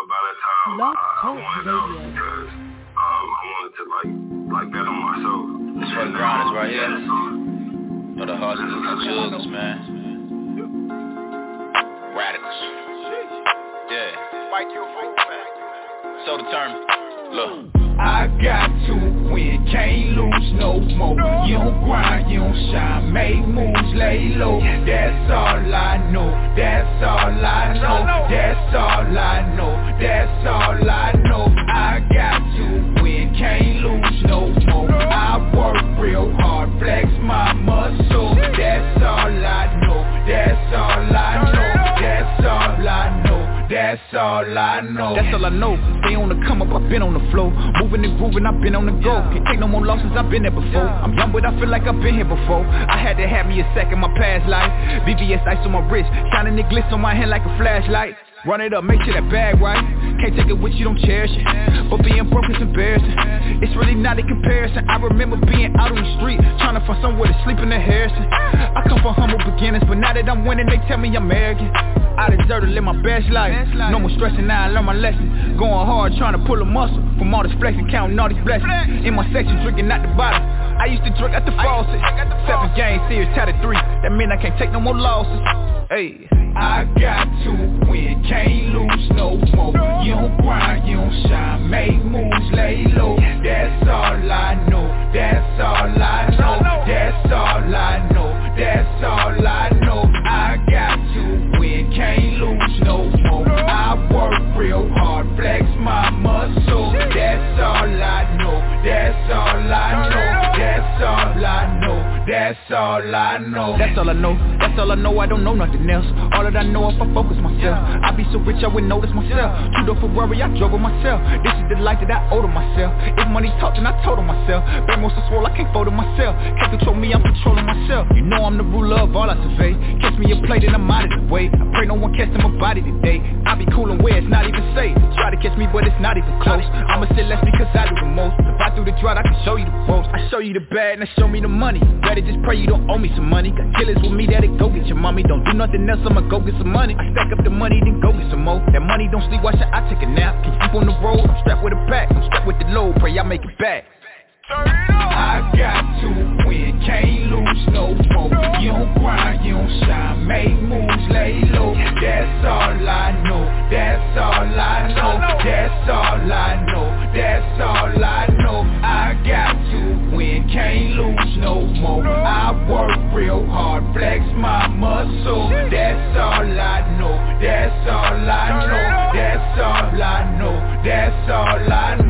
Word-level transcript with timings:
but 0.00 0.08
by 0.08 0.16
that 0.16 0.36
time 0.40 0.80
I, 0.80 0.96
I 0.96 1.28
wanted 1.28 1.68
out 1.68 1.92
because 1.92 2.48
um, 2.96 3.26
I 3.36 3.44
wanted 3.52 3.76
to 3.76 3.84
like 3.84 4.08
like 4.48 4.68
better 4.72 4.88
myself. 4.88 5.44
This 5.76 5.92
for 5.92 6.04
the 6.08 6.16
grinders 6.16 6.56
right 6.56 6.72
here. 6.72 6.88
For 8.16 8.24
the 8.24 8.36
hustlers 8.36 8.72
and 8.72 8.84
juggers, 9.04 9.44
man. 9.52 9.76
Radicals. 12.16 12.60
Yeah. 13.92 14.40
So 16.24 16.36
determined. 16.36 16.84
Look. 17.36 17.68
I 18.00 18.26
got 18.40 18.68
to 18.86 18.92
win, 18.96 19.09
can't 19.70 20.16
lose 20.16 20.52
no 20.54 20.80
more. 20.80 21.16
You 21.46 21.58
don't 21.58 21.84
grind, 21.84 22.30
you 22.30 22.40
don't 22.40 22.54
shine, 22.72 23.12
make 23.12 23.46
moves, 23.46 23.94
lay 23.94 24.34
low. 24.36 24.60
That's 24.60 25.30
all 25.30 25.74
I 25.74 26.10
know, 26.10 26.30
that's 26.56 27.02
all 27.02 27.30
I 27.30 27.74
know, 27.74 28.26
that's 28.28 28.74
all 28.74 29.18
I 29.18 29.56
know, 29.56 29.98
that's 30.00 30.46
all 30.46 30.90
I 30.90 31.12
know. 31.12 31.29
All 44.20 44.44
I 44.44 44.80
know. 44.84 45.16
That's 45.16 45.32
all 45.32 45.44
I 45.44 45.48
know. 45.48 45.74
Stay 46.04 46.14
on 46.14 46.28
the 46.28 46.38
come 46.46 46.60
up, 46.60 46.68
I've 46.68 46.88
been 46.88 47.02
on 47.02 47.16
the 47.16 47.24
flow. 47.32 47.48
Moving 47.80 48.04
and 48.04 48.18
grooving, 48.20 48.44
I've 48.44 48.60
been 48.60 48.76
on 48.76 48.84
the 48.84 48.96
go. 49.00 49.24
Can't 49.32 49.46
take 49.48 49.58
no 49.58 49.66
more 49.66 49.84
losses, 49.84 50.12
I've 50.12 50.30
been 50.30 50.44
there 50.44 50.54
before. 50.54 50.86
I'm 50.86 51.16
young, 51.16 51.32
but 51.32 51.44
I 51.44 51.56
feel 51.58 51.68
like 51.68 51.88
I've 51.88 52.00
been 52.04 52.20
here 52.20 52.28
before. 52.28 52.62
I 52.68 53.00
had 53.00 53.16
to 53.16 53.26
have 53.26 53.46
me 53.46 53.60
a 53.60 53.66
second, 53.74 53.98
my 53.98 54.12
past 54.20 54.48
life. 54.48 54.70
VVS 55.08 55.42
ice 55.48 55.64
on 55.64 55.72
my 55.72 55.80
wrist, 55.88 56.12
shining 56.32 56.56
the 56.56 56.64
glitz 56.68 56.92
on 56.92 57.00
my 57.00 57.14
hand 57.14 57.30
like 57.30 57.42
a 57.42 57.52
flashlight. 57.56 58.14
Run 58.48 58.64
it 58.64 58.72
up, 58.72 58.84
make 58.84 59.04
sure 59.04 59.12
that 59.12 59.28
bag 59.28 59.60
right. 59.60 59.84
Can't 60.16 60.32
take 60.32 60.48
it 60.48 60.56
with 60.56 60.72
you, 60.72 60.88
don't 60.88 61.00
cherish 61.04 61.28
it. 61.28 61.44
But 61.92 62.00
being 62.00 62.24
broke 62.32 62.48
is 62.48 62.56
embarrassing. 62.56 63.12
It's 63.60 63.76
really 63.76 63.92
not 63.92 64.16
a 64.16 64.24
comparison. 64.24 64.88
I 64.88 64.96
remember 64.96 65.36
being 65.44 65.76
out 65.76 65.92
on 65.92 66.00
the 66.00 66.08
street 66.16 66.40
Trying 66.56 66.80
to 66.80 66.82
find 66.88 66.96
somewhere 67.04 67.28
to 67.28 67.36
sleep 67.44 67.60
in 67.60 67.68
the 67.68 67.76
Harrison. 67.76 68.24
I 68.32 68.80
come 68.88 69.04
from 69.04 69.12
humble 69.12 69.44
beginnings 69.44 69.84
But 69.84 70.00
now 70.00 70.16
that 70.16 70.24
I'm 70.24 70.48
winning, 70.48 70.72
they 70.72 70.80
tell 70.88 70.96
me 70.96 71.12
I'm 71.12 71.28
arrogant. 71.28 71.68
I 71.68 72.32
deserve 72.32 72.64
to 72.64 72.70
live 72.72 72.84
my 72.84 72.96
best 73.04 73.28
life. 73.28 73.52
No 73.76 74.00
more 74.00 74.12
stressing, 74.16 74.48
now 74.48 74.64
I 74.64 74.68
learn 74.72 74.88
my 74.88 74.96
lesson. 74.96 75.60
Going 75.60 75.84
hard, 75.84 76.16
trying 76.16 76.32
to 76.32 76.40
pull 76.48 76.64
a 76.64 76.64
muscle 76.64 77.00
From 77.20 77.36
all 77.36 77.44
this 77.44 77.52
flexing, 77.60 77.92
counting 77.92 78.16
all 78.16 78.32
these 78.32 78.40
blessings. 78.40 79.04
In 79.04 79.12
my 79.20 79.28
section, 79.36 79.60
drinking 79.60 79.92
out 79.92 80.00
the 80.00 80.16
bottle. 80.16 80.40
I 80.80 80.88
used 80.88 81.04
to 81.04 81.12
drink 81.20 81.36
at 81.36 81.44
the 81.44 81.52
faucet. 81.60 82.00
Seven 82.48 82.72
games, 82.72 83.04
series, 83.12 83.28
tied 83.36 83.52
at 83.52 83.60
three. 83.60 83.76
That 83.76 84.16
mean 84.16 84.32
I 84.32 84.40
can't 84.40 84.56
take 84.56 84.72
no 84.72 84.80
more 84.80 84.96
losses. 84.96 85.44
Hey 85.92 86.39
I 86.56 86.84
got 86.98 87.24
to 87.44 87.50
win, 87.90 88.24
can't 88.28 88.74
lose 88.74 89.10
no 89.12 89.36
more. 89.54 90.02
You 90.02 90.14
don't 90.14 90.36
grind, 90.38 90.88
you 90.88 90.96
don't 90.96 91.28
shine, 91.28 91.70
make 91.70 92.04
moves, 92.04 92.52
lay 92.52 92.84
low. 92.96 93.16
That's 93.16 93.88
all 93.88 94.32
I 94.32 94.54
know, 94.68 94.86
that's 95.12 95.60
all 95.60 96.02
I 96.02 96.28
know. 96.38 96.60
That's 96.86 97.32
all 97.32 97.74
I 97.74 98.08
know, 98.12 98.54
that's 98.56 99.04
all 99.04 99.46
I 99.46 99.68
know 99.70 99.79
that's 112.50 112.74
all 112.74 113.14
I 113.14 113.38
know. 113.38 113.78
That's 113.78 113.94
all 113.94 114.10
I 114.10 114.12
know, 114.12 114.34
that's 114.58 114.74
all 114.74 114.90
I 114.90 114.98
know, 114.98 115.14
I 115.22 115.26
don't 115.26 115.44
know 115.44 115.54
nothing 115.54 115.86
else. 115.86 116.06
All 116.34 116.42
that 116.42 116.56
I 116.58 116.66
know 116.66 116.90
if 116.90 116.98
I 116.98 117.06
focus 117.14 117.38
myself. 117.38 117.78
I 117.78 118.10
be 118.10 118.26
so 118.34 118.42
rich 118.42 118.58
I 118.64 118.66
would 118.66 118.90
notice 118.90 119.14
myself. 119.14 119.54
Two 119.78 119.86
door 119.86 119.94
Ferrari, 120.02 120.42
I 120.42 120.50
drove 120.58 120.74
it 120.74 120.82
myself. 120.82 121.22
This 121.46 121.54
is 121.54 121.66
the 121.70 121.78
life 121.78 122.02
that 122.02 122.10
I 122.10 122.26
owe 122.34 122.42
to 122.42 122.50
myself. 122.50 122.90
If 123.14 123.22
money 123.30 123.54
talk, 123.62 123.78
then 123.78 123.86
I 123.86 123.94
told 124.02 124.18
on 124.18 124.26
myself. 124.26 124.66
Bang 124.90 124.98
so 124.98 125.22
swole, 125.30 125.46
I 125.46 125.54
can't 125.54 125.70
fold 125.70 125.86
it 125.86 125.94
myself. 125.94 126.34
Can't 126.58 126.74
control 126.74 126.98
me, 126.98 127.14
I'm 127.14 127.22
controlling 127.22 127.66
myself. 127.70 128.10
You 128.18 128.26
know 128.26 128.42
I'm 128.42 128.58
the 128.58 128.66
ruler 128.66 129.06
of 129.06 129.14
all 129.14 129.30
I 129.30 129.38
survey. 129.38 129.78
Catch 130.02 130.18
me 130.18 130.34
a 130.34 130.38
plate 130.42 130.66
and 130.66 130.74
I'm 130.74 130.90
out 130.90 131.06
of 131.06 131.14
the 131.14 131.22
way. 131.30 131.46
I 131.54 131.64
pray 131.70 131.86
no 131.86 131.94
one 131.94 132.10
catch 132.18 132.34
in 132.34 132.42
my 132.42 132.50
body 132.58 132.82
today. 132.82 133.22
I 133.46 133.54
be 133.54 133.66
coolin' 133.70 134.02
where 134.02 134.18
it's 134.18 134.26
not 134.26 134.50
even 134.50 134.66
safe. 134.74 134.98
Try 135.14 135.30
to 135.30 135.38
catch 135.38 135.54
me, 135.54 135.70
but 135.70 135.86
it's 135.86 135.94
not 136.02 136.18
even 136.18 136.34
close. 136.42 136.66
I'ma 136.66 137.06
say 137.14 137.22
less 137.30 137.38
because 137.46 137.70
I 137.78 137.86
do 137.86 137.94
the 137.94 138.10
most. 138.10 138.34
If 138.42 138.58
I 138.58 138.74
do 138.74 138.82
the 138.82 138.90
drought, 138.98 139.18
I 139.18 139.22
can 139.22 139.38
show 139.46 139.54
you 139.54 139.70
the 139.70 139.78
ropes. 139.86 140.10
I 140.10 140.26
show 140.34 140.42
you 140.42 140.50
the 140.50 140.66
bad, 140.66 140.98
and 140.98 141.06
I 141.06 141.08
show 141.14 141.30
me 141.30 141.38
the 141.38 141.48
money. 141.48 141.78
Better 142.02 142.20
just 142.26 142.39
pray 142.44 142.56
you 142.56 142.66
don't 142.66 142.88
owe 142.90 142.98
me 142.98 143.10
some 143.14 143.28
money. 143.28 143.50
Got 143.50 143.74
killers 143.76 143.98
with 144.02 144.12
me 144.12 144.26
that'll 144.26 144.56
go 144.58 144.68
get 144.68 144.86
your 144.86 144.96
mommy. 144.96 145.22
Don't 145.22 145.44
do 145.44 145.52
nothing 145.52 145.88
else, 145.88 146.00
I'ma 146.04 146.22
go 146.28 146.40
get 146.40 146.54
some 146.58 146.72
money. 146.72 146.96
I 146.98 147.10
stack 147.12 147.32
up 147.32 147.44
the 147.44 147.50
money, 147.50 147.80
then 147.84 148.00
go 148.00 148.12
get 148.12 148.30
some 148.30 148.44
more. 148.44 148.60
That 148.72 148.80
money 148.80 149.08
don't 149.10 149.26
sleep, 149.28 149.42
why 149.42 149.52
should 149.52 149.70
I 149.70 149.88
take 149.88 150.02
a 150.02 150.10
nap? 150.10 150.42
Can 150.44 150.54
sleep 150.60 150.74
on 150.74 150.86
the 150.86 150.96
road, 151.00 151.28
I'm 151.28 151.40
strapped 151.42 151.62
with 151.64 151.72
a 151.72 151.80
pack 151.88 152.10
I'm 152.10 152.24
strapped 152.26 152.46
with 152.46 152.58
the 152.58 152.66
load, 152.72 152.96
pray 153.00 153.18
I 153.18 153.22
make 153.22 153.44
it 153.44 153.58
back. 153.58 153.84
I 154.50 155.52
got 155.56 155.82
to 156.02 156.08
win, 156.48 156.82
can't 156.84 157.30
lose 157.30 157.66
no 157.70 157.94
more. 158.14 158.30
You 158.58 158.72
don't 158.72 158.94
grind, 158.98 159.44
you 159.44 159.54
don't 159.54 159.70
shine, 159.86 160.26
make 160.26 160.58
moves, 160.58 161.06
lay 161.10 161.40
low. 161.54 161.74
That's 162.00 162.44
all 162.46 162.88
I 162.88 163.14
know, 163.22 163.44
that's 163.70 164.18
all 164.18 164.42
I 164.42 164.88
know. 164.90 165.20
That's 165.44 165.90
all 165.90 166.32
I 166.32 166.66
know, 166.66 166.88
that's 167.14 167.60
all 167.62 168.04
I 168.04 168.26
know. 168.26 168.60
I 168.82 169.14
got 169.14 169.19
to 169.19 169.19
win, 169.19 169.19
can't 170.70 170.94
lose 170.94 171.36
no 171.38 171.66
more. 171.80 172.06
I 172.06 172.52
work 172.70 173.14
real 173.14 173.44
hard, 173.46 173.82
flex 173.94 174.22
my 174.36 174.68
muscle 174.68 175.48
That's 175.70 176.16
all 176.16 176.46
I 176.46 176.98
know, 176.98 177.16
that's 177.42 177.88
all 177.88 178.30
I 178.30 178.66
know. 178.66 178.90
That's 179.14 179.60
all 179.60 180.02
I 180.02 180.38
know, 180.38 180.82
that's 180.84 181.30
all 181.30 181.72
I 181.72 181.96
know 181.96 182.09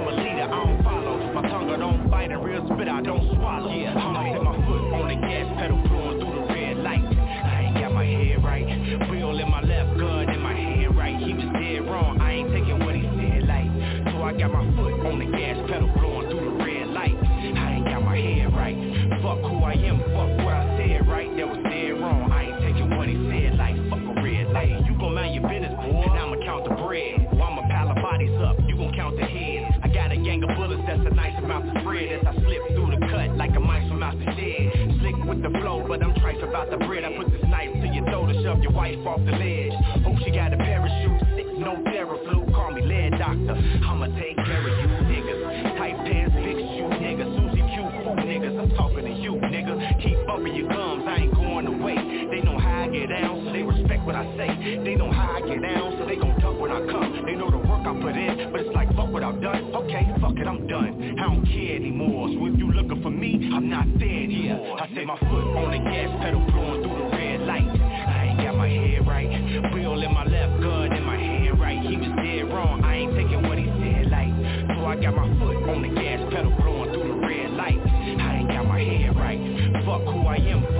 I'm 0.00 0.08
a 0.08 0.12
leader, 0.16 0.48
I 0.48 0.64
don't 0.64 0.82
follow. 0.82 1.32
My 1.34 1.42
tongue 1.42 1.68
I 1.68 1.76
don't 1.76 2.10
bite, 2.10 2.32
a 2.32 2.38
real 2.38 2.64
spit 2.72 2.88
I 2.88 3.02
don't 3.02 3.36
swallow. 3.36 3.70
Yeah, 3.70 3.92
I'm 3.92 4.32
set 4.32 4.42
my 4.42 4.56
foot 4.64 4.80
on 4.96 5.08
the 5.08 5.26
gas 5.26 5.46
pedal, 5.60 5.76
blowing 5.76 6.20
through 6.20 6.40
the 6.40 6.46
red 6.48 6.76
light. 6.78 7.04
I 7.04 7.68
ain't 7.68 7.74
got 7.74 7.92
my 7.92 8.06
head 8.06 8.42
right, 8.42 8.64
real 9.10 9.38
in 9.38 9.50
my 9.50 9.60
left, 9.60 9.98
good 9.98 10.30
in 10.30 10.40
my 10.40 10.54
head 10.54 10.96
right. 10.96 11.16
He 11.20 11.34
was 11.34 11.44
dead 11.52 11.84
wrong, 11.84 12.18
I 12.18 12.32
ain't 12.32 12.50
taking 12.50 12.80
what 12.80 12.94
he 12.94 13.02
said 13.02 13.44
like. 13.44 13.68
So 14.08 14.22
I 14.22 14.32
got 14.32 14.52
my 14.52 14.64
foot 14.74 15.04
on 15.04 15.18
the 15.18 15.28
gas 15.36 15.60
pedal, 15.68 15.92
blowing 15.92 16.30
through 16.30 16.48
the 16.48 16.64
red 16.64 16.88
light. 16.88 17.16
I 17.20 17.76
ain't 17.76 17.84
got 17.84 18.02
my 18.02 18.16
head 18.16 18.56
right, 18.56 18.76
fuck 19.20 19.44
who 19.44 19.60
I 19.60 19.74
am, 19.84 20.00
about 36.50 36.68
the 36.68 36.76
bread. 36.84 37.04
I 37.04 37.16
put 37.16 37.30
this 37.30 37.46
knife 37.46 37.70
to 37.70 37.86
your 37.86 38.04
throat 38.10 38.26
to 38.26 38.34
shove 38.42 38.58
your 38.58 38.72
wife 38.72 38.98
off 39.06 39.22
the 39.22 39.30
ledge. 39.30 39.72
Hope 40.02 40.18
she 40.26 40.34
got 40.34 40.52
a 40.52 40.58
parachute. 40.58 41.22
Sick, 41.38 41.46
no 41.54 41.78
Theraflu. 41.86 42.50
Call 42.52 42.72
me 42.72 42.82
lead 42.82 43.14
doctor. 43.22 43.54
I'ma 43.54 44.10
take 44.18 44.34
care 44.34 44.58
of 44.58 44.74
you 44.82 44.88
niggas. 45.06 45.78
Tight 45.78 45.96
pants, 46.02 46.34
fix 46.42 46.58
you 46.58 46.90
niggas. 46.90 47.30
Susie 47.38 47.62
Q, 47.70 47.86
fool 48.02 48.18
niggas. 48.18 48.58
I'm 48.58 48.70
talking 48.74 49.06
to 49.06 49.14
you 49.14 49.38
nigga. 49.46 50.02
Keep 50.02 50.26
bumping 50.26 50.54
your 50.56 50.68
gums. 50.68 51.04
I 51.06 51.22
ain't 51.22 51.34
going 51.34 51.66
away. 51.70 51.94
They 51.94 52.42
know 52.42 52.58
how 52.58 52.82
I 52.82 52.88
get 52.88 53.08
down, 53.08 53.46
so 53.46 53.52
they 53.52 53.62
respect 53.62 54.04
what 54.04 54.16
I 54.16 54.26
say. 54.36 54.82
They 54.82 54.96
know 54.96 55.10
how 55.12 55.38
I 55.38 55.40
get 55.46 55.62
down, 55.62 55.98
so 55.98 56.06
they 56.06 56.16
gon' 56.16 56.34
duck 56.40 56.58
when 56.58 56.72
I 56.72 56.82
come. 56.90 57.22
They 57.26 57.38
know 57.38 57.50
the 57.50 57.58
work 57.58 57.86
I 57.86 57.94
put 58.02 58.16
in, 58.18 58.50
but 58.50 58.62
it's 58.62 58.74
like 58.74 58.79
y'all 59.30 59.40
done? 59.40 59.74
Okay, 59.74 60.06
fuck 60.20 60.36
it, 60.36 60.46
I'm 60.46 60.66
done. 60.66 61.16
I 61.18 61.22
don't 61.22 61.44
care 61.46 61.76
anymore. 61.76 62.28
So 62.28 62.46
if 62.46 62.58
you 62.58 62.72
looking 62.72 63.02
for 63.02 63.10
me, 63.10 63.50
I'm 63.52 63.68
not 63.68 63.86
there 63.98 64.08
anymore. 64.08 64.80
I 64.80 64.88
set 64.94 65.06
my 65.06 65.18
foot 65.18 65.44
on 65.56 65.70
the 65.70 65.78
gas 65.90 66.10
pedal, 66.20 66.40
blowing 66.50 66.82
through 66.82 66.98
the 66.98 67.16
red 67.16 67.40
light. 67.42 67.68
I 67.68 68.26
ain't 68.30 68.38
got 68.38 68.56
my 68.56 68.68
head 68.68 69.06
right. 69.06 69.72
Wheel 69.74 70.02
in 70.02 70.12
my 70.14 70.24
left, 70.24 70.60
gun 70.62 70.92
in 70.92 71.04
my 71.04 71.16
head 71.16 71.60
right. 71.60 71.80
He 71.80 71.96
was 71.96 72.10
dead 72.16 72.52
wrong. 72.52 72.82
I 72.82 72.96
ain't 72.96 73.14
taking 73.14 73.42
what 73.46 73.58
he 73.58 73.66
said 73.66 74.10
like. 74.10 74.32
So 74.76 74.86
I 74.86 74.96
got 74.96 75.14
my 75.14 75.28
foot 75.38 75.56
on 75.68 75.82
the 75.82 75.88
gas 76.00 76.20
pedal, 76.32 76.52
blowing 76.58 76.90
through 76.92 77.08
the 77.08 77.26
red 77.26 77.50
light. 77.52 77.78
I 77.78 78.36
ain't 78.40 78.48
got 78.48 78.66
my 78.66 78.80
head 78.80 79.16
right. 79.16 79.38
Fuck 79.84 80.02
who 80.04 80.26
I 80.26 80.36
am. 80.36 80.79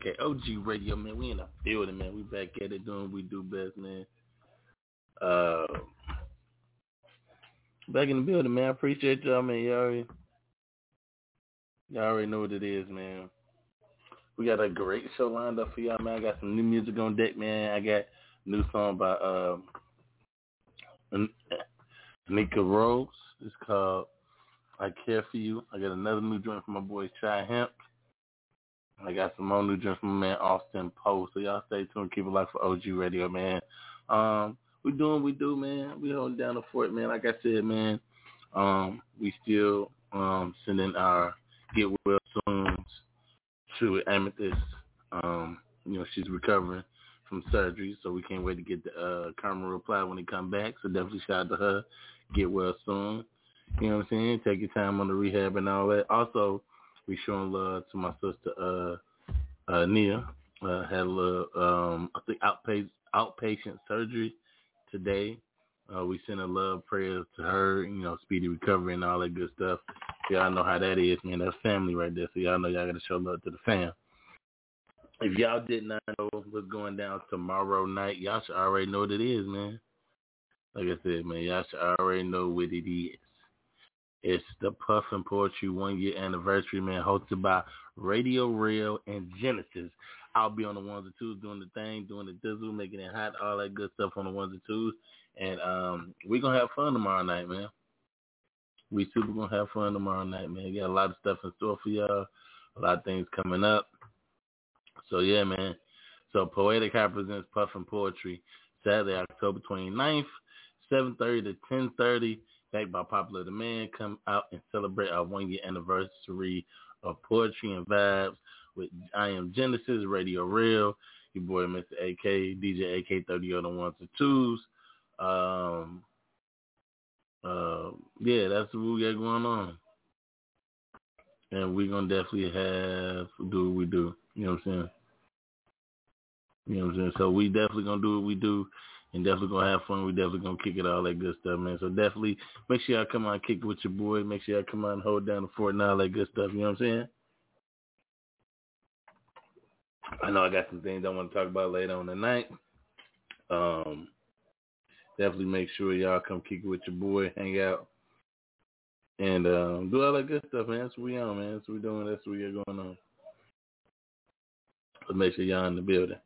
aka 0.00 0.16
OG 0.22 0.66
Radio, 0.66 0.96
man. 0.96 1.16
We 1.16 1.30
in 1.30 1.38
the 1.38 1.46
building, 1.64 1.98
man. 1.98 2.14
We 2.14 2.22
back 2.22 2.48
at 2.62 2.72
it 2.72 2.84
doing 2.84 3.02
what 3.02 3.12
we 3.12 3.22
do 3.22 3.42
best, 3.42 3.76
man. 3.76 4.06
Uh, 5.20 5.66
back 7.88 8.08
in 8.08 8.16
the 8.16 8.22
building, 8.22 8.54
man. 8.54 8.64
I 8.64 8.68
appreciate 8.68 9.22
y'all, 9.22 9.42
man. 9.42 9.58
Y'all 9.58 9.74
already, 9.74 10.06
y'all 11.90 12.04
already 12.04 12.26
know 12.26 12.40
what 12.40 12.52
it 12.52 12.62
is, 12.62 12.88
man. 12.88 13.28
We 14.36 14.46
got 14.46 14.60
a 14.60 14.68
great 14.68 15.04
show 15.16 15.28
lined 15.28 15.58
up 15.58 15.74
for 15.74 15.80
y'all, 15.80 16.02
man. 16.02 16.18
I 16.18 16.20
got 16.20 16.40
some 16.40 16.56
new 16.56 16.62
music 16.62 16.98
on 16.98 17.16
deck, 17.16 17.36
man. 17.36 17.72
I 17.72 17.80
got 17.80 18.04
new 18.46 18.64
song 18.72 18.96
by 18.96 19.12
um, 19.12 19.64
uh, 21.12 21.56
Nika 22.28 22.62
Rose. 22.62 23.08
It's 23.44 23.54
called 23.66 24.06
I 24.78 24.90
Care 25.04 25.24
For 25.30 25.36
You. 25.36 25.62
I 25.72 25.78
got 25.78 25.92
another 25.92 26.22
new 26.22 26.38
joint 26.38 26.64
from 26.64 26.74
my 26.74 26.80
boy 26.80 27.10
Shy 27.20 27.44
Hemp. 27.46 27.70
I 29.06 29.12
got 29.12 29.34
some 29.36 29.46
more 29.46 29.62
new 29.62 29.76
joints 29.76 30.00
from 30.00 30.20
man 30.20 30.36
Austin 30.36 30.92
Post, 31.02 31.32
So 31.34 31.40
y'all 31.40 31.62
stay 31.66 31.86
tuned. 31.92 32.12
Keep 32.12 32.26
it 32.26 32.30
locked 32.30 32.52
for 32.52 32.64
OG 32.64 32.86
Radio, 32.86 33.28
man. 33.28 33.60
Um, 34.08 34.56
we 34.82 34.92
doing 34.92 35.22
we 35.22 35.32
do, 35.32 35.56
man. 35.56 36.00
We 36.00 36.10
holding 36.10 36.38
down 36.38 36.56
the 36.56 36.62
fort, 36.72 36.92
man. 36.92 37.08
Like 37.08 37.24
I 37.24 37.32
said, 37.42 37.64
man, 37.64 38.00
um, 38.54 39.02
we 39.20 39.32
still 39.42 39.90
um, 40.12 40.54
sending 40.66 40.94
our 40.96 41.34
get 41.74 41.88
well 42.04 42.18
soon 42.46 42.76
to 43.78 44.02
Amethyst. 44.06 44.56
Um, 45.12 45.58
you 45.84 45.98
know, 45.98 46.04
she's 46.14 46.28
recovering 46.28 46.84
from 47.28 47.44
surgery, 47.52 47.96
so 48.02 48.10
we 48.10 48.22
can't 48.22 48.44
wait 48.44 48.56
to 48.56 48.62
get 48.62 48.82
the 48.84 48.90
uh, 49.00 49.30
karma 49.40 49.66
reply 49.68 50.02
when 50.02 50.16
they 50.16 50.24
come 50.24 50.50
back. 50.50 50.74
So 50.82 50.88
definitely 50.88 51.22
shout 51.26 51.46
out 51.46 51.48
to 51.50 51.56
her. 51.56 51.82
Get 52.34 52.50
well 52.50 52.74
soon. 52.84 53.24
You 53.80 53.90
know 53.90 53.96
what 53.98 54.02
I'm 54.02 54.08
saying? 54.10 54.40
Take 54.44 54.60
your 54.60 54.68
time 54.70 55.00
on 55.00 55.08
the 55.08 55.14
rehab 55.14 55.56
and 55.56 55.68
all 55.68 55.86
that. 55.88 56.10
Also, 56.10 56.62
we 57.10 57.18
showing 57.26 57.50
love 57.50 57.82
to 57.90 57.98
my 57.98 58.12
sister 58.22 58.52
uh, 58.56 58.96
uh, 59.66 59.84
Nia. 59.84 60.28
Uh, 60.62 60.86
had 60.86 61.00
a 61.00 61.04
little, 61.04 61.46
um, 61.56 62.08
I 62.14 62.20
think 62.24 62.38
outpatient 62.40 62.90
outpatient 63.16 63.80
surgery 63.88 64.32
today. 64.92 65.36
Uh, 65.92 66.06
we 66.06 66.20
send 66.24 66.38
a 66.40 66.46
love 66.46 66.86
prayers 66.86 67.26
to 67.34 67.42
her, 67.42 67.82
you 67.82 68.00
know, 68.00 68.16
speedy 68.22 68.46
recovery 68.46 68.94
and 68.94 69.02
all 69.02 69.18
that 69.18 69.34
good 69.34 69.50
stuff. 69.56 69.80
Y'all 70.30 70.52
know 70.52 70.62
how 70.62 70.78
that 70.78 70.98
is, 70.98 71.18
man. 71.24 71.40
That's 71.40 71.56
family 71.64 71.96
right 71.96 72.14
there. 72.14 72.28
So 72.32 72.38
y'all 72.38 72.60
know 72.60 72.68
y'all 72.68 72.86
got 72.86 72.92
to 72.92 73.00
show 73.08 73.16
love 73.16 73.42
to 73.42 73.50
the 73.50 73.58
fam. 73.64 73.90
If 75.20 75.36
y'all 75.36 75.66
did 75.66 75.82
not 75.82 76.02
know 76.16 76.28
what's 76.32 76.68
going 76.68 76.96
down 76.96 77.22
tomorrow 77.28 77.86
night, 77.86 78.18
y'all 78.18 78.40
should 78.46 78.54
already 78.54 78.86
know 78.86 79.00
what 79.00 79.10
it 79.10 79.20
is, 79.20 79.44
man. 79.48 79.80
Like 80.76 80.84
I 80.84 81.02
said, 81.02 81.24
man, 81.24 81.42
y'all 81.42 81.64
should 81.68 81.80
already 81.98 82.22
know 82.22 82.46
what 82.46 82.72
it 82.72 82.88
is. 82.88 83.18
It's 84.22 84.44
the 84.60 84.72
Puffin 84.72 85.24
Poetry 85.24 85.70
one 85.70 85.98
year 85.98 86.16
anniversary, 86.18 86.80
man, 86.80 87.02
hosted 87.02 87.40
by 87.40 87.62
Radio 87.96 88.48
Real 88.48 88.98
and 89.06 89.30
Genesis. 89.40 89.90
I'll 90.34 90.50
be 90.50 90.64
on 90.64 90.74
the 90.74 90.80
ones 90.80 91.06
and 91.06 91.14
twos 91.18 91.40
doing 91.40 91.58
the 91.60 91.68
thing, 91.74 92.06
doing 92.06 92.26
the 92.26 92.32
dizzle, 92.46 92.74
making 92.74 93.00
it 93.00 93.14
hot, 93.14 93.32
all 93.42 93.58
that 93.58 93.74
good 93.74 93.90
stuff 93.94 94.12
on 94.16 94.26
the 94.26 94.30
ones 94.30 94.52
and 94.52 94.60
twos. 94.66 94.94
And 95.40 95.60
um, 95.60 96.14
we're 96.26 96.40
gonna 96.40 96.58
have 96.58 96.68
fun 96.76 96.92
tomorrow 96.92 97.22
night, 97.22 97.48
man. 97.48 97.68
We 98.90 99.10
super 99.14 99.32
gonna 99.32 99.56
have 99.56 99.70
fun 99.70 99.92
tomorrow 99.92 100.24
night, 100.24 100.50
man. 100.50 100.64
We 100.64 100.78
got 100.78 100.90
a 100.90 100.92
lot 100.92 101.10
of 101.10 101.16
stuff 101.20 101.38
in 101.42 101.52
store 101.56 101.78
for 101.82 101.88
y'all, 101.88 102.26
a 102.76 102.80
lot 102.80 102.98
of 102.98 103.04
things 103.04 103.26
coming 103.34 103.64
up. 103.64 103.88
So 105.08 105.20
yeah, 105.20 105.44
man. 105.44 105.74
So 106.32 106.46
Poetic 106.46 106.92
High 106.92 107.08
presents 107.08 107.48
Puffin 107.52 107.84
Poetry 107.84 108.42
Saturday, 108.84 109.14
October 109.14 109.60
29th, 109.68 110.24
7.30 110.92 111.44
to 111.44 111.56
10.30. 111.70 112.38
Backed 112.72 112.92
by 112.92 113.02
popular 113.02 113.44
demand. 113.44 113.90
Come 113.96 114.18
out 114.26 114.44
and 114.52 114.60
celebrate 114.70 115.10
our 115.10 115.24
one 115.24 115.50
year 115.50 115.60
anniversary 115.66 116.64
of 117.02 117.20
Poetry 117.22 117.72
and 117.72 117.86
Vibes 117.86 118.36
with 118.76 118.90
I 119.14 119.28
Am 119.28 119.52
Genesis, 119.54 120.04
Radio 120.06 120.44
Real, 120.44 120.96
your 121.34 121.44
boy 121.44 121.62
Mr. 121.62 121.92
AK, 122.00 122.24
DJ 122.24 123.04
AK30 123.04 123.56
on 123.56 123.62
the 123.64 123.68
ones 123.68 123.94
and 124.00 124.08
twos. 124.16 124.60
Um, 125.18 126.02
uh, 127.44 127.90
yeah, 128.20 128.48
that's 128.48 128.72
what 128.74 128.94
we 128.94 129.02
got 129.02 129.18
going 129.18 129.46
on. 129.46 129.78
And 131.52 131.74
we're 131.74 131.88
going 131.88 132.08
to 132.08 132.22
definitely 132.22 132.52
have, 132.52 133.26
do 133.50 133.68
what 133.68 133.76
we 133.76 133.86
do. 133.86 134.14
You 134.34 134.46
know 134.46 134.52
what 134.52 134.60
I'm 134.66 134.72
saying? 134.72 134.90
You 136.66 136.76
know 136.76 136.86
what 136.86 136.94
I'm 136.94 137.00
saying? 137.00 137.12
So 137.18 137.30
we 137.30 137.48
definitely 137.48 137.84
going 137.84 138.00
to 138.00 138.06
do 138.06 138.18
what 138.18 138.26
we 138.26 138.34
do 138.34 138.66
and 139.12 139.24
definitely 139.24 139.48
to 139.48 139.66
have 139.66 139.80
fun. 139.88 140.06
We 140.06 140.12
definitely 140.12 140.40
to 140.40 140.56
kick 140.62 140.76
it 140.76 140.86
all 140.86 141.02
that 141.02 141.18
good 141.18 141.34
stuff, 141.40 141.58
man. 141.58 141.78
So 141.80 141.88
definitely 141.88 142.36
make 142.68 142.80
sure 142.82 142.96
y'all 142.96 143.06
come 143.10 143.26
on 143.26 143.34
and 143.34 143.42
kick 143.42 143.58
it 143.58 143.64
with 143.64 143.78
your 143.82 143.92
boy. 143.92 144.22
Make 144.22 144.42
sure 144.42 144.56
y'all 144.56 144.64
come 144.70 144.84
on 144.84 144.92
and 144.92 145.02
hold 145.02 145.26
down 145.26 145.42
the 145.42 145.48
fort 145.56 145.74
and 145.74 145.82
all 145.82 145.96
that 145.96 146.12
good 146.12 146.28
stuff. 146.32 146.50
You 146.52 146.60
know 146.60 146.70
what 146.70 146.70
I'm 146.70 146.76
saying? 146.78 147.08
I 150.22 150.30
know 150.30 150.44
I 150.44 150.48
got 150.50 150.66
some 150.70 150.80
things 150.80 151.04
I 151.04 151.08
want 151.08 151.30
to 151.30 151.38
talk 151.38 151.48
about 151.48 151.72
later 151.72 151.96
on 151.96 152.06
tonight. 152.06 152.50
Um, 153.48 154.08
definitely 155.18 155.46
make 155.46 155.68
sure 155.76 155.94
y'all 155.94 156.20
come 156.20 156.40
kick 156.40 156.60
it 156.64 156.68
with 156.68 156.80
your 156.86 156.96
boy, 156.96 157.32
hang 157.36 157.60
out, 157.60 157.88
and 159.18 159.46
um, 159.46 159.90
do 159.90 160.04
all 160.04 160.12
that 160.12 160.28
good 160.28 160.42
stuff, 160.48 160.68
man. 160.68 160.80
That's 160.80 160.96
what 160.96 161.04
we 161.04 161.18
on, 161.18 161.38
man. 161.38 161.54
That's 161.54 161.68
what 161.68 161.74
we 161.74 161.80
doing. 161.80 162.06
That's 162.06 162.26
what 162.26 162.36
we 162.36 162.42
got 162.42 162.64
going 162.64 162.80
on. 162.80 162.96
So 165.08 165.14
make 165.14 165.34
sure 165.34 165.44
y'all 165.44 165.66
in 165.66 165.76
the 165.76 165.82
building. 165.82 166.16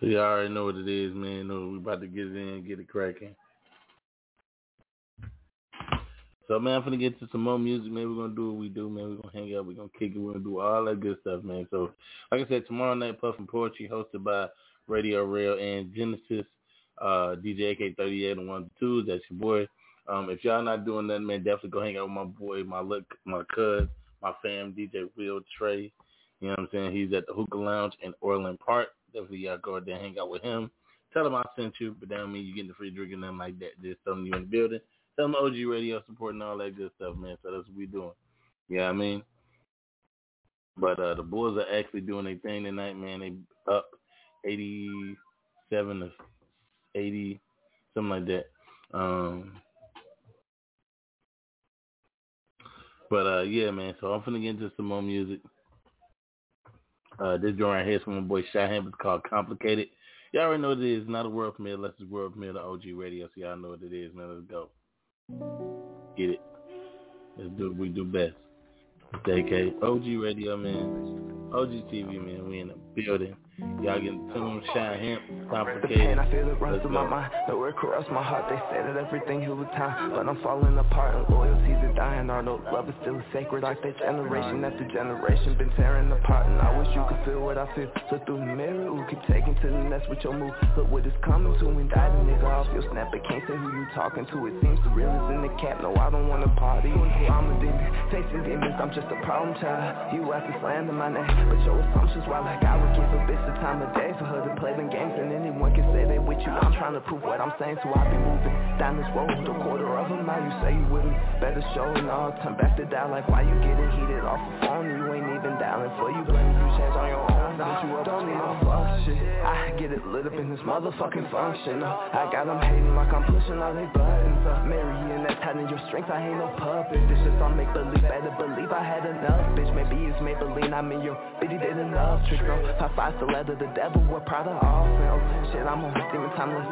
So 0.00 0.06
y'all 0.06 0.20
already 0.20 0.52
know 0.52 0.66
what 0.66 0.76
it 0.76 0.88
is, 0.88 1.14
man. 1.14 1.48
Know 1.48 1.68
we 1.68 1.78
about 1.78 2.02
to 2.02 2.06
get 2.06 2.26
it 2.26 2.36
in, 2.36 2.66
get 2.66 2.80
it 2.80 2.88
cracking. 2.88 3.34
So 6.48 6.60
man, 6.60 6.74
I'm 6.74 6.84
gonna 6.84 6.98
get 6.98 7.18
to 7.18 7.28
some 7.32 7.42
more 7.42 7.58
music, 7.58 7.90
man. 7.90 8.08
We're 8.08 8.22
gonna 8.22 8.36
do 8.36 8.50
what 8.50 8.60
we 8.60 8.68
do, 8.68 8.90
man. 8.90 9.08
We're 9.08 9.22
gonna 9.22 9.32
hang 9.32 9.56
out, 9.56 9.66
we're 9.66 9.72
gonna 9.72 9.88
kick 9.98 10.12
it, 10.14 10.18
we're 10.18 10.32
gonna 10.34 10.44
do 10.44 10.60
all 10.60 10.84
that 10.84 11.00
good 11.00 11.16
stuff, 11.22 11.42
man. 11.42 11.66
So 11.70 11.92
like 12.30 12.44
I 12.44 12.48
said, 12.48 12.66
tomorrow 12.66 12.94
night 12.94 13.20
Puffin 13.20 13.46
Poetry 13.46 13.88
hosted 13.90 14.22
by 14.22 14.48
Radio 14.86 15.24
Real 15.24 15.58
and 15.58 15.92
Genesis, 15.94 16.46
uh, 17.00 17.36
DJ 17.42 17.72
AK 17.72 17.96
thirty 17.96 18.26
eight 18.26 18.38
and 18.38 18.48
one 18.48 18.70
two. 18.78 19.02
That's 19.02 19.22
your 19.30 19.40
boy. 19.40 19.68
Um, 20.08 20.28
if 20.30 20.44
y'all 20.44 20.62
not 20.62 20.84
doing 20.84 21.06
that, 21.08 21.20
man, 21.20 21.38
definitely 21.38 21.70
go 21.70 21.82
hang 21.82 21.96
out 21.96 22.04
with 22.04 22.12
my 22.12 22.24
boy, 22.24 22.62
my 22.62 22.80
look 22.80 23.04
my 23.24 23.42
cuz, 23.52 23.88
my 24.22 24.32
fam, 24.42 24.72
DJ 24.72 25.08
Real 25.16 25.40
Trey. 25.56 25.90
You 26.40 26.48
know 26.48 26.50
what 26.50 26.60
I'm 26.60 26.68
saying? 26.70 26.92
He's 26.94 27.12
at 27.14 27.26
the 27.26 27.32
Hookah 27.32 27.56
Lounge 27.56 27.94
in 28.02 28.12
Orland 28.20 28.60
Park. 28.60 28.88
Definitely 29.12 29.38
y'all 29.38 29.58
go 29.58 29.76
out 29.76 29.86
there 29.86 29.94
and 29.94 30.04
hang 30.04 30.18
out 30.18 30.30
with 30.30 30.42
him. 30.42 30.70
Tell 31.12 31.26
him 31.26 31.34
I 31.34 31.42
sent 31.56 31.74
you, 31.80 31.96
but 31.98 32.08
that 32.08 32.16
don't 32.16 32.32
mean 32.32 32.44
you 32.44 32.54
getting 32.54 32.68
the 32.68 32.74
free 32.74 32.90
drink 32.90 33.12
and 33.12 33.22
nothing 33.22 33.38
like 33.38 33.58
that. 33.60 33.80
Just 33.82 34.00
tell 34.04 34.14
him 34.14 34.26
you 34.26 34.34
in 34.34 34.42
the 34.42 34.46
building. 34.48 34.80
Tell 35.16 35.26
him 35.26 35.34
OG 35.34 35.54
Radio 35.66 36.02
supporting 36.06 36.42
all 36.42 36.58
that 36.58 36.76
good 36.76 36.90
stuff, 36.96 37.16
man. 37.16 37.36
So 37.42 37.50
that's 37.50 37.68
what 37.68 37.76
we 37.76 37.86
doing. 37.86 38.12
Yeah, 38.68 38.76
you 38.76 38.78
know 38.78 38.88
I 38.88 38.92
mean. 38.92 39.22
But 40.76 41.00
uh, 41.00 41.14
the 41.14 41.22
Bulls 41.22 41.58
are 41.58 41.78
actually 41.78 42.02
doing 42.02 42.26
their 42.26 42.36
thing 42.36 42.64
tonight, 42.64 42.94
man. 42.94 43.20
They 43.20 43.72
up 43.72 43.86
eighty 44.44 45.16
seven 45.70 46.00
to 46.00 46.10
eighty, 46.94 47.40
something 47.94 48.10
like 48.10 48.26
that. 48.26 48.44
Um, 48.92 49.52
but 53.08 53.26
uh, 53.26 53.42
yeah, 53.42 53.70
man. 53.70 53.94
So 54.00 54.12
I'm 54.12 54.22
gonna 54.24 54.40
get 54.40 54.50
into 54.50 54.70
some 54.76 54.86
more 54.86 55.02
music. 55.02 55.40
Uh, 57.18 57.36
this 57.38 57.56
joint 57.56 57.62
right 57.62 57.86
here 57.86 57.96
is 57.96 58.02
from 58.02 58.14
my 58.16 58.20
boy 58.20 58.42
Shahan. 58.54 58.86
It's 58.86 58.96
called 59.00 59.22
Complicated. 59.28 59.88
Y'all 60.32 60.44
already 60.44 60.62
know 60.62 60.70
what 60.70 60.78
it 60.78 61.02
is. 61.02 61.08
Not 61.08 61.26
a 61.26 61.28
world 61.28 61.54
premiere 61.54 61.74
unless 61.74 61.92
it's 61.98 62.10
world 62.10 62.32
premiere 62.32 62.52
to 62.52 62.60
OG 62.60 62.82
Radio. 62.94 63.26
So 63.26 63.40
y'all 63.40 63.56
know 63.56 63.70
what 63.70 63.82
it 63.82 63.94
is, 63.94 64.14
man. 64.14 64.34
Let's 64.34 64.50
go. 64.50 64.68
Get 66.16 66.30
it. 66.30 66.40
Let's 67.38 67.50
do 67.56 67.70
what 67.70 67.78
we 67.78 67.88
do 67.88 68.04
best. 68.04 68.34
AK. 69.14 69.82
OG 69.82 70.04
Radio, 70.20 70.56
man. 70.56 71.50
OG 71.54 71.90
TV, 71.90 72.22
man. 72.22 72.48
We 72.48 72.60
in 72.60 72.68
the 72.68 72.74
building. 72.94 73.36
Y'all 73.58 73.96
getting 73.96 74.28
tuned, 74.36 74.60
shine 74.74 75.00
him, 75.00 75.48
complicated. 75.48 75.88
The 75.88 75.96
pain, 75.96 76.18
I 76.18 76.28
feel 76.30 76.44
it 76.44 76.60
run 76.60 76.76
through 76.80 76.92
my 76.92 77.08
mind. 77.08 77.32
The 77.48 77.56
word 77.56 77.76
corrupts 77.76 78.04
my 78.12 78.20
heart. 78.20 78.52
They 78.52 78.60
say 78.68 78.84
that 78.84 79.00
everything 79.00 79.40
heals 79.40 79.56
with 79.56 79.72
time, 79.72 80.12
but 80.12 80.28
I'm 80.28 80.36
falling 80.44 80.76
apart. 80.76 81.16
And 81.16 81.24
loyalties 81.32 81.80
are 81.80 81.94
dying. 81.96 82.28
Our 82.28 82.44
love 82.44 82.88
is 82.88 82.94
still 83.00 83.16
sacred. 83.32 83.64
Like 83.64 83.80
that 83.80 83.96
generation 83.96 84.60
after 84.60 84.84
generation 84.92 85.56
been 85.56 85.72
tearing 85.72 86.12
apart. 86.12 86.44
And 86.52 86.60
I 86.60 86.68
wish 86.76 86.92
you 86.92 87.00
could 87.08 87.24
feel 87.24 87.40
what 87.40 87.56
I 87.56 87.64
feel. 87.72 87.88
So 88.12 88.20
through 88.28 88.44
the 88.44 88.52
mirror, 88.52 88.92
we 88.92 89.00
keep 89.08 89.24
taking 89.24 89.56
to 89.56 89.66
the 89.72 89.88
nest 89.88 90.04
with 90.12 90.20
your 90.20 90.36
move. 90.36 90.52
Look 90.76 90.92
what 90.92 91.08
it's 91.08 91.16
coming 91.24 91.56
to 91.56 91.64
and 91.64 91.88
die 91.88 92.12
the 92.12 92.28
nigga 92.28 92.44
off 92.44 92.68
your 92.76 92.84
snap. 92.92 93.08
But 93.08 93.24
can't 93.24 93.40
say 93.48 93.56
who 93.56 93.72
you 93.72 93.88
talking 93.96 94.28
to. 94.36 94.36
It 94.52 94.60
seems 94.60 94.84
the 94.84 94.92
real 94.92 95.08
is 95.08 95.32
in 95.32 95.40
the 95.40 95.52
cap. 95.64 95.80
No, 95.80 95.96
I 95.96 96.12
don't 96.12 96.28
wanna 96.28 96.52
party. 96.60 96.92
I'm 96.92 97.48
a 97.48 97.54
demon, 97.56 97.88
chasing 98.12 98.44
demons. 98.44 98.76
I'm 98.76 98.92
just 98.92 99.08
a 99.08 99.16
problem 99.24 99.56
child. 99.64 100.12
You 100.12 100.28
have 100.36 100.44
to 100.44 100.52
slander 100.60 100.92
my 100.92 101.08
name, 101.08 101.24
but 101.48 101.64
your 101.64 101.80
assumptions 101.80 102.28
why 102.28 102.44
like 102.44 102.60
I 102.60 102.76
would 102.76 102.92
give 102.92 103.08
a 103.16 103.20
bitch 103.24 103.45
the 103.46 103.54
time 103.62 103.80
of 103.80 103.94
day 103.94 104.10
for 104.18 104.26
her 104.26 104.42
to 104.42 104.52
play 104.60 104.74
them 104.74 104.90
games. 104.90 105.14
And 105.16 105.32
anyone 105.32 105.72
can 105.72 105.86
say 105.94 106.04
they 106.04 106.18
with 106.18 106.42
you. 106.42 106.50
I'm 106.50 106.74
trying 106.74 106.98
to 106.98 107.02
prove 107.06 107.22
what 107.22 107.40
I'm 107.40 107.54
saying 107.58 107.78
so 107.80 107.88
I 107.94 108.02
be 108.10 108.18
moving. 108.18 108.54
Down 108.76 108.98
this 108.98 109.08
road 109.14 109.30
a 109.30 109.54
quarter 109.62 109.86
of 109.86 110.10
a 110.10 110.18
mile 110.22 110.42
you 110.42 110.52
say 110.60 110.74
you 110.74 110.86
with 110.90 111.06
me. 111.06 111.14
Better 111.40 111.62
show 111.72 111.86
and 111.94 112.10
all. 112.10 112.34
Turn 112.42 112.58
back 112.58 112.76
to 112.76 112.84
dial 112.84 113.10
like 113.10 113.26
why 113.30 113.46
you 113.46 113.54
getting 113.62 113.90
heated 113.96 114.26
off 114.26 114.42
the 114.42 114.66
phone? 114.66 114.90
You 114.90 115.14
ain't 115.14 115.30
even 115.30 115.54
dialing 115.62 115.94
for 115.96 116.10
you. 116.10 116.20
Blame 116.26 116.50
you 116.50 116.66
change 116.76 116.94
on 116.98 117.08
your 117.08 117.22
own 117.22 117.36
now 117.56 117.80
you 117.88 117.96
up 117.96 118.04
don't 118.04 118.28
need 118.28 118.34
no 118.34 118.52
fuck 118.60 118.60
shit 118.60 118.65
I 118.65 118.65
get 119.86 119.98
it 119.98 120.06
lit 120.06 120.26
up 120.26 120.34
in 120.34 120.50
this 120.50 120.58
motherfucking 120.66 121.30
function. 121.30 121.78
I 121.82 122.26
got 122.34 122.50
them 122.50 122.58
hating 122.58 122.94
like 122.98 123.12
I'm 123.14 123.22
pushing 123.22 123.62
all 123.62 123.70
they 123.70 123.86
buttons 123.94 124.42
up. 124.42 124.66
Mary 124.66 125.14
and 125.14 125.22
that's 125.22 125.38
having 125.38 125.68
your 125.70 125.78
strength 125.86 126.10
I 126.10 126.26
ain't 126.26 126.38
no 126.42 126.50
puppet. 126.58 126.98
This 127.06 127.22
just 127.22 127.38
all 127.38 127.54
make 127.54 127.70
believe 127.70 128.02
better 128.02 128.34
believe 128.34 128.72
I 128.74 128.82
had 128.82 129.06
enough 129.06 129.54
bitch. 129.54 129.70
Maybe 129.78 130.10
it's 130.10 130.18
Maybelline 130.18 130.74
I'm 130.74 130.90
in 130.90 131.06
your 131.06 131.14
bitty 131.38 131.58
did 131.58 131.78
enough 131.78 132.18
no. 132.26 132.56
Top 132.82 132.98
five 132.98 133.14
stiletto 133.22 133.54
the 133.54 133.70
devil, 133.78 134.02
we're 134.10 134.26
proud 134.26 134.50
of 134.50 134.58
all 134.58 134.90
films. 134.90 135.54
Shit, 135.54 135.62
I'm 135.62 135.86
on 135.86 135.94
demon 136.10 136.34
time, 136.34 136.50
let's 136.50 136.66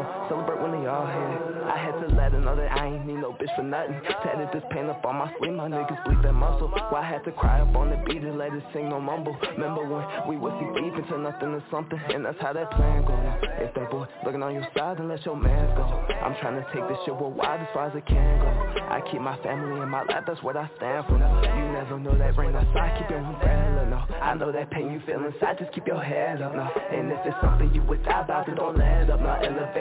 the. 0.00 0.28
Celebrate 0.28 0.60
when 0.62 0.72
they 0.72 0.86
all 0.86 1.06
here. 1.06 1.60
I 1.66 1.78
had 1.78 2.00
to 2.00 2.08
let 2.14 2.32
her 2.32 2.40
know 2.40 2.56
that 2.56 2.72
I 2.72 2.86
ain't 2.86 3.06
need 3.06 3.20
no 3.20 3.32
bitch 3.32 3.54
for 3.56 3.62
nothing. 3.62 4.00
Tatted 4.22 4.48
this 4.52 4.64
pain 4.70 4.88
up 4.88 5.04
on 5.04 5.16
my 5.16 5.32
sleeve, 5.38 5.52
my 5.52 5.68
niggas 5.68 6.04
bleed 6.04 6.22
that 6.22 6.32
muscle. 6.32 6.68
Why 6.90 7.02
I 7.02 7.08
had 7.08 7.24
to 7.24 7.32
cry 7.32 7.60
up 7.60 7.74
on 7.76 7.90
the 7.90 7.98
beat 8.06 8.22
and 8.22 8.38
let 8.38 8.52
it 8.52 8.62
sing 8.72 8.88
no 8.88 9.00
mumble. 9.00 9.36
Remember 9.52 9.84
when 9.84 10.02
we 10.28 10.36
was 10.36 10.52
see 10.58 10.68
deep 10.80 10.94
into 10.94 11.18
nothing 11.18 11.52
to 11.52 11.62
something 11.70 12.00
And 12.14 12.24
that's 12.24 12.40
how 12.40 12.52
that 12.52 12.70
plan 12.72 13.04
go. 13.04 13.14
If 13.60 13.74
that 13.74 13.90
boy 13.90 14.06
looking 14.24 14.42
on 14.42 14.54
your 14.54 14.66
side, 14.76 14.98
then 14.98 15.08
let 15.08 15.24
your 15.24 15.36
man 15.36 15.74
go. 15.76 15.84
I'm 15.84 16.34
trying 16.40 16.56
to 16.56 16.66
take 16.72 16.86
this 16.88 16.98
shit 17.04 17.14
worldwide 17.14 17.60
as 17.60 17.68
far 17.74 17.88
as 17.88 17.96
it 17.96 18.06
can 18.06 18.40
go. 18.40 18.50
I 18.90 19.00
keep 19.10 19.20
my 19.20 19.36
family 19.42 19.80
in 19.80 19.88
my 19.88 20.02
life, 20.02 20.24
that's 20.26 20.42
what 20.42 20.56
I 20.56 20.68
stand 20.76 21.06
for. 21.06 21.18
Now. 21.18 21.40
You 21.42 21.72
never 21.72 21.98
know 21.98 22.16
that 22.16 22.36
rain 22.36 22.54
outside, 22.54 22.98
keep 22.98 23.10
it 23.10 23.20
umbrella, 23.20 23.86
no 23.86 24.00
I 24.20 24.34
know 24.34 24.52
that 24.52 24.70
pain 24.70 24.90
you 24.92 25.00
feel 25.06 25.24
inside, 25.24 25.58
just 25.58 25.72
keep 25.72 25.86
your 25.86 26.02
head 26.02 26.42
up. 26.42 26.54
Now 26.54 26.70
And 26.90 27.12
if 27.12 27.18
it's 27.24 27.36
something 27.42 27.72
you 27.74 27.82
without 27.82 28.24
about, 28.24 28.46
then 28.46 28.56
don't 28.56 28.76
let 28.76 29.10
up. 29.10 29.20
Now 29.20 29.40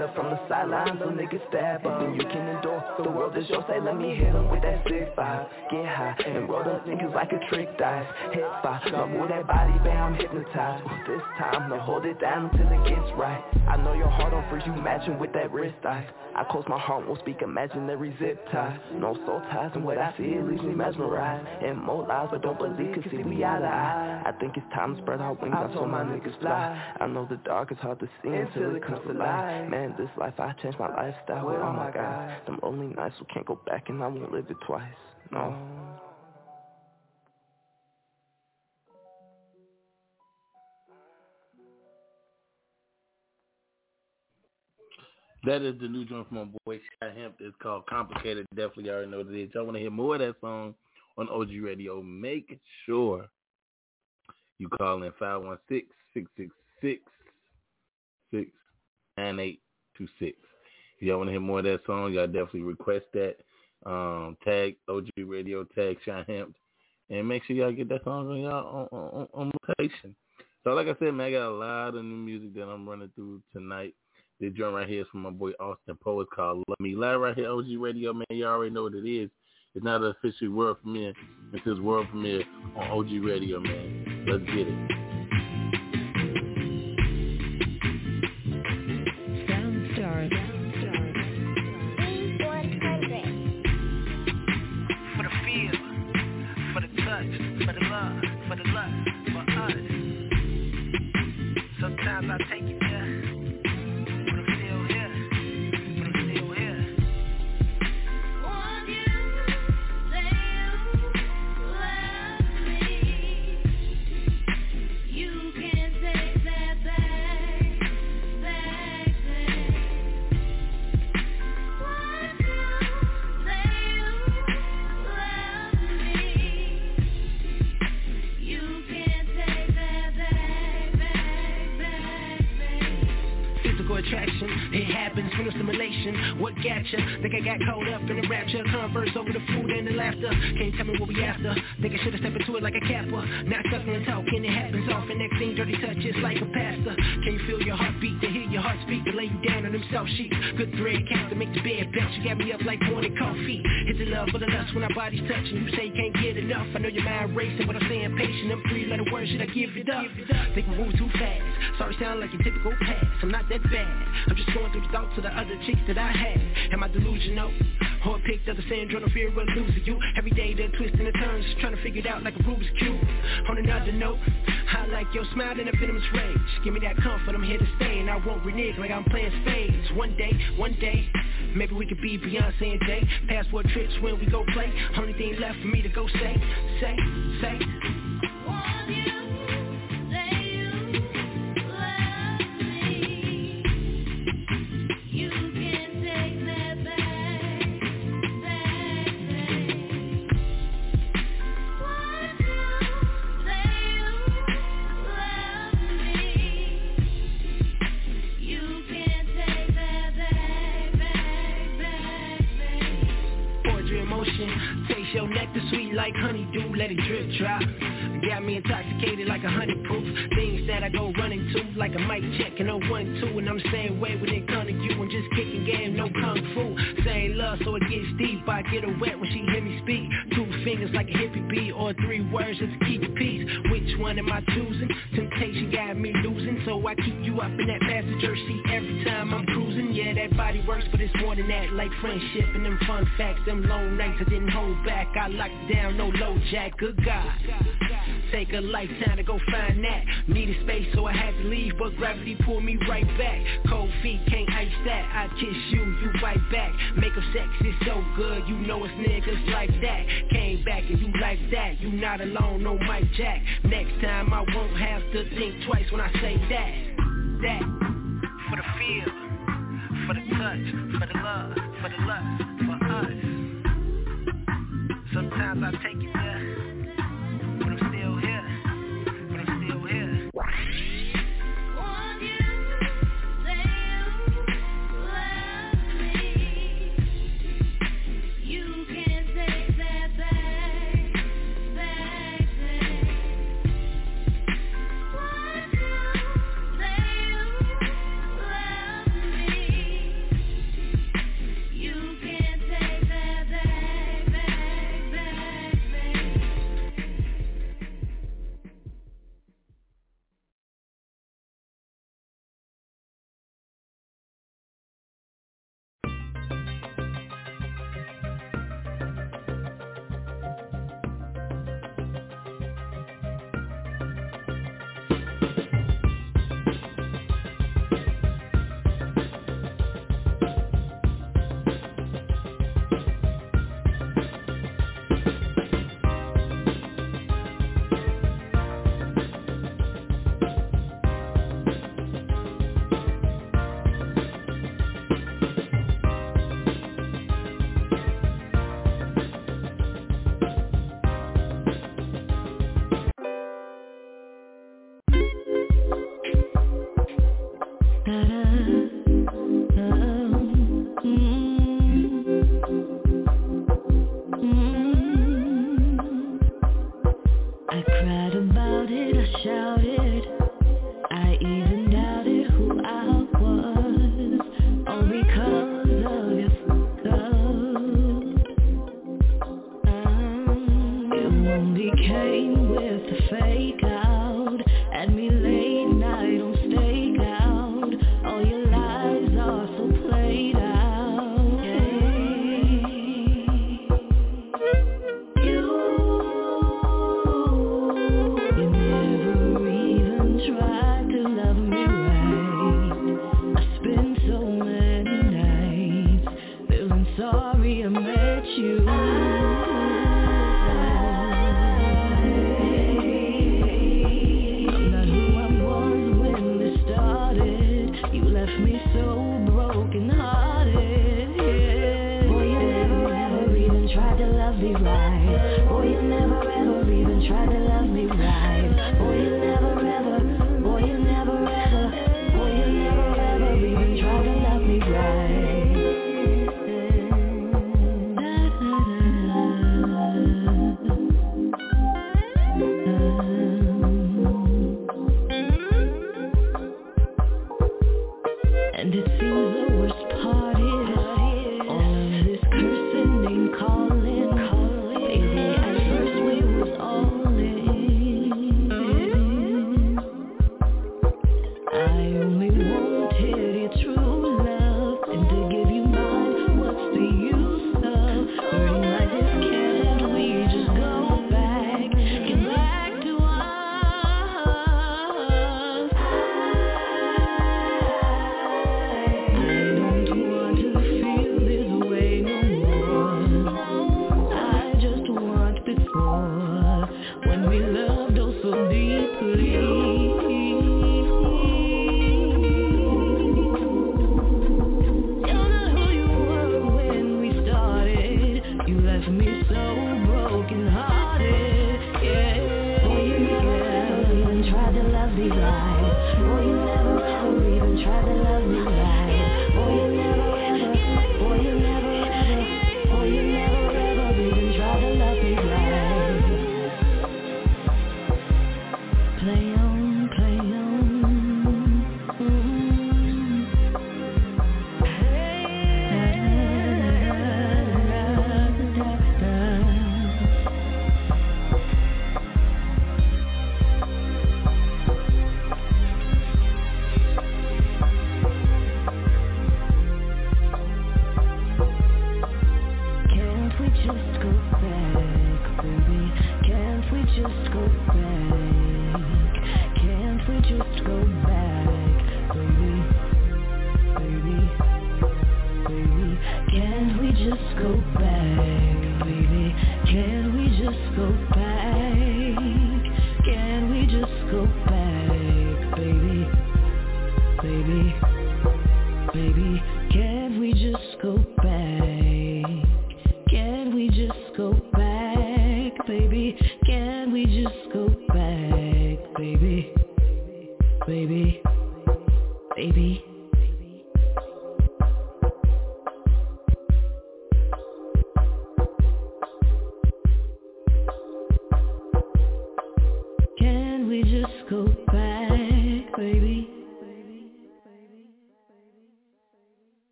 elevator 0.00 0.14
from 0.14 0.30
the 0.30 0.48
sidelines, 0.48 0.98
so 0.98 1.06
niggas 1.06 1.48
step 1.48 1.84
up. 1.84 2.02
And 2.02 2.16
you 2.16 2.26
can 2.26 2.48
endure, 2.48 2.82
the 3.02 3.10
world 3.10 3.36
is 3.36 3.48
yours, 3.48 3.64
say 3.68 3.80
let 3.80 3.96
me 3.96 4.14
hit 4.14 4.32
them 4.32 4.50
with 4.50 4.62
that 4.62 4.82
six 4.84 5.10
five. 5.16 5.46
Get 5.70 5.86
high, 5.86 6.16
and 6.26 6.48
roll 6.48 6.64
them 6.64 6.80
niggas 6.86 7.14
like 7.14 7.32
a 7.32 7.40
trick 7.48 7.76
dice. 7.78 8.06
Hit 8.32 8.44
five, 8.62 8.80
now 8.92 9.06
move 9.06 9.28
that 9.28 9.46
body, 9.46 9.72
bam, 9.84 10.14
I'm 10.14 10.14
hypnotized. 10.14 10.84
This 11.06 11.22
time, 11.38 11.70
now 11.70 11.80
hold 11.80 12.04
it 12.04 12.20
down 12.20 12.50
until 12.50 12.68
it 12.68 12.88
gets 12.88 13.10
right. 13.16 13.42
I 13.68 13.76
know 13.76 13.92
your 13.92 14.10
heart 14.10 14.32
on 14.32 14.48
first, 14.50 14.66
you 14.66 14.72
matching 14.72 15.18
with 15.18 15.32
that 15.32 15.52
wrist 15.52 15.76
ice 15.84 16.06
I 16.40 16.44
close 16.44 16.64
my 16.68 16.78
heart, 16.78 17.06
won't 17.06 17.20
speak 17.20 17.42
imaginary 17.42 18.16
zip 18.18 18.40
ties. 18.50 18.80
No 18.94 19.12
soul 19.26 19.42
ties, 19.52 19.72
and 19.74 19.84
what 19.84 19.98
I 19.98 20.14
see, 20.16 20.24
it 20.24 20.48
leaves 20.48 20.62
me 20.62 20.72
mesmerized. 20.72 21.46
And 21.62 21.76
more 21.76 22.06
lies, 22.06 22.28
but 22.30 22.40
don't 22.40 22.56
believe, 22.56 22.94
cause 22.94 23.04
see 23.10 23.18
we 23.18 23.44
eye 23.44 23.58
to 23.58 23.66
eye. 23.66 24.22
I 24.24 24.32
think 24.40 24.56
it's 24.56 24.64
time 24.72 24.96
to 24.96 25.02
spread 25.02 25.20
our 25.20 25.34
wings 25.34 25.54
out 25.54 25.70
so 25.74 25.84
my 25.84 26.02
niggas 26.02 26.40
fly. 26.40 26.94
I 26.98 27.06
know 27.08 27.26
the 27.28 27.36
dark 27.44 27.72
is 27.72 27.78
hard 27.78 28.00
to 28.00 28.08
see 28.22 28.30
until 28.30 28.74
it 28.74 28.82
comes 28.82 29.00
to 29.06 29.12
light 29.12 29.68
Man, 29.68 29.94
this 29.98 30.08
life, 30.16 30.32
I 30.38 30.52
changed 30.62 30.78
my 30.78 30.88
lifestyle 30.88 31.46
with 31.46 31.60
all 31.60 31.74
my 31.74 31.90
guys. 31.90 32.40
Them 32.46 32.58
only 32.62 32.86
nights 32.86 33.16
we 33.20 33.26
can't 33.26 33.44
go 33.44 33.60
back 33.66 33.90
and 33.90 34.02
I 34.02 34.06
won't 34.06 34.32
live 34.32 34.46
it 34.48 34.56
twice, 34.66 34.96
no 35.30 35.89
That 45.44 45.62
is 45.62 45.80
the 45.80 45.88
new 45.88 46.04
joint 46.04 46.28
from 46.28 46.36
my 46.36 46.44
boy 46.66 46.80
Shy 47.02 47.10
Hemp. 47.18 47.36
It's 47.40 47.56
called 47.62 47.86
Complicated. 47.86 48.46
Definitely 48.54 48.84
you 48.84 48.92
already 48.92 49.10
know 49.10 49.18
what 49.18 49.28
it 49.28 49.42
is. 49.42 49.50
Y'all 49.54 49.64
want 49.64 49.76
to 49.76 49.80
hear 49.80 49.90
more 49.90 50.16
of 50.16 50.20
that 50.20 50.34
song 50.40 50.74
on 51.16 51.28
OG 51.28 51.50
Radio, 51.62 52.02
make 52.02 52.58
sure 52.86 53.26
you 54.58 54.68
call 54.68 55.02
in 55.02 55.12
516-666-6826. 55.12 57.00
If 59.98 61.06
y'all 61.06 61.18
want 61.18 61.28
to 61.28 61.32
hear 61.32 61.40
more 61.40 61.58
of 61.60 61.64
that 61.64 61.80
song, 61.86 62.12
y'all 62.12 62.26
definitely 62.26 62.62
request 62.62 63.06
that. 63.14 63.36
Um, 63.86 64.36
tag 64.44 64.76
OG 64.88 65.08
Radio, 65.16 65.64
tag 65.64 65.96
Shy 66.04 66.22
Hemp, 66.28 66.54
and 67.08 67.26
make 67.26 67.44
sure 67.44 67.56
y'all 67.56 67.72
get 67.72 67.88
that 67.88 68.04
song 68.04 68.30
on 68.30 68.40
y'all 68.40 68.88
on, 68.92 68.98
on, 68.98 69.28
on 69.32 69.50
location. 69.68 70.14
So 70.64 70.74
like 70.74 70.86
I 70.86 70.94
said, 70.98 71.14
man, 71.14 71.28
I 71.28 71.30
got 71.32 71.48
a 71.48 71.56
lot 71.56 71.94
of 71.94 72.04
new 72.04 72.16
music 72.16 72.54
that 72.54 72.68
I'm 72.68 72.86
running 72.86 73.10
through 73.14 73.42
tonight. 73.54 73.94
This 74.40 74.54
joint 74.54 74.74
right 74.74 74.88
here 74.88 75.02
is 75.02 75.06
from 75.12 75.20
my 75.20 75.30
boy 75.30 75.50
Austin 75.60 75.98
Poe. 76.02 76.18
It's 76.22 76.30
called 76.34 76.64
Love 76.66 76.80
Me. 76.80 76.94
Live 76.96 77.20
right 77.20 77.36
here, 77.36 77.50
OG 77.50 77.66
Radio, 77.78 78.14
man. 78.14 78.24
You 78.30 78.46
already 78.46 78.72
know 78.72 78.84
what 78.84 78.94
it 78.94 79.06
is. 79.06 79.28
It's 79.74 79.84
not 79.84 80.00
an 80.00 80.14
official 80.16 80.50
world 80.50 80.78
premiere. 80.82 81.12
It's 81.52 81.62
his 81.66 81.78
world 81.78 82.08
premiere 82.08 82.44
on 82.74 82.90
OG 82.90 83.22
Radio, 83.22 83.60
man. 83.60 84.24
Let's 84.26 84.42
get 84.46 84.66
it. 84.66 85.19
Tell 140.76 140.86
me 140.86 140.98
what 140.98 141.08
we 141.08 141.22
after. 141.22 141.54
Think 141.80 141.94
I 141.94 142.04
should've 142.04 142.20
stepped 142.20 142.36
into 142.36 142.56
it 142.56 142.62
like 142.62 142.74
a 142.74 142.84
capper. 142.86 143.22
Not 143.44 143.64
sucking 143.70 143.94
and 143.94 144.06
talking, 144.06 144.44
it 144.44 144.52
happens 144.52 144.88
often. 144.92 145.18
Next 145.18 145.38
thing, 145.38 145.54
dirty 145.54 145.76
touches 145.80 146.16
like 146.22 146.40
a 146.40 146.46
pastor. 146.46 146.94
Can 146.94 147.32
you 147.34 147.42
feel 147.46 147.60
your 147.62 147.76
heartbeat? 147.76 148.20
To 148.20 148.28
hear 148.28 148.46
your 148.48 148.62
heart 148.62 148.78
speak, 148.86 149.04
to 149.04 149.12
lay 149.12 149.30
you 149.30 149.40
down 149.42 149.66
on 149.66 149.72
them 149.72 149.84
soft 149.92 150.10
sheets. 150.16 150.34
Good 150.56 150.72
thread 150.78 151.06
cast 151.08 151.30
to 151.30 151.36
make 151.36 151.52
the 151.54 151.60
bed 151.60 151.92
bounce. 151.96 152.14
You 152.16 152.24
got 152.24 152.38
me 152.38 152.52
up 152.52 152.62
like 152.64 152.80
morning 152.82 153.14
coffee. 153.16 153.62
Hit 153.86 153.98
the 153.98 154.06
love 154.06 154.28
for 154.30 154.38
the 154.38 154.46
lust 154.46 154.74
when 154.74 154.84
our 154.84 154.94
bodies 154.94 155.22
touching. 155.28 155.64
You 155.64 155.70
say 155.76 155.86
you 155.88 155.96
can't 155.96 156.14
get 156.14 156.36
enough. 156.36 156.66
I 156.74 156.78
know 156.78 156.88
your 156.88 157.04
mind 157.04 157.36
racing, 157.36 157.66
but 157.66 157.76
I'm 157.76 157.86
staying 157.86 158.16
patient. 158.16 158.52
I'm 158.52 158.62
three 158.68 158.86
letter 158.86 159.04
words, 159.12 159.30
should 159.30 159.42
I 159.42 159.46
give 159.46 159.76
it 159.76 159.88
up? 159.90 160.06
Think 160.54 160.66
we 160.68 160.76
move 160.76 160.96
too 160.96 161.10
fast. 161.18 161.44
Sorry, 161.78 161.96
sound 162.00 162.20
like 162.20 162.32
your 162.32 162.42
typical 162.42 162.72
past. 162.80 163.06
I'm 163.22 163.30
not 163.30 163.48
that 163.48 163.62
bad. 163.70 163.94
I'm 164.28 164.36
just 164.36 164.52
going 164.54 164.70
through 164.72 164.82
the 164.82 164.92
thoughts 164.92 165.16
of 165.16 165.22
the 165.24 165.32
other 165.32 165.56
chicks 165.66 165.80
that 165.88 165.98
I 165.98 166.12
had. 166.12 166.40
Am 166.72 166.82
I 166.82 166.88
delusional? 166.88 167.52
Or 168.06 168.18
picked 168.20 168.48
up 168.48 168.56
the 168.56 168.64
syndrome 168.68 169.04
of 169.04 169.12
fear 169.12 169.28
of 169.28 169.34
losing 169.36 169.84
you. 169.84 169.98
Every 170.16 170.30
day 170.30 170.54
the 170.54 170.68
twists 170.76 170.96
and 170.98 171.06
the 171.06 171.12
turns 171.12 171.44
trying 171.60 171.76
to 171.76 171.82
figure 171.82 172.00
it 172.00 172.06
out 172.06 172.22
like 172.22 172.34
a 172.34 172.42
Rubik's 172.42 172.70
Cube. 172.78 173.00
On 173.48 173.58
another 173.58 173.92
note 173.92 174.18
I 174.72 174.86
like 174.86 175.06
your 175.12 175.24
smile 175.32 175.58
and 175.58 175.68
a 175.68 175.72
venomous 175.78 176.04
rage. 176.14 176.38
Give 176.64 176.72
me 176.72 176.80
that 176.80 176.96
comfort, 177.02 177.34
I'm 177.34 177.42
here 177.42 177.58
to 177.58 177.68
stay 177.76 178.00
And 178.00 178.10
I 178.10 178.16
won't 178.16 178.44
renege 178.44 178.78
like 178.78 178.90
I'm 178.90 179.04
playing 179.04 179.32
spades. 179.42 179.92
One 179.94 180.16
day, 180.16 180.32
one 180.56 180.76
day 180.80 181.08
Maybe 181.54 181.74
we 181.74 181.86
could 181.86 182.00
be 182.00 182.18
Beyonce 182.18 182.62
and 182.62 182.80
Jay. 182.86 183.08
Passport 183.28 183.66
trips 183.68 183.92
when 184.00 184.18
we 184.18 184.26
go 184.26 184.44
play 184.52 184.72
Only 184.96 185.12
thing 185.12 185.36
left 185.40 185.60
for 185.60 185.68
me 185.68 185.82
to 185.82 185.88
go 185.88 186.06
say 186.08 186.36
Say, 186.80 186.96
say. 187.40 187.58
Poetry 188.46 189.04
in 189.06 189.19
your 215.12 215.28
nectar 215.28 215.60
sweet 215.70 215.94
like 215.94 216.14
honeydew 216.14 216.74
Let 216.76 216.90
it 216.90 216.98
drip 217.06 217.30
drop. 217.38 217.62
Got 218.26 218.44
me 218.44 218.56
intoxicated 218.56 219.28
like 219.28 219.42
a 219.44 219.50
honey 219.50 219.76
proof 219.86 220.04
Things 220.34 220.66
that 220.68 220.84
I 220.84 220.88
go 220.88 221.12
running 221.18 221.48
to 221.52 221.78
Like 221.78 221.94
a 221.94 221.98
mic 221.98 222.22
check 222.38 222.58
and 222.60 222.68
a 222.68 222.78
one 222.78 223.18
two 223.20 223.38
And 223.38 223.48
I'm 223.48 223.60
same 223.72 224.00
way 224.00 224.16
when 224.16 224.30
it 224.30 224.46
come 224.48 224.66
to 224.66 224.72
you. 224.72 224.92
I'm 225.00 225.10
just 225.10 225.30
kicking 225.34 225.64
game, 225.64 225.96
no 225.96 226.08
kung 226.08 226.40
fu. 226.54 227.04
Same 227.04 227.36
love 227.36 227.58
so 227.64 227.74
it 227.76 227.82
gets 227.88 228.10
deep. 228.18 228.48
I 228.48 228.62
get 228.62 228.84
her 228.84 228.96
wet 229.00 229.18
when 229.18 229.30
she 229.32 229.40
hear 229.50 229.62
me 229.62 229.80
speak. 229.82 230.08
Two 230.34 230.46
fingers 230.64 230.90
like 230.94 231.08
a 231.08 231.12
hippie 231.12 231.48
beat 231.48 231.72
Or 231.72 231.94
three 231.94 232.20
words 232.30 232.58
just 232.58 232.72
keep 232.86 233.00
Which 233.00 233.19
one 234.00 234.18
am 234.18 234.32
I 234.32 234.40
choosing? 234.40 234.88
Temptation 235.14 235.70
got 235.70 235.96
me 235.96 236.12
losing. 236.24 236.62
So 236.64 236.86
I 236.86 236.94
keep 236.94 237.20
you 237.22 237.40
up 237.40 237.50
in 237.50 237.66
that 237.66 237.80
passenger 237.82 238.34
seat 238.34 238.62
Every 238.72 239.04
time 239.04 239.34
I'm 239.34 239.46
cruising. 239.46 239.92
Yeah, 239.92 240.14
that 240.14 240.36
body 240.36 240.64
works 240.66 240.84
but 240.90 241.00
it's 241.00 241.14
more 241.20 241.36
than 241.36 241.48
that 241.48 241.72
Like 241.72 241.90
friendship 242.00 242.46
and 242.54 242.64
them 242.64 242.78
fun 242.86 243.06
facts. 243.16 243.40
Them 243.46 243.62
long 243.68 243.96
nights 243.96 244.18
I 244.20 244.24
didn't 244.24 244.48
hold 244.50 244.84
back. 244.84 245.08
I 245.20 245.28
locked 245.28 245.72
down, 245.72 245.96
no 245.96 246.08
low 246.08 246.38
jack. 246.50 246.76
Good 246.78 247.04
God 247.04 247.99
Take 248.32 248.52
a 248.52 248.60
lifetime 248.60 249.16
to 249.16 249.22
go 249.24 249.38
find 249.50 249.82
that. 249.82 250.04
Needed 250.28 250.62
space 250.62 250.86
so 250.94 251.06
I 251.06 251.12
had 251.12 251.32
to 251.34 251.48
leave 251.48 251.72
But 251.78 251.96
gravity 251.96 252.36
pulled 252.44 252.64
me 252.64 252.78
right 252.88 253.06
back. 253.18 253.44
Cold 253.68 253.90
feet 254.02 254.20
can't 254.28 254.48
ice 254.50 254.68
that. 254.86 255.04
I 255.12 255.28
kiss 255.34 255.56
you, 255.70 255.80
you 255.80 256.10
bite 256.20 256.38
back. 256.52 256.72
Make 256.96 257.12
up 257.12 257.24
sex 257.34 257.48
is 257.60 257.74
so 257.86 258.04
good 258.16 258.46
You 258.46 258.56
know 258.58 258.84
it's 258.84 258.94
niggas 258.94 259.52
like 259.52 259.70
that. 259.80 260.06
Came 260.30 260.64
back 260.64 260.84
and 260.88 261.00
you 261.00 261.12
like 261.20 261.38
that 261.50 261.80
You 261.80 261.90
not 261.92 262.20
alone, 262.20 262.62
no 262.62 262.78
Mike 262.78 263.10
Jack. 263.16 263.42
Next 263.64 264.00
time 264.00 264.32
I 264.32 264.40
won't 264.54 264.76
have 264.76 265.02
to 265.12 265.28
think 265.30 265.64
twice 265.66 265.90
when 265.90 266.00
I 266.00 266.12
say 266.20 266.36
that. 266.50 266.74
That. 267.42 267.62
For 268.48 268.56
the 268.56 268.64
feel 268.78 269.10
For 270.06 270.14
the 270.14 270.22
touch 270.38 270.66
For 270.98 271.06
the 271.06 271.18
love 271.18 271.54
For 271.82 271.88
the 271.88 271.98
lust 272.06 272.42
For 272.66 272.76
us. 272.86 273.30
Sometimes 275.12 275.62
I 275.64 275.70
take 275.82 276.02
it 276.02 276.12
there 276.14 276.49
Right. 280.40 280.99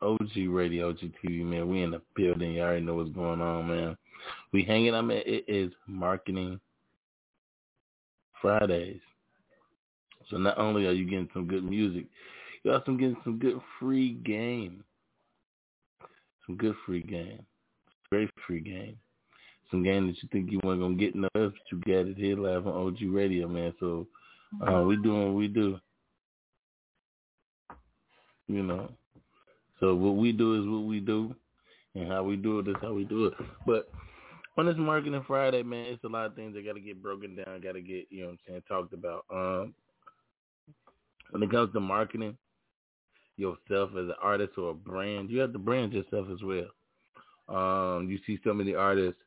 OG 0.00 0.30
Radio, 0.48 0.88
OG 0.88 0.98
TV, 1.22 1.44
man. 1.44 1.68
We 1.68 1.82
in 1.82 1.90
the 1.90 2.00
building. 2.16 2.52
You 2.52 2.62
already 2.62 2.84
know 2.84 2.94
what's 2.94 3.10
going 3.10 3.40
on, 3.40 3.68
man. 3.68 3.96
We 4.52 4.62
hanging 4.62 4.94
out, 4.94 5.04
man. 5.04 5.22
It 5.26 5.44
is 5.46 5.70
Marketing 5.86 6.58
Fridays. 8.40 9.00
So 10.30 10.38
not 10.38 10.56
only 10.56 10.86
are 10.86 10.92
you 10.92 11.04
getting 11.04 11.28
some 11.34 11.46
good 11.46 11.64
music, 11.64 12.06
you're 12.62 12.74
also 12.74 12.92
getting 12.92 13.16
some 13.24 13.38
good 13.38 13.60
free 13.78 14.14
game. 14.24 14.82
Some 16.46 16.56
good 16.56 16.76
free 16.86 17.02
game. 17.02 17.44
Great 18.10 18.30
free 18.46 18.60
game. 18.60 18.96
Some 19.70 19.82
game 19.82 20.06
that 20.06 20.16
you 20.22 20.28
think 20.32 20.50
you 20.50 20.60
weren't 20.64 20.80
gonna 20.80 20.94
get 20.94 21.14
no 21.14 21.28
else, 21.34 21.52
but 21.52 21.72
you 21.72 21.80
got 21.80 22.08
it 22.08 22.16
here 22.16 22.38
live 22.38 22.66
on 22.66 22.86
OG 22.86 22.98
Radio, 23.02 23.48
man. 23.48 23.74
So 23.80 24.06
uh, 24.66 24.82
we 24.82 24.96
doing 24.96 25.26
what 25.26 25.34
we 25.34 25.48
do. 25.48 25.78
You 28.48 28.62
know. 28.62 28.90
So 29.80 29.94
what 29.94 30.16
we 30.16 30.32
do 30.32 30.60
is 30.60 30.68
what 30.68 30.86
we 30.88 31.00
do, 31.00 31.34
and 31.94 32.10
how 32.10 32.22
we 32.22 32.36
do 32.36 32.58
it 32.60 32.68
is 32.68 32.76
how 32.80 32.92
we 32.92 33.04
do 33.04 33.26
it. 33.26 33.34
But 33.66 33.90
on 34.56 34.66
this 34.66 34.76
Marketing 34.78 35.24
Friday, 35.26 35.62
man, 35.62 35.86
it's 35.86 36.04
a 36.04 36.08
lot 36.08 36.26
of 36.26 36.34
things 36.34 36.54
that 36.54 36.64
got 36.64 36.74
to 36.74 36.80
get 36.80 37.02
broken 37.02 37.34
down, 37.34 37.60
got 37.60 37.72
to 37.72 37.80
get 37.80 38.06
you 38.10 38.20
know 38.20 38.26
what 38.26 38.32
I'm 38.32 38.38
saying 38.46 38.62
talked 38.68 38.92
about. 38.92 39.24
Um, 39.32 39.74
when 41.30 41.42
it 41.42 41.50
comes 41.50 41.72
to 41.72 41.80
marketing 41.80 42.36
yourself 43.36 43.90
as 43.92 44.06
an 44.06 44.14
artist 44.22 44.52
or 44.56 44.70
a 44.70 44.74
brand, 44.74 45.30
you 45.30 45.40
have 45.40 45.52
to 45.52 45.58
brand 45.58 45.92
yourself 45.92 46.28
as 46.32 46.38
well. 46.42 46.68
Um, 47.48 48.08
you 48.08 48.18
see 48.26 48.38
so 48.44 48.54
many 48.54 48.74
artists, 48.74 49.20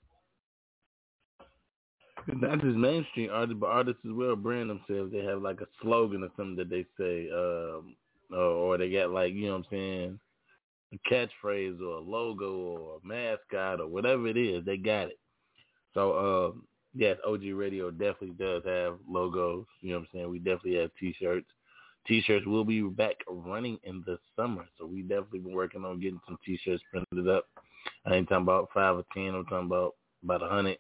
not 2.28 2.62
just 2.62 2.78
mainstream 2.78 3.30
artists, 3.32 3.60
but 3.60 3.68
artists 3.68 4.02
as 4.06 4.14
well 4.14 4.36
brand 4.36 4.70
themselves. 4.70 5.12
They 5.12 5.24
have 5.26 5.42
like 5.42 5.62
a 5.62 5.68
slogan 5.82 6.24
or 6.24 6.30
something 6.38 6.56
that 6.56 6.70
they 6.70 6.86
say, 6.98 7.30
um, 7.32 7.96
or, 8.32 8.40
or 8.40 8.78
they 8.78 8.92
got 8.92 9.12
like 9.12 9.34
you 9.34 9.48
know 9.48 9.54
what 9.54 9.58
I'm 9.58 9.66
saying 9.72 10.20
a 10.94 11.10
catchphrase 11.10 11.82
or 11.82 11.98
a 11.98 12.00
logo 12.00 12.56
or 12.56 13.00
a 13.04 13.08
mascot 13.08 13.82
or 13.82 13.88
whatever 13.88 14.28
it 14.28 14.38
is, 14.38 14.64
they 14.64 14.78
got 14.78 15.10
it. 15.10 15.20
So 15.94 16.54
um, 16.54 16.64
yes, 16.96 17.18
OG 17.26 17.44
Radio 17.54 17.92
definitely 17.92 18.36
does 18.40 18.64
have 18.66 18.98
logos. 19.08 19.66
You 19.82 19.92
know 19.92 20.00
what 20.00 20.02
I'm 20.02 20.08
saying? 20.14 20.30
We 20.30 20.40
definitely 20.40 20.76
have 20.76 20.92
T-shirts, 21.00 21.48
T-shirts 22.08 22.46
will 22.46 22.64
be 22.64 22.82
back 22.82 23.16
running 23.28 23.78
in 23.84 24.02
the 24.06 24.18
summer, 24.36 24.66
so 24.78 24.86
we 24.86 25.02
definitely 25.02 25.40
been 25.40 25.54
working 25.54 25.84
on 25.84 26.00
getting 26.00 26.22
some 26.26 26.38
T-shirts 26.46 26.84
printed 26.90 27.28
up. 27.28 27.46
I 28.06 28.16
ain't 28.16 28.30
talking 28.30 28.44
about 28.44 28.70
five 28.74 28.96
or 28.96 29.04
ten. 29.14 29.36
I'm 29.36 29.46
talking 29.46 29.68
about 29.68 29.96
about 30.24 30.44
a 30.44 30.48
hundred. 30.48 30.78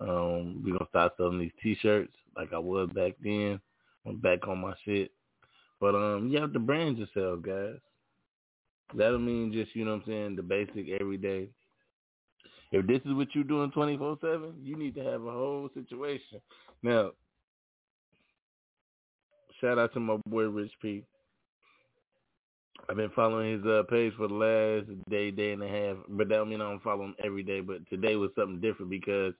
Um, 0.00 0.62
we're 0.64 0.78
gonna 0.78 0.88
start 0.88 1.12
selling 1.16 1.40
these 1.40 1.52
T-shirts 1.62 2.12
like 2.36 2.52
I 2.52 2.58
was 2.58 2.88
back 2.94 3.14
then. 3.22 3.60
I'm 4.06 4.16
back 4.16 4.46
on 4.46 4.58
my 4.58 4.74
shit, 4.84 5.10
but 5.80 5.94
um, 5.94 6.28
you 6.30 6.40
have 6.40 6.52
to 6.52 6.58
brand 6.58 6.98
yourself, 6.98 7.42
guys. 7.42 7.76
That'll 8.94 9.18
mean 9.18 9.52
just 9.52 9.74
you 9.74 9.84
know 9.84 9.92
what 9.92 10.02
I'm 10.02 10.06
saying 10.06 10.36
the 10.36 10.42
basic 10.42 10.88
everyday. 11.00 11.48
If 12.72 12.86
this 12.86 13.00
is 13.04 13.12
what 13.14 13.28
you're 13.34 13.44
doing 13.44 13.70
24/7, 13.72 14.54
you 14.62 14.76
need 14.76 14.94
to 14.96 15.04
have 15.04 15.22
a 15.22 15.30
whole 15.30 15.68
situation. 15.74 16.40
Now, 16.82 17.10
shout 19.60 19.78
out 19.78 19.92
to 19.94 20.00
my 20.00 20.18
boy 20.26 20.44
Rich 20.44 20.72
P. 20.80 21.04
I've 22.88 22.96
been 22.96 23.10
following 23.10 23.52
his 23.52 23.66
uh, 23.66 23.82
page 23.88 24.12
for 24.16 24.26
the 24.26 24.34
last 24.34 24.88
day, 25.08 25.30
day 25.30 25.52
and 25.52 25.62
a 25.62 25.68
half, 25.68 25.96
but 26.08 26.28
that 26.28 26.36
don't 26.36 26.48
mean 26.48 26.60
I 26.60 26.70
don't 26.70 26.82
follow 26.82 27.04
him 27.04 27.14
every 27.22 27.42
day. 27.42 27.60
But 27.60 27.88
today 27.88 28.16
was 28.16 28.30
something 28.36 28.60
different 28.60 28.90
because 28.90 29.34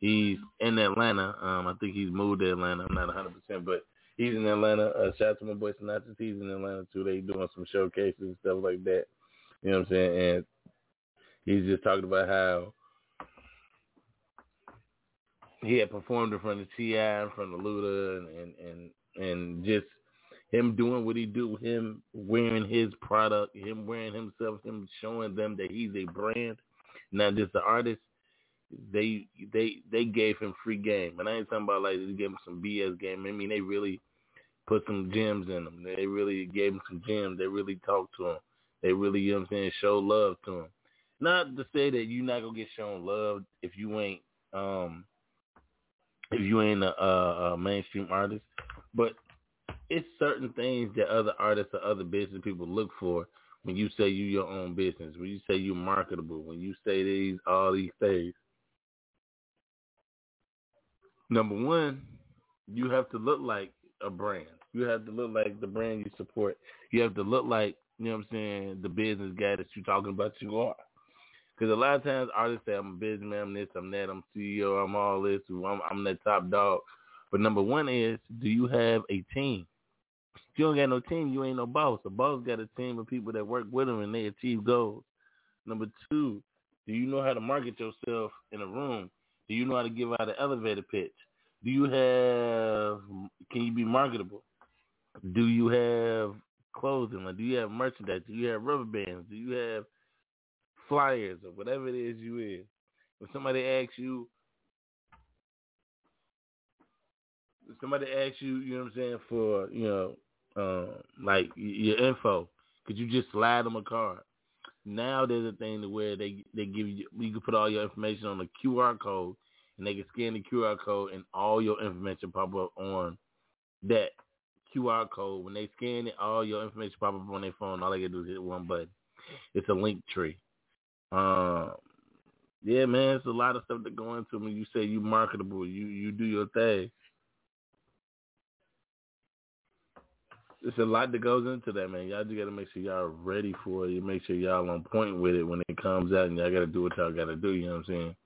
he's 0.00 0.38
in 0.60 0.78
Atlanta. 0.78 1.34
Um, 1.40 1.66
I 1.66 1.74
think 1.78 1.94
he's 1.94 2.10
moved 2.10 2.40
to 2.40 2.50
Atlanta. 2.50 2.86
I'm 2.88 2.94
not 2.94 3.08
100, 3.08 3.34
percent 3.34 3.64
but 3.64 3.82
he's 4.20 4.36
in 4.36 4.46
Atlanta. 4.46 4.88
Uh, 4.88 5.12
shout 5.16 5.28
out 5.28 5.38
to 5.38 5.46
my 5.46 5.54
boy 5.54 5.72
Sinatra. 5.72 6.14
He's 6.18 6.34
in 6.34 6.50
Atlanta 6.50 6.86
too. 6.92 7.04
They 7.04 7.20
doing 7.20 7.48
some 7.54 7.64
showcases 7.72 8.20
and 8.20 8.36
stuff 8.40 8.58
like 8.62 8.84
that. 8.84 9.06
You 9.62 9.70
know 9.70 9.78
what 9.78 9.86
I'm 9.88 9.94
saying? 9.94 10.20
And 10.20 10.44
he's 11.46 11.64
just 11.64 11.82
talking 11.82 12.04
about 12.04 12.28
how 12.28 12.74
he 15.62 15.78
had 15.78 15.90
performed 15.90 16.34
in 16.34 16.38
front 16.40 16.60
of 16.60 16.66
T.I., 16.76 17.22
in 17.22 17.30
front 17.30 17.54
of 17.54 17.60
Luda, 17.60 18.18
and, 18.18 18.28
and 18.28 18.54
and 18.58 18.90
and 19.24 19.64
just 19.64 19.86
him 20.50 20.76
doing 20.76 21.06
what 21.06 21.16
he 21.16 21.24
do, 21.24 21.56
him 21.56 22.02
wearing 22.12 22.68
his 22.68 22.92
product, 23.00 23.56
him 23.56 23.86
wearing 23.86 24.12
himself, 24.12 24.62
him 24.62 24.86
showing 25.00 25.34
them 25.34 25.56
that 25.56 25.70
he's 25.70 25.92
a 25.96 26.04
brand, 26.04 26.58
not 27.10 27.36
just 27.36 27.54
the 27.54 27.62
artist. 27.62 28.00
They 28.92 29.26
they 29.52 29.76
they 29.90 30.04
gave 30.04 30.38
him 30.38 30.54
free 30.62 30.76
game, 30.76 31.20
and 31.20 31.28
I 31.28 31.32
ain't 31.32 31.48
talking 31.48 31.64
about 31.64 31.82
like 31.82 31.96
they 31.96 32.12
gave 32.12 32.26
him 32.26 32.38
some 32.44 32.62
BS 32.62 33.00
game. 33.00 33.24
I 33.26 33.32
mean, 33.32 33.48
they 33.48 33.62
really 33.62 34.00
put 34.70 34.84
some 34.86 35.10
gems 35.12 35.48
in 35.48 35.64
them. 35.64 35.82
They 35.84 36.06
really 36.06 36.46
gave 36.46 36.74
him 36.74 36.80
some 36.88 37.02
gems. 37.04 37.38
They 37.38 37.46
really 37.48 37.80
talked 37.84 38.14
to 38.18 38.28
him. 38.28 38.36
They 38.82 38.92
really, 38.92 39.18
you 39.18 39.32
know 39.32 39.40
what 39.40 39.48
I'm 39.50 39.56
saying, 39.56 39.72
show 39.80 39.98
love 39.98 40.36
to 40.44 40.60
him. 40.60 40.66
Not 41.18 41.56
to 41.56 41.64
say 41.74 41.90
that 41.90 42.04
you're 42.04 42.24
not 42.24 42.42
gonna 42.42 42.56
get 42.56 42.68
shown 42.76 43.04
love 43.04 43.42
if 43.62 43.76
you 43.76 43.98
ain't 44.00 44.20
um 44.52 45.04
if 46.30 46.40
you 46.40 46.62
ain't 46.62 46.84
a, 46.84 47.02
a, 47.02 47.54
a 47.54 47.58
mainstream 47.58 48.06
artist, 48.12 48.44
but 48.94 49.14
it's 49.88 50.06
certain 50.20 50.50
things 50.50 50.92
that 50.96 51.08
other 51.08 51.32
artists 51.40 51.74
or 51.74 51.82
other 51.82 52.04
business 52.04 52.40
people 52.44 52.68
look 52.68 52.90
for 53.00 53.26
when 53.64 53.74
you 53.76 53.88
say 53.98 54.08
you 54.08 54.24
your 54.26 54.46
own 54.46 54.76
business, 54.76 55.16
when 55.18 55.28
you 55.30 55.40
say 55.50 55.56
you're 55.56 55.74
marketable, 55.74 56.44
when 56.44 56.60
you 56.60 56.74
say 56.86 57.02
these 57.02 57.40
all 57.44 57.72
these 57.72 57.90
things. 57.98 58.32
Number 61.28 61.56
one, 61.60 62.02
you 62.72 62.88
have 62.90 63.10
to 63.10 63.18
look 63.18 63.40
like 63.40 63.72
a 64.00 64.08
brand. 64.08 64.46
You 64.72 64.82
have 64.82 65.04
to 65.06 65.10
look 65.10 65.32
like 65.32 65.60
the 65.60 65.66
brand 65.66 66.00
you 66.00 66.10
support. 66.16 66.56
You 66.90 67.02
have 67.02 67.14
to 67.16 67.22
look 67.22 67.44
like, 67.44 67.76
you 67.98 68.06
know 68.06 68.12
what 68.12 68.18
I'm 68.18 68.26
saying, 68.30 68.78
the 68.82 68.88
business 68.88 69.32
guy 69.38 69.56
that 69.56 69.66
you're 69.74 69.84
talking 69.84 70.10
about 70.10 70.32
you 70.40 70.58
are. 70.58 70.76
Because 71.54 71.72
a 71.72 71.76
lot 71.76 71.96
of 71.96 72.04
times 72.04 72.30
artists 72.34 72.64
say, 72.66 72.74
I'm 72.74 72.94
a 72.94 72.96
businessman, 72.96 73.40
I'm 73.40 73.54
this, 73.54 73.68
I'm 73.76 73.90
that, 73.90 74.08
I'm 74.08 74.24
CEO, 74.34 74.82
I'm 74.82 74.96
all 74.96 75.20
this, 75.20 75.40
I'm, 75.50 75.80
I'm 75.90 76.04
that 76.04 76.22
top 76.24 76.48
dog. 76.48 76.80
But 77.30 77.40
number 77.40 77.62
one 77.62 77.88
is, 77.88 78.18
do 78.40 78.48
you 78.48 78.66
have 78.68 79.02
a 79.10 79.22
team? 79.34 79.66
If 80.34 80.58
you 80.58 80.64
don't 80.64 80.76
got 80.76 80.88
no 80.88 81.00
team, 81.00 81.28
you 81.28 81.44
ain't 81.44 81.56
no 81.56 81.66
boss. 81.66 82.00
A 82.06 82.10
boss 82.10 82.42
got 82.46 82.60
a 82.60 82.68
team 82.76 82.98
of 82.98 83.06
people 83.06 83.32
that 83.32 83.46
work 83.46 83.66
with 83.70 83.88
him 83.88 84.00
and 84.00 84.14
they 84.14 84.26
achieve 84.26 84.64
goals. 84.64 85.04
Number 85.66 85.86
two, 86.10 86.42
do 86.86 86.92
you 86.92 87.06
know 87.06 87.22
how 87.22 87.34
to 87.34 87.40
market 87.40 87.78
yourself 87.78 88.32
in 88.52 88.62
a 88.62 88.66
room? 88.66 89.10
Do 89.48 89.54
you 89.54 89.64
know 89.66 89.76
how 89.76 89.82
to 89.82 89.90
give 89.90 90.12
out 90.12 90.28
an 90.28 90.34
elevator 90.40 90.82
pitch? 90.82 91.12
Do 91.62 91.70
you 91.70 91.84
have, 91.84 93.00
can 93.52 93.62
you 93.64 93.72
be 93.72 93.84
marketable? 93.84 94.42
Do 95.32 95.46
you 95.46 95.68
have 95.68 96.34
clothing? 96.72 97.24
Like, 97.24 97.36
do 97.36 97.42
you 97.42 97.58
have 97.58 97.70
merchandise? 97.70 98.22
Do 98.26 98.32
you 98.32 98.48
have 98.48 98.62
rubber 98.62 98.84
bands? 98.84 99.26
Do 99.28 99.36
you 99.36 99.52
have 99.52 99.84
flyers 100.88 101.38
or 101.44 101.50
whatever 101.52 101.88
it 101.88 101.94
is 101.94 102.16
you 102.18 102.38
is? 102.38 102.66
When 103.18 103.30
somebody 103.32 103.62
asks 103.64 103.94
you, 103.96 104.28
if 107.68 107.76
somebody 107.80 108.06
asks 108.06 108.40
you, 108.40 108.58
you 108.58 108.76
know 108.76 108.84
what 108.84 108.92
I'm 108.92 108.96
saying, 108.96 109.18
for, 109.28 109.70
you 109.70 109.84
know, 109.84 110.16
um, 110.56 110.88
like 111.22 111.50
your 111.54 111.98
info, 111.98 112.48
could 112.86 112.98
you 112.98 113.08
just 113.08 113.30
slide 113.32 113.64
them 113.64 113.76
a 113.76 113.82
card? 113.82 114.20
Now 114.84 115.26
there's 115.26 115.52
a 115.52 115.56
thing 115.56 115.82
to 115.82 115.88
where 115.88 116.16
they 116.16 116.44
they 116.54 116.64
give 116.64 116.88
you 116.88 117.06
you 117.18 117.32
can 117.32 117.40
put 117.40 117.54
all 117.54 117.68
your 117.68 117.82
information 117.82 118.26
on 118.26 118.40
a 118.40 118.66
QR 118.66 118.98
code 118.98 119.36
and 119.78 119.86
they 119.86 119.94
can 119.94 120.04
scan 120.12 120.34
the 120.34 120.42
QR 120.42 120.76
code 120.82 121.12
and 121.12 121.22
all 121.34 121.60
your 121.62 121.82
information 121.82 122.32
pop 122.32 122.54
up 122.54 122.72
on 122.76 123.16
that 123.82 124.10
QR 124.74 125.08
code. 125.10 125.44
When 125.44 125.54
they 125.54 125.68
scan 125.76 126.06
it, 126.06 126.14
all 126.20 126.44
your 126.44 126.64
information 126.64 126.96
pop 127.00 127.14
up 127.14 127.30
on 127.30 127.42
their 127.42 127.54
phone. 127.58 127.82
All 127.82 127.90
they 127.90 127.98
gotta 127.98 128.10
do 128.10 128.22
is 128.22 128.28
hit 128.28 128.42
one 128.42 128.64
button. 128.64 128.88
It's 129.54 129.68
a 129.68 129.72
link 129.72 130.02
tree. 130.12 130.36
Um, 131.12 131.72
yeah, 132.62 132.86
man, 132.86 133.16
it's 133.16 133.26
a 133.26 133.30
lot 133.30 133.56
of 133.56 133.62
stuff 133.64 133.80
that 133.84 133.96
go 133.96 134.16
into 134.16 134.38
when 134.38 134.56
you 134.56 134.66
say 134.74 134.84
you 134.84 135.00
marketable. 135.00 135.66
You 135.66 135.86
you 135.86 136.12
do 136.12 136.24
your 136.24 136.46
thing. 136.48 136.90
It's 140.62 140.76
a 140.76 140.84
lot 140.84 141.10
that 141.12 141.22
goes 141.22 141.46
into 141.46 141.72
that, 141.72 141.88
man. 141.88 142.08
Y'all 142.08 142.22
just 142.22 142.36
gotta 142.36 142.50
make 142.50 142.68
sure 142.72 142.82
y'all 142.82 143.06
ready 143.06 143.54
for 143.64 143.86
it. 143.86 143.92
You 143.92 144.02
make 144.02 144.22
sure 144.24 144.36
y'all 144.36 144.68
on 144.68 144.84
point 144.84 145.18
with 145.18 145.34
it 145.34 145.42
when 145.42 145.62
it 145.68 145.82
comes 145.82 146.12
out, 146.12 146.26
and 146.26 146.36
y'all 146.36 146.50
gotta 146.50 146.66
do 146.66 146.82
what 146.82 146.96
y'all 146.98 147.12
gotta 147.12 147.36
do. 147.36 147.52
You 147.52 147.66
know 147.66 147.72
what 147.76 147.78
I'm 147.78 147.84
saying? 147.88 148.16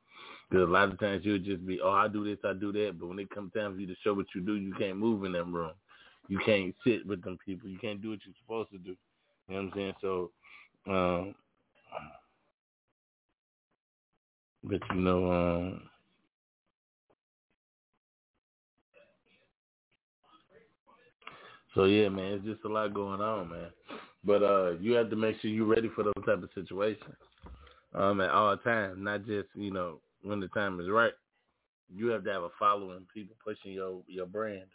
Because 0.51 0.69
a 0.69 0.73
lot 0.73 0.91
of 0.91 0.99
times 1.01 1.25
you'll 1.25 1.39
just 1.39 1.67
be, 1.67 1.81
oh, 1.83 1.91
I 1.91 2.09
do 2.09 2.25
this, 2.25 2.39
I 2.45 2.53
do 2.53 2.73
that, 2.73 2.97
but 2.99 3.09
when 3.09 3.19
it 3.19 3.31
comes 3.31 3.53
time 3.53 3.75
for 3.75 3.81
you 3.81 3.87
to 3.87 3.95
show 4.03 4.15
what 4.15 4.27
you 4.35 4.41
do, 4.41 4.55
you 4.55 4.75
can't 4.75 4.99
move 4.99 5.25
in 5.25 5.33
that 5.33 5.47
room. 5.47 5.73
You 6.29 6.39
can't 6.45 6.75
sit 6.87 7.07
with 7.07 7.23
them 7.23 7.39
people. 7.45 7.69
You 7.69 7.79
can't 7.79 8.01
do 8.03 8.11
what 8.11 8.21
you're 8.25 8.35
supposed 8.43 8.71
to 8.71 8.79
do. 8.79 8.97
You 9.49 9.55
know 9.55 9.57
what 9.57 9.61
I'm 9.61 9.73
saying? 9.75 9.95
So, 10.01 10.31
um, 10.89 11.35
but 14.63 14.81
you 14.95 15.01
know, 15.01 15.31
um, 15.31 15.83
So 21.75 21.85
yeah, 21.85 22.09
man, 22.09 22.35
it's 22.35 22.45
just 22.45 22.65
a 22.65 22.69
lot 22.69 22.95
going 22.95 23.21
on, 23.21 23.51
man. 23.51 23.71
But 24.25 24.43
uh, 24.43 24.71
you 24.81 24.93
have 24.93 25.11
to 25.11 25.17
make 25.17 25.41
sure 25.41 25.51
you're 25.51 25.67
ready 25.67 25.91
for 25.95 26.05
those 26.05 26.25
type 26.25 26.43
of 26.43 26.49
situations 26.55 27.17
um, 27.95 28.21
at 28.21 28.31
all 28.31 28.57
times, 28.57 28.97
not 28.99 29.27
just 29.27 29.49
you 29.55 29.73
know 29.73 30.01
when 30.23 30.41
the 30.41 30.49
time 30.49 30.81
is 30.81 30.89
right. 30.89 31.13
You 31.95 32.09
have 32.09 32.25
to 32.25 32.33
have 32.33 32.43
a 32.43 32.49
following, 32.59 33.07
people 33.13 33.37
pushing 33.45 33.73
your 33.73 34.03
your 34.07 34.27
brand, 34.27 34.69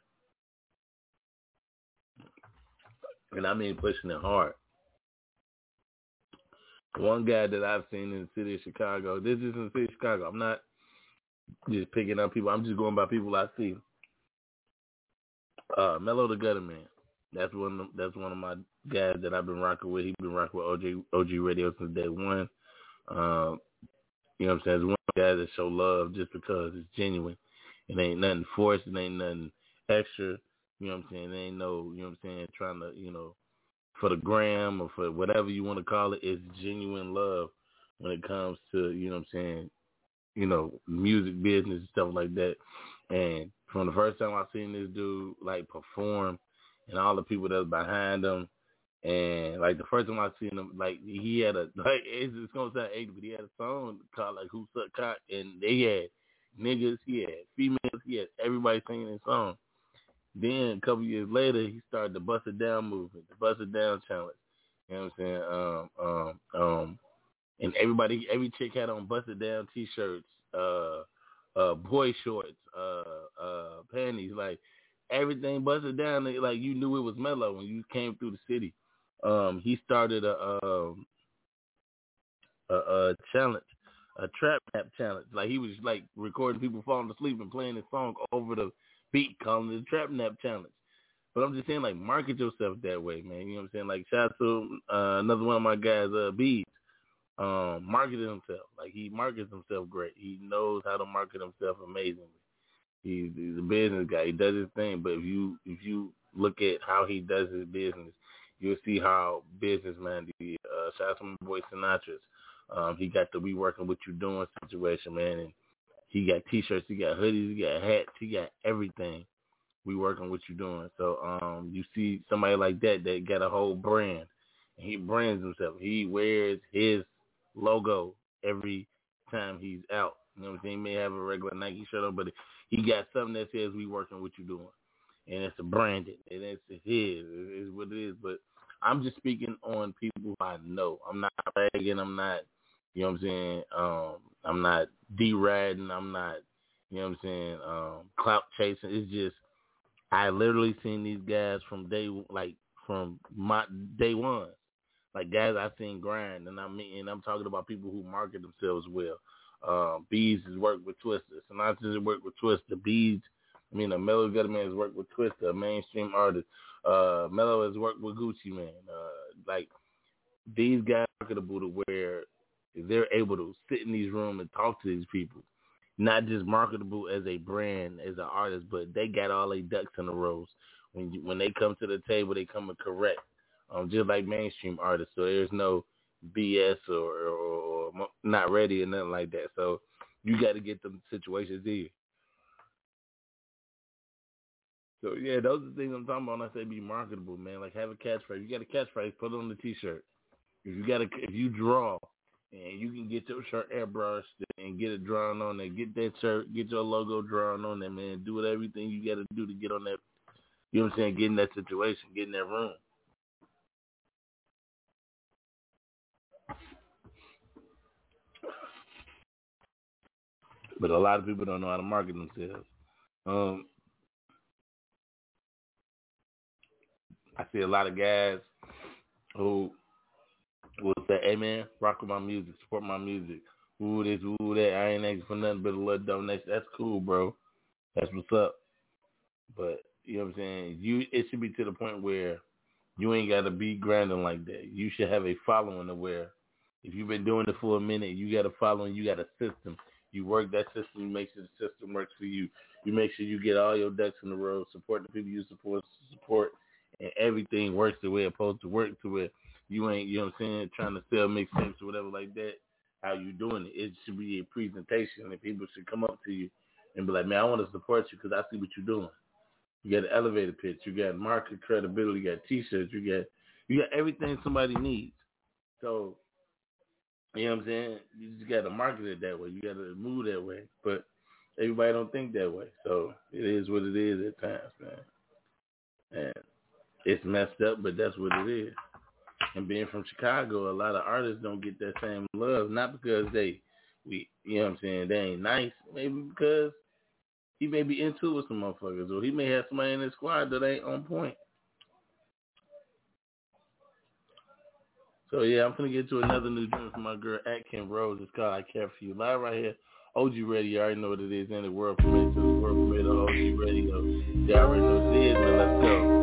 and 3.33 3.45
I 3.45 3.53
mean 3.53 3.75
pushing 3.75 4.11
it 4.11 4.21
hard. 4.21 4.53
One 6.97 7.23
guy 7.23 7.47
that 7.47 7.63
I've 7.63 7.83
seen 7.91 8.13
in 8.13 8.21
the 8.21 8.29
city 8.35 8.55
of 8.55 8.61
Chicago. 8.61 9.19
This 9.19 9.37
is 9.37 9.53
in 9.55 9.65
the 9.65 9.71
city 9.73 9.85
of 9.85 9.91
Chicago. 9.91 10.27
I'm 10.27 10.39
not 10.39 10.59
just 11.69 11.91
picking 11.91 12.19
up 12.19 12.33
people. 12.33 12.49
I'm 12.49 12.65
just 12.65 12.77
going 12.77 12.95
by 12.95 13.05
people 13.05 13.35
I 13.35 13.45
see. 13.57 13.75
Uh, 15.77 15.97
Mello 16.01 16.27
the 16.27 16.35
Gutter 16.35 16.61
Man. 16.61 16.87
That's 17.31 17.53
one. 17.53 17.79
Of, 17.79 17.87
that's 17.95 18.15
one 18.15 18.31
of 18.31 18.37
my 18.37 18.55
guys 18.91 19.17
that 19.21 19.33
I've 19.33 19.45
been 19.45 19.59
rocking 19.59 19.91
with. 19.91 20.05
He's 20.05 20.15
been 20.19 20.33
rocking 20.33 20.59
with 20.59 20.67
OG 20.67 21.03
OG 21.13 21.29
Radio 21.39 21.73
since 21.77 21.93
day 21.93 22.07
one. 22.09 22.49
Um, 23.07 23.59
you 24.39 24.47
know 24.47 24.53
what 24.53 24.61
I'm 24.61 24.61
saying? 24.65 24.77
It's 24.77 24.85
one 24.85 24.95
guy 25.15 25.35
that 25.35 25.47
show 25.55 25.67
love 25.67 26.15
just 26.15 26.33
because 26.33 26.73
it's 26.75 26.87
genuine. 26.95 27.37
It 27.87 27.99
ain't 27.99 28.19
nothing 28.19 28.45
forced. 28.55 28.87
It 28.87 28.97
ain't 28.97 29.17
nothing 29.17 29.51
extra. 29.89 30.37
You 30.79 30.87
know 30.87 30.97
what 30.97 31.05
I'm 31.05 31.05
saying? 31.11 31.33
It 31.33 31.37
ain't 31.37 31.57
no. 31.57 31.91
You 31.93 32.01
know 32.01 32.09
what 32.09 32.09
I'm 32.11 32.17
saying? 32.23 32.47
Trying 32.57 32.79
to 32.79 32.91
you 32.95 33.11
know 33.11 33.35
for 33.99 34.09
the 34.09 34.15
gram 34.17 34.81
or 34.81 34.89
for 34.95 35.11
whatever 35.11 35.49
you 35.49 35.63
want 35.63 35.79
to 35.79 35.85
call 35.85 36.13
it. 36.13 36.19
It's 36.23 36.41
genuine 36.61 37.13
love 37.13 37.49
when 37.99 38.11
it 38.11 38.23
comes 38.23 38.57
to 38.71 38.91
you 38.91 39.09
know 39.09 39.17
what 39.17 39.25
I'm 39.33 39.41
saying. 39.41 39.69
You 40.35 40.45
know, 40.45 40.71
music 40.87 41.41
business 41.41 41.79
and 41.79 41.87
stuff 41.91 42.09
like 42.13 42.33
that. 42.35 42.55
And 43.09 43.51
from 43.71 43.87
the 43.87 43.93
first 43.93 44.19
time 44.19 44.33
I 44.33 44.45
seen 44.53 44.71
this 44.71 44.89
dude 44.93 45.35
like 45.41 45.67
perform 45.67 46.39
and 46.87 46.97
all 46.97 47.15
the 47.15 47.23
people 47.23 47.49
that's 47.49 47.69
behind 47.69 48.23
him 48.23 48.47
and 49.03 49.61
like 49.61 49.77
the 49.77 49.85
first 49.89 50.07
time 50.07 50.19
I 50.19 50.29
seen 50.39 50.57
him, 50.57 50.73
like 50.77 50.99
he 51.05 51.39
had 51.39 51.55
a 51.55 51.69
like 51.75 52.03
it's, 52.05 52.33
it's 52.35 52.51
gonna 52.53 52.71
sound 52.75 52.89
age, 52.93 53.09
but 53.13 53.23
he 53.23 53.31
had 53.31 53.41
a 53.41 53.49
song 53.57 53.99
called 54.13 54.35
like 54.35 54.47
"Who 54.51 54.67
Suck 54.73 54.91
Cock," 54.93 55.17
and 55.29 55.61
they 55.61 55.79
had 55.81 56.63
niggas, 56.65 56.97
he 57.05 57.21
had 57.21 57.29
females, 57.55 58.01
he 58.05 58.15
had 58.15 58.27
everybody 58.43 58.81
singing 58.87 59.11
his 59.11 59.21
song. 59.25 59.55
Then 60.41 60.77
a 60.77 60.85
couple 60.85 61.03
years 61.03 61.27
later, 61.29 61.61
he 61.61 61.81
started 61.87 62.13
the 62.13 62.19
Bust 62.19 62.47
It 62.47 62.59
Down 62.59 62.85
movement, 62.85 63.25
the 63.29 63.35
Bust 63.35 63.61
It 63.61 63.73
Down 63.73 64.01
challenge. 64.07 64.37
You 64.87 64.95
know 64.95 65.03
what 65.03 65.11
I'm 65.25 65.89
saying? 65.97 66.05
Um, 66.05 66.39
um, 66.55 66.61
um, 66.61 66.99
and 67.59 67.73
everybody, 67.75 68.27
every 68.31 68.51
chick 68.57 68.73
had 68.73 68.89
on 68.89 69.05
Bust 69.05 69.27
It 69.27 69.39
Down 69.39 69.67
t-shirts, 69.73 70.25
uh, 70.53 71.01
uh, 71.55 71.75
boy 71.75 72.13
shorts, 72.23 72.55
uh, 72.77 73.43
uh, 73.43 73.69
panties. 73.93 74.31
Like 74.35 74.59
everything 75.09 75.63
busted 75.63 75.97
down. 75.97 76.25
Like 76.41 76.59
you 76.59 76.75
knew 76.75 76.97
it 76.97 77.01
was 77.01 77.15
mellow 77.17 77.53
when 77.53 77.65
you 77.65 77.83
came 77.91 78.15
through 78.15 78.31
the 78.31 78.53
city. 78.53 78.73
Um, 79.23 79.61
he 79.63 79.79
started 79.85 80.23
a 80.23 80.59
um 80.63 81.05
a, 82.69 82.75
a 82.75 83.15
challenge, 83.31 83.63
a 84.17 84.27
trap 84.39 84.61
rap 84.73 84.87
challenge. 84.97 85.27
Like 85.33 85.49
he 85.49 85.57
was 85.57 85.71
like 85.83 86.03
recording 86.15 86.61
people 86.61 86.83
falling 86.85 87.11
asleep 87.11 87.39
and 87.41 87.51
playing 87.51 87.75
his 87.75 87.85
song 87.91 88.13
over 88.31 88.55
the 88.55 88.71
beat, 89.11 89.37
calling 89.43 89.71
it 89.71 89.79
a 89.79 89.83
trap 89.83 90.09
nap 90.09 90.33
challenge. 90.41 90.73
But 91.35 91.41
I'm 91.41 91.53
just 91.55 91.67
saying, 91.67 91.81
like, 91.81 91.95
market 91.95 92.37
yourself 92.37 92.77
that 92.83 93.01
way, 93.01 93.21
man. 93.21 93.47
You 93.47 93.47
know 93.47 93.55
what 93.55 93.61
I'm 93.61 93.69
saying? 93.73 93.87
Like, 93.87 94.05
shout 94.09 94.31
out 94.31 94.35
to 94.39 94.79
uh, 94.91 95.19
another 95.19 95.43
one 95.43 95.57
of 95.57 95.61
my 95.61 95.75
guys, 95.75 96.09
uh, 96.13 96.31
Beads, 96.31 96.69
um, 97.37 97.85
marketed 97.89 98.27
himself. 98.27 98.67
Like, 98.77 98.91
he 98.91 99.09
markets 99.09 99.51
himself 99.51 99.89
great. 99.89 100.13
He 100.15 100.39
knows 100.41 100.81
how 100.85 100.97
to 100.97 101.05
market 101.05 101.41
himself 101.41 101.77
amazingly. 101.85 102.27
He's, 103.03 103.31
he's 103.35 103.57
a 103.57 103.61
business 103.61 104.07
guy. 104.09 104.25
He 104.25 104.31
does 104.31 104.55
his 104.55 104.67
thing. 104.75 105.01
But 105.01 105.13
if 105.13 105.23
you 105.23 105.57
if 105.65 105.79
you 105.81 106.11
look 106.35 106.61
at 106.61 106.79
how 106.85 107.05
he 107.07 107.21
does 107.21 107.49
his 107.49 107.65
business, 107.67 108.11
you'll 108.59 108.75
see 108.83 108.99
how 108.99 109.43
businessman. 109.59 110.27
The 110.39 110.57
uh, 110.65 110.89
shout 110.97 111.11
out 111.11 111.17
to 111.19 111.23
my 111.23 111.35
boy 111.41 111.59
Sinatra's. 111.73 112.21
Um, 112.75 112.97
he 112.97 113.07
got 113.07 113.31
the 113.31 113.39
"We 113.39 113.53
Working 113.53 113.87
What 113.87 113.99
You 114.05 114.13
Doing" 114.13 114.45
situation, 114.61 115.15
man, 115.15 115.39
and 115.39 115.51
he 116.09 116.25
got 116.25 116.41
T-shirts, 116.49 116.85
he 116.87 116.95
got 116.95 117.17
hoodies, 117.17 117.55
he 117.55 117.61
got 117.61 117.81
hats, 117.83 118.09
he 118.19 118.27
got 118.27 118.49
everything. 118.65 119.25
We 119.85 119.95
working 119.95 120.29
what 120.29 120.41
you're 120.47 120.57
doing. 120.57 120.89
So 120.97 121.17
um, 121.23 121.69
you 121.71 121.83
see 121.95 122.21
somebody 122.29 122.55
like 122.55 122.79
that 122.81 123.03
that 123.05 123.27
got 123.27 123.41
a 123.41 123.49
whole 123.49 123.75
brand. 123.75 124.25
And 124.77 124.87
he 124.87 124.97
brands 124.97 125.43
himself. 125.43 125.75
He 125.79 126.05
wears 126.05 126.59
his 126.71 127.03
logo 127.55 128.15
every 128.43 128.87
time 129.31 129.59
he's 129.59 129.79
out. 129.93 130.15
You 130.35 130.43
know 130.43 130.49
what 130.51 130.55
I'm 130.55 130.61
saying? 130.63 130.77
He 130.77 130.83
may 130.83 130.93
have 130.93 131.13
a 131.13 131.19
regular 131.19 131.53
Nike 131.55 131.87
shirt 131.89 132.03
on, 132.03 132.15
but 132.15 132.27
he 132.69 132.81
got 132.83 133.07
something 133.13 133.33
that 133.33 133.51
says 133.51 133.73
"We 133.75 133.85
working 133.85 134.21
what 134.21 134.31
you're 134.37 134.47
doing," 134.47 134.67
and 135.27 135.43
it's 135.43 135.59
a 135.59 135.63
branded, 135.63 136.15
and 136.29 136.41
it's 136.41 136.61
his. 136.69 136.81
It's 136.85 137.75
what 137.75 137.91
it 137.91 138.09
is. 138.09 138.15
But 138.21 138.37
I'm 138.81 139.03
just 139.03 139.17
speaking 139.17 139.55
on 139.63 139.93
people 139.99 140.35
I 140.39 140.57
know. 140.65 140.99
I'm 141.09 141.19
not 141.19 141.33
bragging. 141.53 141.99
I'm 141.99 142.15
not 142.15 142.41
you 142.99 143.05
know 143.05 143.11
what 143.11 143.21
I'm 143.21 143.27
saying? 143.27 143.63
Um, 143.77 144.15
I'm 144.43 144.61
not 144.61 144.87
deriding. 145.17 145.89
I'm 145.89 146.11
not, 146.11 146.35
you 146.91 146.99
know 146.99 147.07
what 147.07 147.11
I'm 147.11 147.17
saying, 147.23 147.57
um, 147.65 147.93
clout 148.17 148.43
chasing. 148.57 148.89
It's 148.91 149.09
just 149.09 149.35
I 150.11 150.29
literally 150.29 150.75
seen 150.83 151.05
these 151.05 151.21
guys 151.25 151.61
from 151.69 151.87
day 151.87 152.09
like 152.29 152.55
from 152.85 153.21
my 153.33 153.63
day 153.97 154.15
one. 154.15 154.49
Like 155.15 155.31
guys 155.31 155.55
I 155.57 155.69
seen 155.77 156.01
grind 156.01 156.49
and 156.49 156.59
I 156.59 156.67
mean 156.67 156.99
and 156.99 157.09
I'm 157.09 157.21
talking 157.21 157.45
about 157.47 157.67
people 157.67 157.89
who 157.89 158.03
market 158.03 158.41
themselves 158.41 158.85
well. 158.89 159.15
Um, 159.65 160.05
Bees 160.09 160.41
has 160.45 160.57
worked 160.57 160.85
with 160.85 160.97
Twista. 161.01 161.39
Sinatra 161.49 161.93
has 161.93 162.03
worked 162.03 162.25
with 162.25 162.33
Twista. 162.43 162.83
Bees 162.83 163.21
I 163.71 163.77
mean, 163.77 163.93
a 163.93 163.97
Mellow 163.97 164.29
Gutterman 164.29 164.65
has 164.65 164.73
worked 164.73 164.97
with 164.97 165.07
Twista, 165.17 165.51
a 165.51 165.53
mainstream 165.53 166.11
artist. 166.13 166.47
Uh, 166.83 167.29
Mellow 167.31 167.65
has 167.65 167.77
worked 167.77 168.01
with 168.01 168.17
Gucci 168.17 168.47
Mane. 168.47 168.67
Uh, 168.89 169.37
like 169.47 169.69
these 170.57 170.81
guys 170.81 171.05
marketable 171.21 171.61
to 171.61 171.81
where 171.85 172.23
they're 172.75 173.11
able 173.13 173.37
to 173.37 173.53
sit 173.69 173.81
in 173.85 173.91
these 173.91 174.11
rooms 174.11 174.41
and 174.41 174.51
talk 174.53 174.81
to 174.81 174.87
these 174.95 175.05
people, 175.11 175.43
not 175.97 176.25
just 176.25 176.45
marketable 176.45 177.09
as 177.09 177.25
a 177.27 177.37
brand, 177.37 177.99
as 177.99 178.15
an 178.17 178.27
artist, 178.31 178.65
but 178.69 178.93
they 178.93 179.07
got 179.07 179.31
all 179.31 179.49
their 179.49 179.61
ducks 179.61 179.93
in 179.97 180.07
a 180.07 180.13
row. 180.13 180.45
When 180.93 181.11
you, 181.11 181.21
when 181.23 181.37
they 181.37 181.51
come 181.51 181.75
to 181.79 181.87
the 181.87 182.01
table, 182.07 182.33
they 182.33 182.45
come 182.45 182.71
correct, 182.79 183.19
um, 183.73 183.89
just 183.89 184.07
like 184.07 184.25
mainstream 184.25 184.79
artists. 184.81 185.13
So 185.15 185.23
there's 185.25 185.51
no 185.51 185.85
BS 186.35 186.77
or, 186.89 186.93
or, 186.93 187.91
or 187.91 188.07
not 188.23 188.51
ready 188.51 188.81
or 188.83 188.85
nothing 188.85 189.11
like 189.11 189.31
that. 189.31 189.47
So 189.55 189.81
you 190.23 190.39
got 190.41 190.53
to 190.53 190.59
get 190.59 190.81
them 190.81 191.01
situations 191.09 191.65
in. 191.65 191.89
So 195.01 195.13
yeah, 195.13 195.39
those 195.39 195.61
are 195.61 195.69
the 195.69 195.75
things 195.75 195.93
I'm 195.95 196.05
talking 196.05 196.23
about 196.23 196.39
when 196.39 196.49
I 196.49 196.53
say 196.53 196.63
be 196.65 196.81
marketable, 196.81 197.37
man. 197.37 197.61
Like 197.61 197.73
have 197.75 197.89
a 197.89 197.95
catchphrase. 197.95 198.41
You 198.41 198.49
got 198.49 198.61
a 198.61 198.65
catchphrase, 198.65 199.17
put 199.17 199.31
it 199.31 199.35
on 199.37 199.47
the 199.47 199.55
t-shirt. 199.55 200.03
If 200.65 200.75
you 200.75 200.85
got 200.85 201.01
a, 201.01 201.07
if 201.13 201.33
you 201.33 201.49
draw, 201.49 201.97
and 202.51 202.79
you 202.79 202.89
can 202.89 203.07
get 203.09 203.29
your 203.29 203.43
shirt 203.49 203.71
airbrushed 203.71 204.23
and 204.57 204.79
get 204.79 204.91
it 204.91 205.05
drawn 205.05 205.41
on 205.41 205.57
there. 205.57 205.69
Get 205.69 205.93
that 205.95 206.13
shirt, 206.19 206.53
get 206.53 206.69
your 206.69 206.81
logo 206.81 207.21
drawn 207.21 207.65
on 207.65 207.79
there, 207.79 207.89
man. 207.89 208.23
Do 208.25 208.45
everything 208.45 208.89
you 208.89 209.05
got 209.05 209.21
to 209.21 209.35
do 209.35 209.45
to 209.45 209.53
get 209.53 209.71
on 209.71 209.83
that. 209.83 209.97
You 210.71 210.81
know 210.81 210.85
what 210.87 210.93
I'm 210.93 210.99
saying? 210.99 211.15
Get 211.15 211.25
in 211.25 211.35
that 211.35 211.53
situation, 211.53 212.09
get 212.15 212.27
in 212.27 212.31
that 212.33 212.45
room. 212.45 212.73
But 220.79 220.91
a 220.91 220.97
lot 220.97 221.19
of 221.19 221.25
people 221.25 221.45
don't 221.45 221.61
know 221.61 221.67
how 221.67 221.77
to 221.77 221.83
market 221.83 222.15
themselves. 222.15 222.65
Um, 223.25 223.65
I 227.37 227.45
see 227.51 227.59
a 227.61 227.67
lot 227.67 227.87
of 227.87 227.97
guys 227.97 228.39
who 229.35 229.71
that, 231.09 231.23
hey 231.23 231.35
man, 231.35 231.65
rock 231.79 232.01
with 232.01 232.09
my 232.09 232.19
music, 232.19 232.53
support 232.61 232.83
my 232.83 232.97
music. 232.97 233.41
Ooh 233.81 234.03
this, 234.03 234.21
ooh 234.23 234.55
that. 234.55 234.73
I 234.73 234.89
ain't 234.91 235.05
asking 235.05 235.23
for 235.27 235.35
nothing 235.35 235.63
but 235.63 235.73
a 235.73 235.77
little 235.77 235.97
donation. 235.99 236.45
That's 236.47 236.65
cool, 236.75 236.99
bro. 236.99 237.35
That's 237.95 238.11
what's 238.13 238.31
up. 238.31 238.55
But 239.55 239.79
you 240.05 240.17
know 240.17 240.25
what 240.25 240.29
I'm 240.31 240.35
saying? 240.37 240.77
You 240.79 241.05
it 241.11 241.27
should 241.29 241.41
be 241.41 241.49
to 241.49 241.65
the 241.65 241.71
point 241.71 242.01
where 242.01 242.37
you 242.97 243.13
ain't 243.13 243.29
gotta 243.29 243.51
be 243.51 243.75
grinding 243.75 244.23
like 244.23 244.45
that. 244.45 244.69
You 244.71 244.89
should 244.95 245.09
have 245.09 245.25
a 245.25 245.35
following 245.45 245.87
to 245.87 245.95
where 245.95 246.29
if 246.83 246.93
you've 246.93 247.07
been 247.07 247.25
doing 247.25 247.45
it 247.47 247.55
for 247.59 247.77
a 247.77 247.81
minute, 247.81 248.15
you 248.15 248.31
got 248.31 248.45
a 248.45 248.53
following, 248.59 248.93
you 248.93 249.05
got 249.05 249.19
a 249.19 249.25
system. 249.37 249.77
You 250.11 250.25
work 250.25 250.51
that 250.51 250.65
system, 250.67 251.01
you 251.01 251.07
make 251.07 251.29
sure 251.33 251.43
the 251.43 251.67
system 251.67 251.93
works 251.93 252.13
for 252.17 252.25
you. 252.25 252.49
You 252.85 252.93
make 252.93 253.11
sure 253.13 253.25
you 253.25 253.41
get 253.41 253.57
all 253.57 253.77
your 253.77 253.91
ducks 253.91 254.17
in 254.23 254.29
the 254.29 254.35
row, 254.35 254.65
support 254.71 255.03
the 255.03 255.09
people 255.09 255.29
you 255.29 255.43
support, 255.47 255.83
support, 256.11 256.51
and 256.99 257.11
everything 257.19 257.75
works 257.75 257.97
the 258.01 258.09
way 258.09 258.23
it's 258.23 258.33
supposed 258.33 258.61
to 258.61 258.69
work 258.69 258.99
to 259.03 259.17
it 259.17 259.33
you 259.69 259.89
ain't, 259.89 260.09
you 260.09 260.17
know 260.17 260.25
what 260.25 260.33
I'm 260.39 260.45
saying, 260.45 260.69
trying 260.75 260.95
to 260.95 261.03
sell 261.09 261.27
mixtapes 261.27 261.81
or 261.81 261.85
whatever 261.85 262.09
like 262.09 262.33
that, 262.35 262.53
how 263.03 263.13
you 263.13 263.31
doing 263.31 263.65
it. 263.65 263.71
It 263.73 263.93
should 264.03 264.17
be 264.17 264.39
a 264.39 264.43
presentation 264.43 265.31
and 265.31 265.41
people 265.41 265.67
should 265.73 265.85
come 265.85 266.03
up 266.03 266.19
to 266.25 266.31
you 266.31 266.49
and 266.95 267.05
be 267.05 267.13
like, 267.13 267.27
man, 267.27 267.39
I 267.39 267.43
want 267.43 267.65
to 267.65 267.71
support 267.71 268.07
you 268.11 268.17
because 268.21 268.35
I 268.35 268.41
see 268.51 268.59
what 268.59 268.69
you're 268.75 268.85
doing. 268.85 269.09
You 269.83 270.01
got 270.01 270.09
an 270.09 270.15
elevator 270.15 270.51
pitch, 270.51 270.79
you 270.85 270.91
got 270.91 271.17
market 271.17 271.61
credibility, 271.61 272.19
you 272.19 272.29
got 272.29 272.43
t-shirts, 272.47 272.91
you 272.91 273.17
got 273.17 273.25
you 273.69 273.79
got 273.79 273.93
everything 273.93 274.37
somebody 274.43 274.73
needs. 274.75 275.13
So, 275.79 276.15
you 277.35 277.45
know 277.45 277.51
what 277.51 277.59
I'm 277.61 277.67
saying? 277.67 277.97
You 278.19 278.31
just 278.31 278.49
got 278.49 278.61
to 278.61 278.69
market 278.69 279.05
it 279.05 279.21
that 279.21 279.39
way. 279.39 279.49
You 279.49 279.61
got 279.61 279.75
to 279.75 279.95
move 279.95 280.25
that 280.25 280.43
way. 280.43 280.63
But 280.83 281.05
everybody 281.59 281.93
don't 281.93 282.11
think 282.11 282.33
that 282.33 282.51
way. 282.51 282.65
So 282.83 283.13
it 283.31 283.45
is 283.45 283.69
what 283.69 283.83
it 283.83 283.95
is 283.95 284.27
at 284.27 284.41
times, 284.41 284.73
man. 284.81 286.23
And 286.23 286.33
it's 287.05 287.23
messed 287.23 287.61
up, 287.61 287.83
but 287.83 287.95
that's 287.95 288.17
what 288.17 288.35
it 288.39 288.49
is. 288.49 288.73
And 289.55 289.67
being 289.67 289.87
from 289.87 290.03
Chicago, 290.07 290.69
a 290.69 290.73
lot 290.73 290.95
of 290.95 291.03
artists 291.05 291.41
don't 291.41 291.63
get 291.63 291.79
that 291.79 291.93
same 292.01 292.27
love. 292.33 292.69
Not 292.69 292.91
because 292.91 293.25
they, 293.33 293.61
we, 294.07 294.27
you 294.43 294.59
know 294.59 294.65
what 294.65 294.71
I'm 294.71 294.77
saying, 294.81 295.07
they 295.07 295.19
ain't 295.19 295.41
nice. 295.41 295.71
Maybe 295.93 296.21
because 296.21 296.71
he 297.59 297.67
may 297.67 297.83
be 297.83 298.01
into 298.01 298.35
with 298.35 298.47
some 298.47 298.61
motherfuckers, 298.61 299.11
or 299.11 299.23
he 299.23 299.31
may 299.31 299.49
have 299.49 299.65
somebody 299.69 299.93
in 299.93 300.01
his 300.01 300.13
squad 300.13 300.49
that 300.49 300.63
ain't 300.63 300.83
on 300.83 301.03
point. 301.03 301.35
So 305.31 305.41
yeah, 305.41 305.65
I'm 305.65 305.75
gonna 305.77 305.89
get 305.89 306.09
to 306.09 306.21
another 306.21 306.49
new 306.49 306.67
joint 306.67 306.91
from 306.91 307.03
my 307.03 307.15
girl 307.15 307.39
Atkin 307.45 307.87
Rose. 307.87 308.19
It's 308.21 308.31
called 308.35 308.53
I 308.53 308.61
Care 308.63 308.89
for 308.97 309.05
You. 309.05 309.13
Live 309.13 309.39
right 309.41 309.53
here. 309.53 309.75
OG 310.15 310.33
Radio, 310.37 310.61
you 310.61 310.79
already 310.79 310.99
know 310.99 311.09
what 311.09 311.19
it 311.19 311.31
is. 311.31 311.49
In 311.51 311.61
the 311.61 311.71
world 311.71 311.97
premiere 311.99 312.33
to 312.33 312.41
the 312.41 312.47
world 312.47 312.89
premiere 312.89 313.03
to 313.03 313.21
OG 313.21 313.59
Radio. 313.59 314.01
You 314.01 314.55
already 314.55 314.81
know 314.81 314.99
what 314.99 315.15
it 315.15 315.27
is, 315.27 315.33
man. 315.35 315.57
Let's 315.57 315.81
go. 315.83 316.18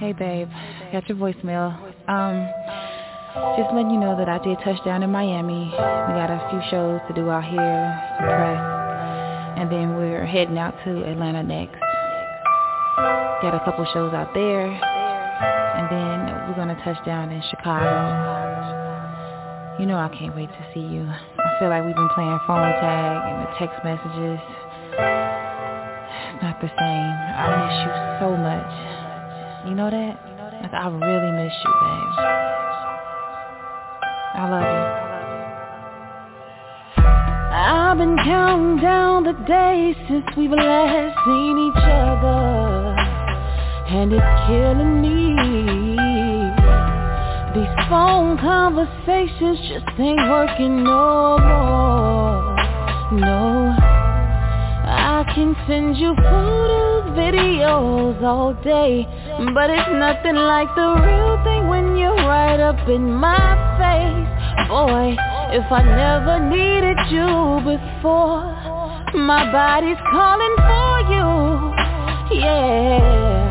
Babe. 0.00 0.48
Got 0.92 1.08
your 1.08 1.18
voicemail. 1.18 1.76
Um, 2.08 2.48
just 3.56 3.72
letting 3.74 3.90
you 3.90 4.00
know 4.00 4.16
that 4.16 4.28
I 4.28 4.38
did 4.42 4.56
touch 4.64 4.82
down 4.84 5.02
in 5.02 5.10
Miami. 5.12 5.66
We 5.70 6.12
got 6.16 6.30
a 6.30 6.40
few 6.50 6.60
shows 6.70 7.00
to 7.06 7.14
do 7.14 7.28
out 7.28 7.44
here, 7.44 8.16
some 8.18 8.26
press, 8.26 8.64
and 9.60 9.70
then 9.70 9.96
we're 9.96 10.24
heading 10.24 10.56
out 10.58 10.74
to 10.84 11.04
Atlanta 11.04 11.42
next. 11.42 11.78
Got 13.44 13.54
a 13.54 13.60
couple 13.64 13.84
shows 13.92 14.12
out 14.14 14.32
there, 14.32 14.66
and 14.66 15.86
then 15.92 16.48
we're 16.48 16.56
gonna 16.56 16.80
touch 16.82 17.04
down 17.04 17.30
in 17.30 17.42
Chicago. 17.50 18.16
You 19.78 19.86
know 19.86 19.96
I 19.96 20.08
can't 20.08 20.34
wait 20.34 20.48
to 20.48 20.66
see 20.74 20.80
you. 20.80 21.04
I 21.04 21.58
feel 21.60 21.68
like 21.68 21.84
we've 21.84 21.94
been 21.94 22.08
playing 22.14 22.40
phone 22.46 22.72
tag 22.80 23.20
and 23.28 23.46
the 23.46 23.52
text 23.58 23.84
messages. 23.84 24.40
It's 26.32 26.42
not 26.42 26.60
the 26.60 26.68
same. 26.68 27.12
I 27.36 27.46
miss 27.52 27.76
you 27.84 27.92
so 28.20 28.36
much. 28.36 28.99
You 29.66 29.74
know 29.74 29.90
that? 29.90 30.16
Like 30.62 30.72
I 30.72 30.88
really 30.88 31.32
miss 31.36 31.52
you, 31.52 31.72
babe. 31.80 32.14
I 34.32 34.48
love 34.48 34.64
you. 34.64 35.10
I've 37.52 37.98
been 37.98 38.16
counting 38.24 38.80
down 38.80 39.24
the 39.24 39.32
days 39.46 39.96
since 40.08 40.24
we've 40.36 40.50
last 40.50 41.18
seen 41.26 41.58
each 41.58 41.84
other 41.84 42.94
And 43.90 44.12
it's 44.12 44.32
killing 44.46 45.02
me 45.02 45.34
These 47.52 47.74
phone 47.90 48.38
conversations 48.38 49.58
just 49.68 49.98
ain't 49.98 50.22
working 50.30 50.84
no 50.84 51.36
more 51.38 52.56
No 53.12 53.76
I 54.92 55.24
can 55.34 55.54
send 55.68 55.96
you 55.98 56.14
photos, 56.14 57.12
videos 57.18 58.22
all 58.22 58.54
day 58.54 59.06
but 59.54 59.70
it's 59.70 59.88
nothing 59.90 60.36
like 60.36 60.68
the 60.76 60.88
real 61.00 61.42
thing 61.44 61.68
when 61.68 61.96
you're 61.96 62.14
right 62.14 62.60
up 62.60 62.88
in 62.88 63.10
my 63.10 63.56
face. 63.80 64.68
Boy, 64.68 65.16
if 65.56 65.64
I 65.72 65.82
never 65.82 66.38
needed 66.38 66.98
you 67.10 67.60
before 67.64 68.44
My 69.14 69.50
body's 69.50 69.98
calling 70.12 70.56
for 70.56 71.00
you. 71.10 72.40
Yeah 72.40 73.49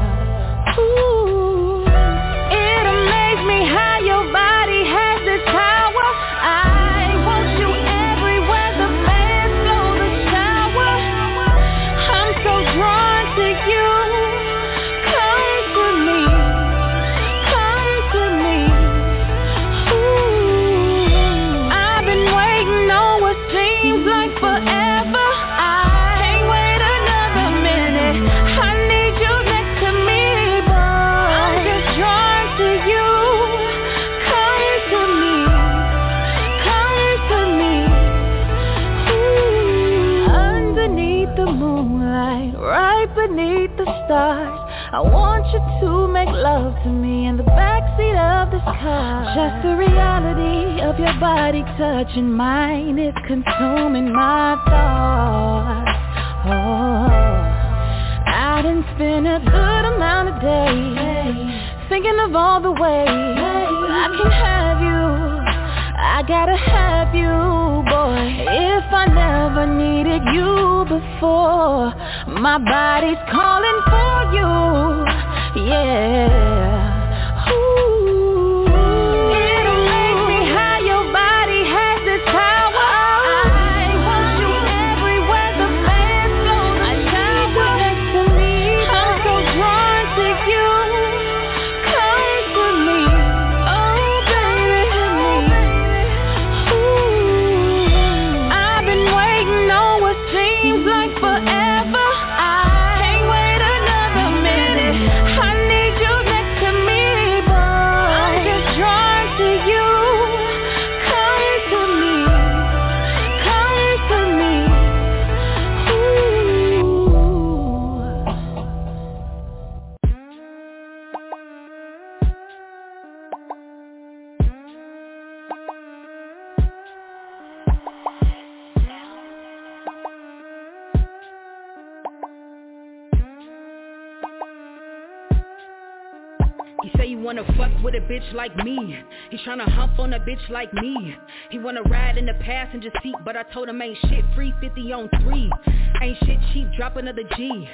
to 46.84 46.89
me 46.89 47.27
in 47.27 47.36
the 47.36 47.43
backseat 47.43 48.15
of 48.15 48.51
this 48.51 48.61
ah, 48.65 48.80
car. 48.80 49.36
Just 49.36 49.63
the 49.67 49.75
reality 49.75 50.82
of 50.82 50.97
your 50.99 51.13
body 51.19 51.63
touching 51.77 52.32
mine. 52.32 52.97
Is 52.97 53.13
consuming 53.27 54.13
my 54.13 54.55
thoughts. 54.67 55.91
Oh, 56.45 57.11
I 58.32 58.61
didn't 58.63 58.86
spend 58.95 59.27
a 59.27 59.39
good 59.39 59.84
amount 59.93 60.30
of 60.30 60.36
days. 60.41 61.89
Thinking 61.89 62.17
of 62.19 62.36
all 62.36 62.61
the 62.61 62.71
ways 62.71 63.09
I 63.09 64.07
can 64.15 64.32
have 64.32 64.80
you. 64.80 64.99
I 65.99 66.23
gotta 66.27 66.55
have 66.55 67.13
you, 67.13 67.84
boy. 67.91 68.23
If 68.47 68.88
I 68.93 69.05
never 69.07 69.65
needed 69.67 70.21
you 70.34 70.86
before 70.88 71.93
My 72.27 72.57
body's 72.57 73.17
calling 73.32 73.80
for 73.89 74.17
you, 74.32 75.09
yeah 75.66 76.76
with 137.91 138.03
a 138.03 138.05
bitch 138.05 138.33
like 138.33 138.55
me. 138.57 138.99
He 139.31 139.37
tryna 139.37 139.67
hump 139.71 139.97
on 139.99 140.13
a 140.13 140.19
bitch 140.19 140.47
like 140.49 140.71
me. 140.73 141.15
He 141.49 141.57
wanna 141.57 141.81
ride 141.83 142.17
in 142.17 142.25
the 142.25 142.35
passenger 142.35 142.89
seat, 143.01 143.15
but 143.25 143.35
I 143.35 143.43
told 143.43 143.69
him 143.69 143.81
ain't 143.81 143.97
shit 144.09 144.23
free 144.35 144.53
50 144.61 144.93
on 144.93 145.09
3. 145.23 145.51
Ain't 146.01 146.17
shit 146.25 146.37
cheap, 146.53 146.67
drop 146.77 146.97
another 146.97 147.23
G. 147.35 147.67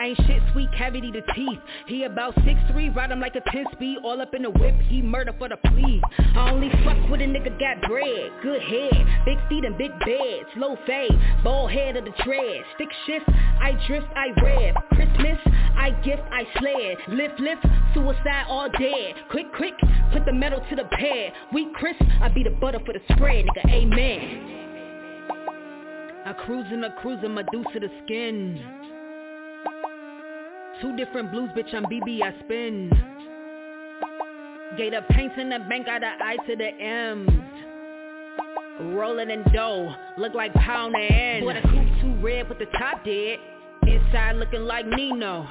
Ain't 0.00 0.16
shit 0.26 0.42
sweet, 0.52 0.68
cavity 0.72 1.12
to 1.12 1.20
teeth. 1.34 1.58
He 1.86 2.04
about 2.04 2.34
6'3, 2.36 2.94
ride 2.96 3.10
him 3.10 3.20
like 3.20 3.36
a 3.36 3.42
10 3.50 3.66
speed, 3.72 3.98
all 4.02 4.20
up 4.20 4.34
in 4.34 4.42
the 4.42 4.50
whip, 4.50 4.74
he 4.88 5.02
murder 5.02 5.34
for 5.38 5.48
the 5.48 5.56
plea. 5.56 6.02
I 6.34 6.50
only 6.50 6.70
fuck 6.84 7.10
with 7.10 7.20
a 7.20 7.24
nigga 7.24 7.58
got 7.60 7.86
bread, 7.88 8.32
good 8.42 8.62
head, 8.62 9.24
big 9.24 9.38
feet 9.48 9.64
and 9.64 9.76
big 9.76 9.92
beds, 10.00 10.48
low 10.56 10.76
fade, 10.86 11.12
bald 11.44 11.70
head 11.70 11.96
of 11.96 12.04
the 12.04 12.12
tread, 12.22 12.64
stick 12.74 12.88
shift, 13.06 13.28
I 13.60 13.72
drift, 13.86 14.06
I 14.16 14.28
rev, 14.42 14.74
Christmas, 14.90 15.38
I 15.76 15.90
gift, 16.02 16.22
I 16.32 16.46
sled, 16.58 17.16
lift, 17.16 17.38
lift, 17.38 17.62
suicide 17.94 18.46
all 18.48 18.68
dead, 18.70 19.14
quick, 19.30 19.52
quick, 19.54 19.67
put 20.12 20.24
the 20.24 20.32
metal 20.32 20.60
to 20.70 20.76
the 20.76 20.84
pad, 20.84 21.32
we 21.52 21.72
crisp, 21.74 22.02
I 22.20 22.28
be 22.28 22.42
the 22.42 22.50
butter 22.50 22.80
for 22.84 22.92
the 22.92 23.00
spread, 23.12 23.46
nigga, 23.46 23.70
amen. 23.70 24.54
I 26.26 26.32
cruise 26.44 26.66
in 26.72 26.84
a 26.84 26.92
cruiser, 27.00 27.28
Medusa 27.28 27.80
the 27.80 27.90
skin. 28.04 28.62
Two 30.80 30.96
different 30.96 31.32
blues, 31.32 31.50
bitch, 31.56 31.74
I'm 31.74 31.84
BB, 31.84 32.22
I 32.22 32.38
spin. 32.44 32.90
Gator 34.76 35.04
paints 35.10 35.34
in 35.38 35.48
the 35.48 35.58
bank, 35.68 35.86
got 35.86 36.02
the 36.02 36.06
I 36.06 36.36
to 36.46 36.56
the 36.56 36.68
M's. 36.82 37.30
Rolling 38.94 39.30
in 39.30 39.42
dough, 39.52 39.92
look 40.18 40.34
like 40.34 40.52
pound 40.54 40.94
and 40.94 41.44
Boy, 41.44 41.54
the 41.54 41.62
coupe 41.62 42.00
too 42.00 42.14
red 42.20 42.48
with 42.48 42.58
the 42.58 42.66
top 42.78 43.04
dead. 43.04 43.38
Inside 43.86 44.36
looking 44.36 44.60
like 44.60 44.86
Nino. 44.86 45.48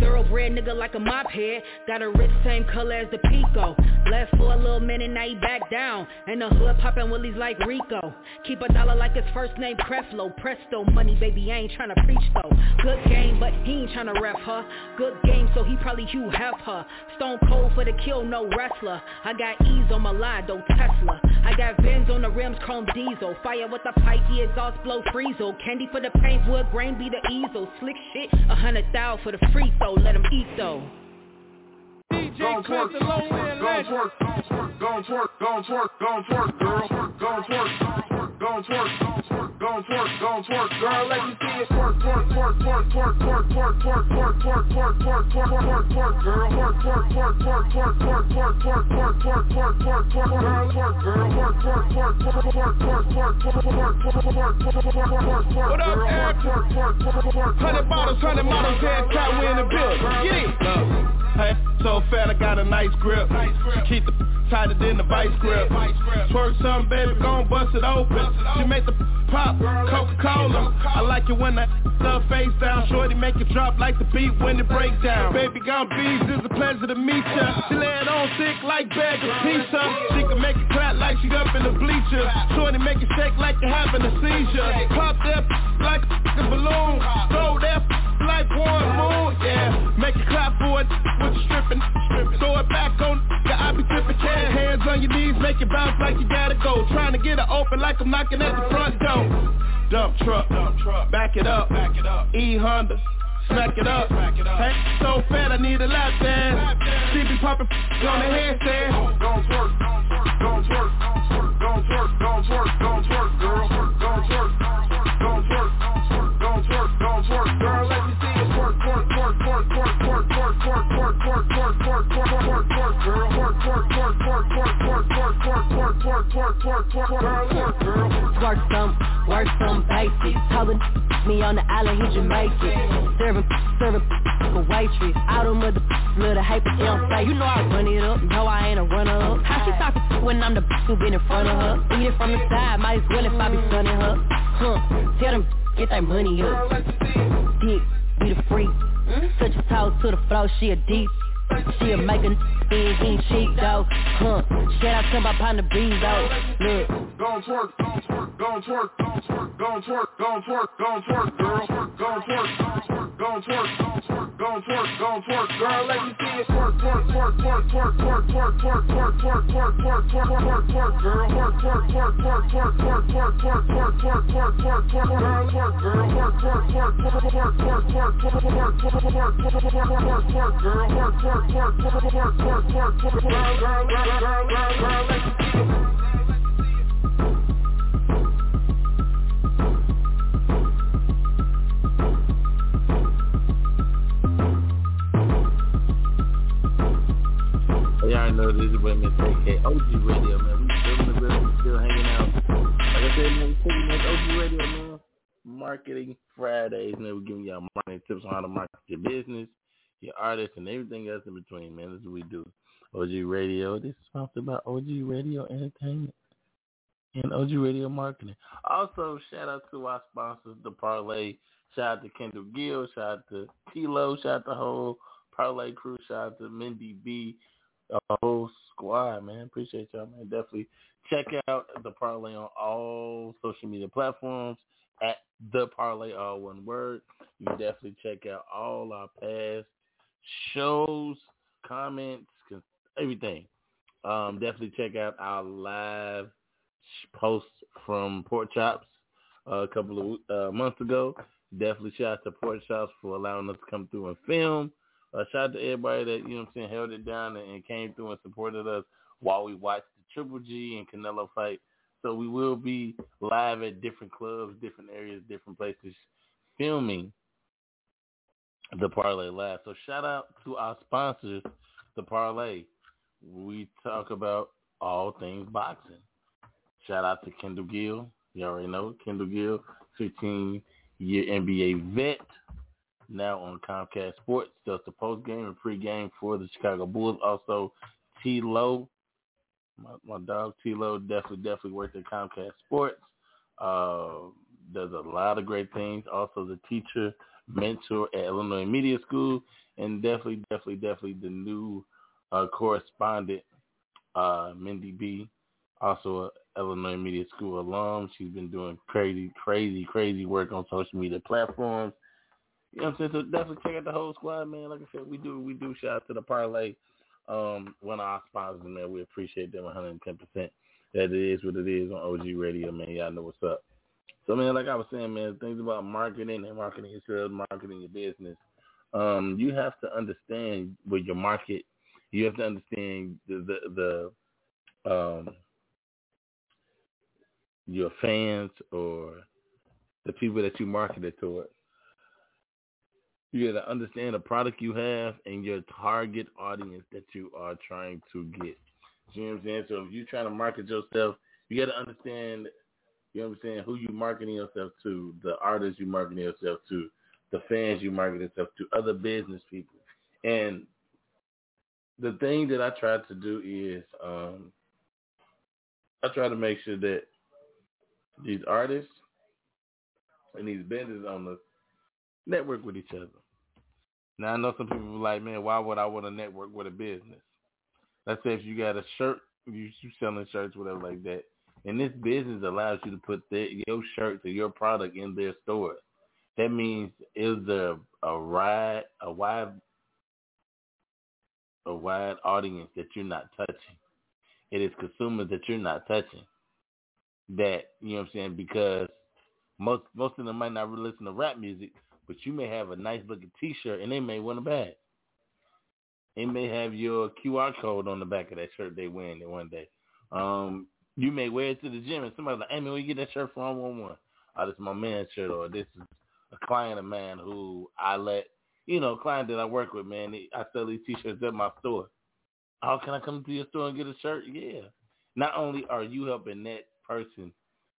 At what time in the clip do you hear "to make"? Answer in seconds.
366.28-366.58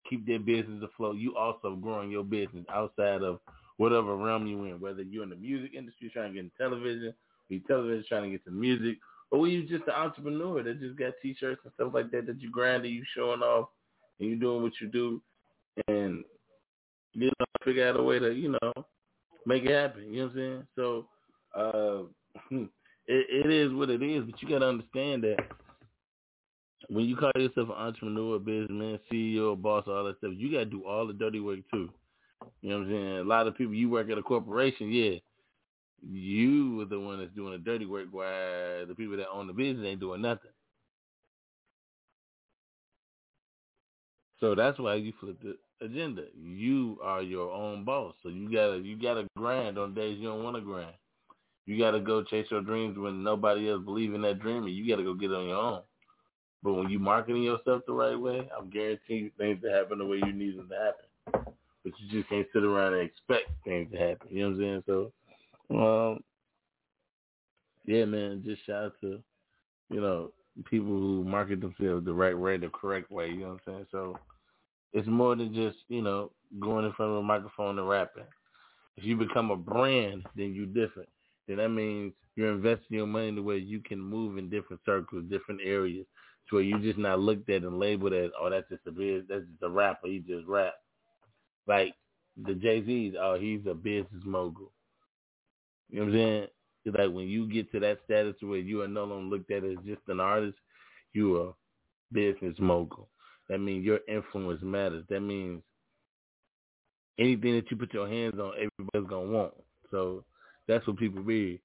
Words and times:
keep 0.09 0.27
their 0.27 0.39
business 0.39 0.83
afloat, 0.83 1.17
you 1.17 1.37
also 1.37 1.75
growing 1.77 2.11
your 2.11 2.25
business 2.25 2.65
outside 2.73 3.23
of 3.23 3.41
whatever 3.77 4.15
realm 4.17 4.47
you're 4.47 4.69
in, 4.69 4.81
whether 4.81 5.03
you're 5.03 5.25
in 5.25 5.31
the 5.31 5.37
music 5.37 5.73
industry 5.77 6.11
trying 6.13 6.31
to 6.31 6.35
get 6.35 6.45
in 6.45 6.51
television, 6.59 7.15
be 7.49 7.61
television, 7.61 8.05
trying 8.09 8.25
to 8.25 8.31
get 8.31 8.45
some 8.45 8.61
music, 8.61 8.99
or 9.35 9.41
were 9.41 9.49
you 9.49 9.65
just 9.65 9.83
an 9.89 9.95
entrepreneur 9.95 10.63
that 10.63 10.79
just 10.81 10.97
got 10.97 11.13
T-shirts 11.21 11.61
and 11.65 11.73
stuff 11.75 11.93
like 11.93 12.13
that 12.13 12.25
that 12.29 12.41
you 12.41 12.53
grinding, 12.53 12.93
you 12.93 13.03
showing 13.17 13.41
off, 13.41 13.69
and 14.21 14.29
you 14.31 14.37
doing 14.37 14.63
what 14.63 14.75
you 14.81 14.87
do, 14.87 15.21
and 15.89 16.23
you 17.15 17.27
know 17.27 17.47
figure 17.65 17.89
out 17.89 17.99
a 17.99 18.03
way 18.03 18.21
to 18.21 18.33
you 18.33 18.51
know 18.51 18.73
make 19.45 19.65
it 19.65 19.73
happen. 19.73 20.13
You 20.13 20.21
know 20.21 20.27
what 20.27 20.31
I'm 20.31 20.37
saying? 20.37 20.67
So 20.77 21.07
uh, 21.57 22.03
it, 23.09 23.47
it 23.49 23.51
is 23.51 23.73
what 23.73 23.91
it 23.91 24.05
is, 24.05 24.23
but 24.23 24.41
you 24.41 24.49
got 24.49 24.61
to 24.61 24.69
understand 24.69 25.25
that 25.25 25.39
when 26.89 27.05
you 27.05 27.17
call 27.17 27.33
yourself 27.35 27.71
an 27.71 27.75
entrepreneur, 27.75 28.39
businessman, 28.39 29.01
CEO, 29.13 29.61
boss, 29.61 29.83
all 29.89 30.05
that 30.05 30.19
stuff, 30.19 30.35
you 30.37 30.53
got 30.53 30.59
to 30.59 30.65
do 30.67 30.85
all 30.87 31.09
the 31.09 31.13
dirty 31.13 31.41
work 31.41 31.59
too. 31.73 31.91
You 32.63 32.71
know 32.71 32.79
what 32.79 32.85
I'm 32.85 32.93
saying? 32.93 33.19
A 33.19 33.25
lot 33.25 33.49
of 33.49 33.57
people, 33.57 33.75
you 33.75 33.91
work 33.91 34.11
at 34.11 34.19
a 34.19 34.23
corporation, 34.23 34.93
yeah, 34.93 35.19
you 36.11 36.77
were 36.77 36.85
the 36.85 37.01
one 37.01 37.19
that's 37.19 37.35
doing 37.35 37.53
the 37.53 37.59
dirty 37.59 37.87
work 37.87 38.09
while 38.11 38.87
the 38.87 38.95
people 38.97 39.17
that 39.17 39.29
own 39.29 39.47
the 39.47 39.53
business 39.53 39.87
ain't 39.87 40.01
doing 40.01 40.23
nothing. 40.23 40.51
So 44.41 44.55
that's 44.55 44.79
why 44.79 44.97
you 44.97 45.13
flip 45.21 45.39
the 45.43 45.57
agenda. 45.85 46.25
You 46.37 46.99
are 47.03 47.23
your 47.23 47.53
own 47.53 47.85
boss. 47.85 48.15
So 48.23 48.29
you 48.29 48.51
gotta 48.53 48.79
you 48.79 48.97
gotta 49.01 49.27
grind 49.37 49.79
on 49.79 49.95
days 49.95 50.19
you 50.19 50.29
don't 50.29 50.45
want 50.45 50.57
to 50.57 50.63
grind. 50.63 50.95
You 51.67 51.79
gotta 51.79 52.01
go 52.01 52.23
chase 52.23 52.47
your 52.51 52.61
dreams 52.61 52.99
when 52.99 53.23
nobody 53.23 53.71
else 53.71 53.83
believe 53.85 54.13
in 54.13 54.23
that 54.23 54.41
dream, 54.41 54.65
and 54.65 54.75
you 54.75 54.89
gotta 54.89 55.03
go 55.05 55.15
get 55.15 55.31
it 55.31 55.37
on 55.37 55.49
your 55.49 55.57
own. 55.57 55.83
But 56.63 56.75
when 56.75 56.91
you 56.91 56.99
marketing 56.99 57.43
yourself 57.43 57.83
the 57.87 57.93
right 57.93 58.19
way, 58.19 58.49
I'm 58.57 58.71
guaranteeing 58.71 59.31
things 59.39 59.63
to 59.63 59.71
happen 59.71 59.99
the 59.99 60.07
way 60.07 60.19
you 60.19 60.33
need 60.33 60.59
them 60.59 60.69
to 60.69 60.75
happen. 60.75 61.55
But 61.85 61.93
you 61.99 62.09
just 62.11 62.29
can't 62.29 62.47
sit 62.53 62.65
around 62.65 62.95
and 62.95 63.03
expect 63.03 63.51
things 63.65 63.93
to 63.93 63.99
happen. 63.99 64.29
You 64.31 64.43
know 64.43 64.49
what 64.49 64.55
I'm 64.57 64.61
saying? 64.61 64.83
So 64.87 65.13
well, 65.69 66.19
yeah, 67.87 68.05
man. 68.05 68.43
Just 68.45 68.65
shout 68.67 68.85
out 68.85 68.93
to 69.01 69.23
you 69.91 70.01
know 70.01 70.33
people 70.71 70.89
who 70.89 71.25
market 71.25 71.61
themselves 71.61 72.05
the 72.05 72.13
right 72.13 72.39
way, 72.39 72.57
the 72.57 72.69
correct 72.69 73.11
way. 73.11 73.29
You 73.29 73.41
know 73.41 73.47
what 73.49 73.53
I'm 73.53 73.61
saying? 73.67 73.87
So 73.91 74.19
it's 74.93 75.09
more 75.09 75.37
than 75.37 75.55
just 75.55 75.79
you 75.89 76.03
know 76.03 76.31
going 76.61 76.85
in 76.85 76.93
front 76.93 77.13
of 77.13 77.19
a 77.19 77.23
microphone 77.23 77.79
and 77.79 77.89
rapping. 77.89 78.25
If 78.97 79.05
you 79.05 79.17
become 79.17 79.51
a 79.51 79.57
brand, 79.57 80.25
then 80.37 80.55
you're 80.55 80.67
different. 80.67 81.09
Then 81.49 81.57
that 81.59 81.71
means 81.71 82.13
you're 82.37 82.53
investing 82.53 82.97
your 82.97 83.07
money 83.07 83.29
in 83.29 83.37
the 83.37 83.43
way 83.43 83.57
you 83.57 83.81
can 83.81 84.01
move 84.01 84.39
in 84.39 84.49
different 84.49 84.83
circles, 84.85 85.25
different 85.29 85.61
areas, 85.65 86.07
to 86.49 86.57
where 86.57 86.65
you 86.65 86.79
just 86.79 86.99
not 86.99 87.21
looked 87.21 87.49
at 87.51 87.63
and 87.63 87.79
labeled 87.79 88.13
as, 88.13 88.31
oh, 88.41 88.51
that's 88.51 88.69
just 88.69 88.87
a 88.87 88.93
biz, 88.93 89.25
that's 89.29 89.45
just 89.45 89.63
a 89.63 89.69
rapper. 89.69 90.07
He 90.07 90.21
just 90.21 90.47
rap. 90.47 90.75
Like 91.67 91.95
the 92.43 92.55
Jay 92.55 92.85
Z's, 92.85 93.15
oh, 93.21 93.37
he's 93.39 93.61
a 93.69 93.75
business 93.75 94.23
mogul. 94.25 94.71
You 95.91 96.01
know 96.01 96.07
what 96.07 96.13
I'm 96.13 96.19
saying? 96.19 96.47
Like 96.87 97.15
when 97.15 97.29
you 97.29 97.49
get 97.51 97.71
to 97.73 97.81
that 97.81 97.99
status 98.05 98.35
where 98.41 98.59
you 98.59 98.83
are 98.83 98.89
no 98.89 99.05
longer 99.05 99.37
looked 99.37 99.51
at 99.51 99.65
as 99.65 99.77
just 99.87 100.03
an 100.09 100.21
artist, 100.21 100.59
you 101.13 101.41
are 101.41 101.55
business 102.13 102.57
mogul. 102.59 103.09
That 103.49 103.59
means 103.59 103.85
your 103.85 104.01
influence 104.09 104.63
matters. 104.63 105.05
That 105.09 105.21
means 105.21 105.63
anything 107.19 107.57
that 107.57 107.71
you 107.71 107.77
put 107.77 107.95
your 107.95 108.09
hands 108.09 108.39
on, 108.39 108.53
everybody's 108.55 109.11
gonna 109.11 109.31
want. 109.31 109.55
So 109.91 110.25
that's 110.67 110.87
what 110.87 110.99
people 110.99 111.23
read 111.23 111.61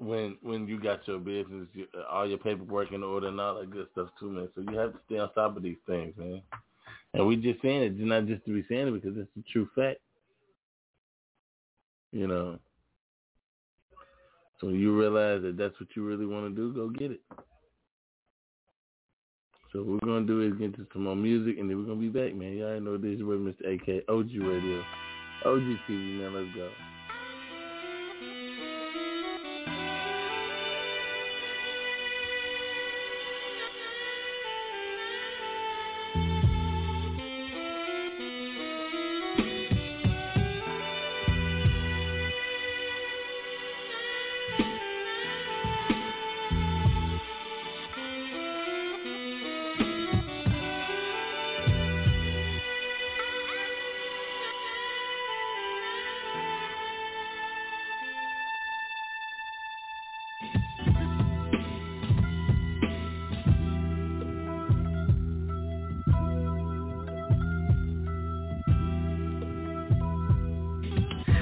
when 0.00 0.36
when 0.42 0.66
you 0.66 0.80
got 0.80 1.06
your 1.06 1.18
business, 1.18 1.68
all 2.10 2.26
your 2.26 2.38
paperwork 2.38 2.90
in 2.92 3.02
order 3.02 3.28
and 3.28 3.40
all 3.40 3.60
that 3.60 3.70
good 3.70 3.86
stuff 3.92 4.08
too, 4.18 4.30
man. 4.30 4.48
So 4.54 4.62
you 4.62 4.76
have 4.78 4.92
to 4.92 4.98
stay 5.06 5.18
on 5.18 5.32
top 5.34 5.56
of 5.56 5.62
these 5.62 5.76
things, 5.86 6.14
man. 6.16 6.40
And 7.12 7.26
we 7.26 7.36
just 7.36 7.60
saying 7.60 7.82
it, 7.82 7.98
not 7.98 8.26
just 8.26 8.44
to 8.46 8.54
be 8.54 8.64
saying 8.68 8.88
it 8.88 8.92
because 8.92 9.18
it's 9.18 9.30
a 9.38 9.52
true 9.52 9.68
fact. 9.74 10.00
You 12.12 12.26
know. 12.26 12.58
So 14.60 14.68
you 14.68 14.98
realize 14.98 15.42
that 15.42 15.56
that's 15.56 15.78
what 15.80 15.88
you 15.96 16.04
really 16.04 16.26
want 16.26 16.54
to 16.54 16.54
do, 16.54 16.72
go 16.74 16.90
get 16.90 17.12
it. 17.12 17.20
So 19.72 19.82
what 19.82 20.02
we're 20.02 20.14
gonna 20.14 20.26
do 20.26 20.42
is 20.42 20.52
get 20.54 20.64
into 20.66 20.86
some 20.92 21.04
more 21.04 21.16
music, 21.16 21.58
and 21.58 21.70
then 21.70 21.78
we're 21.78 21.84
gonna 21.84 22.00
be 22.00 22.08
back, 22.08 22.34
man. 22.34 22.56
Y'all 22.56 22.80
know 22.80 22.98
this 22.98 23.18
is 23.18 23.24
where 23.24 23.38
Mr. 23.38 23.74
AK 23.74 24.04
OG 24.08 24.30
Radio, 24.34 24.82
OG 25.46 25.78
TV, 25.88 26.20
man. 26.20 26.34
Let's 26.34 26.54
go. 26.56 26.70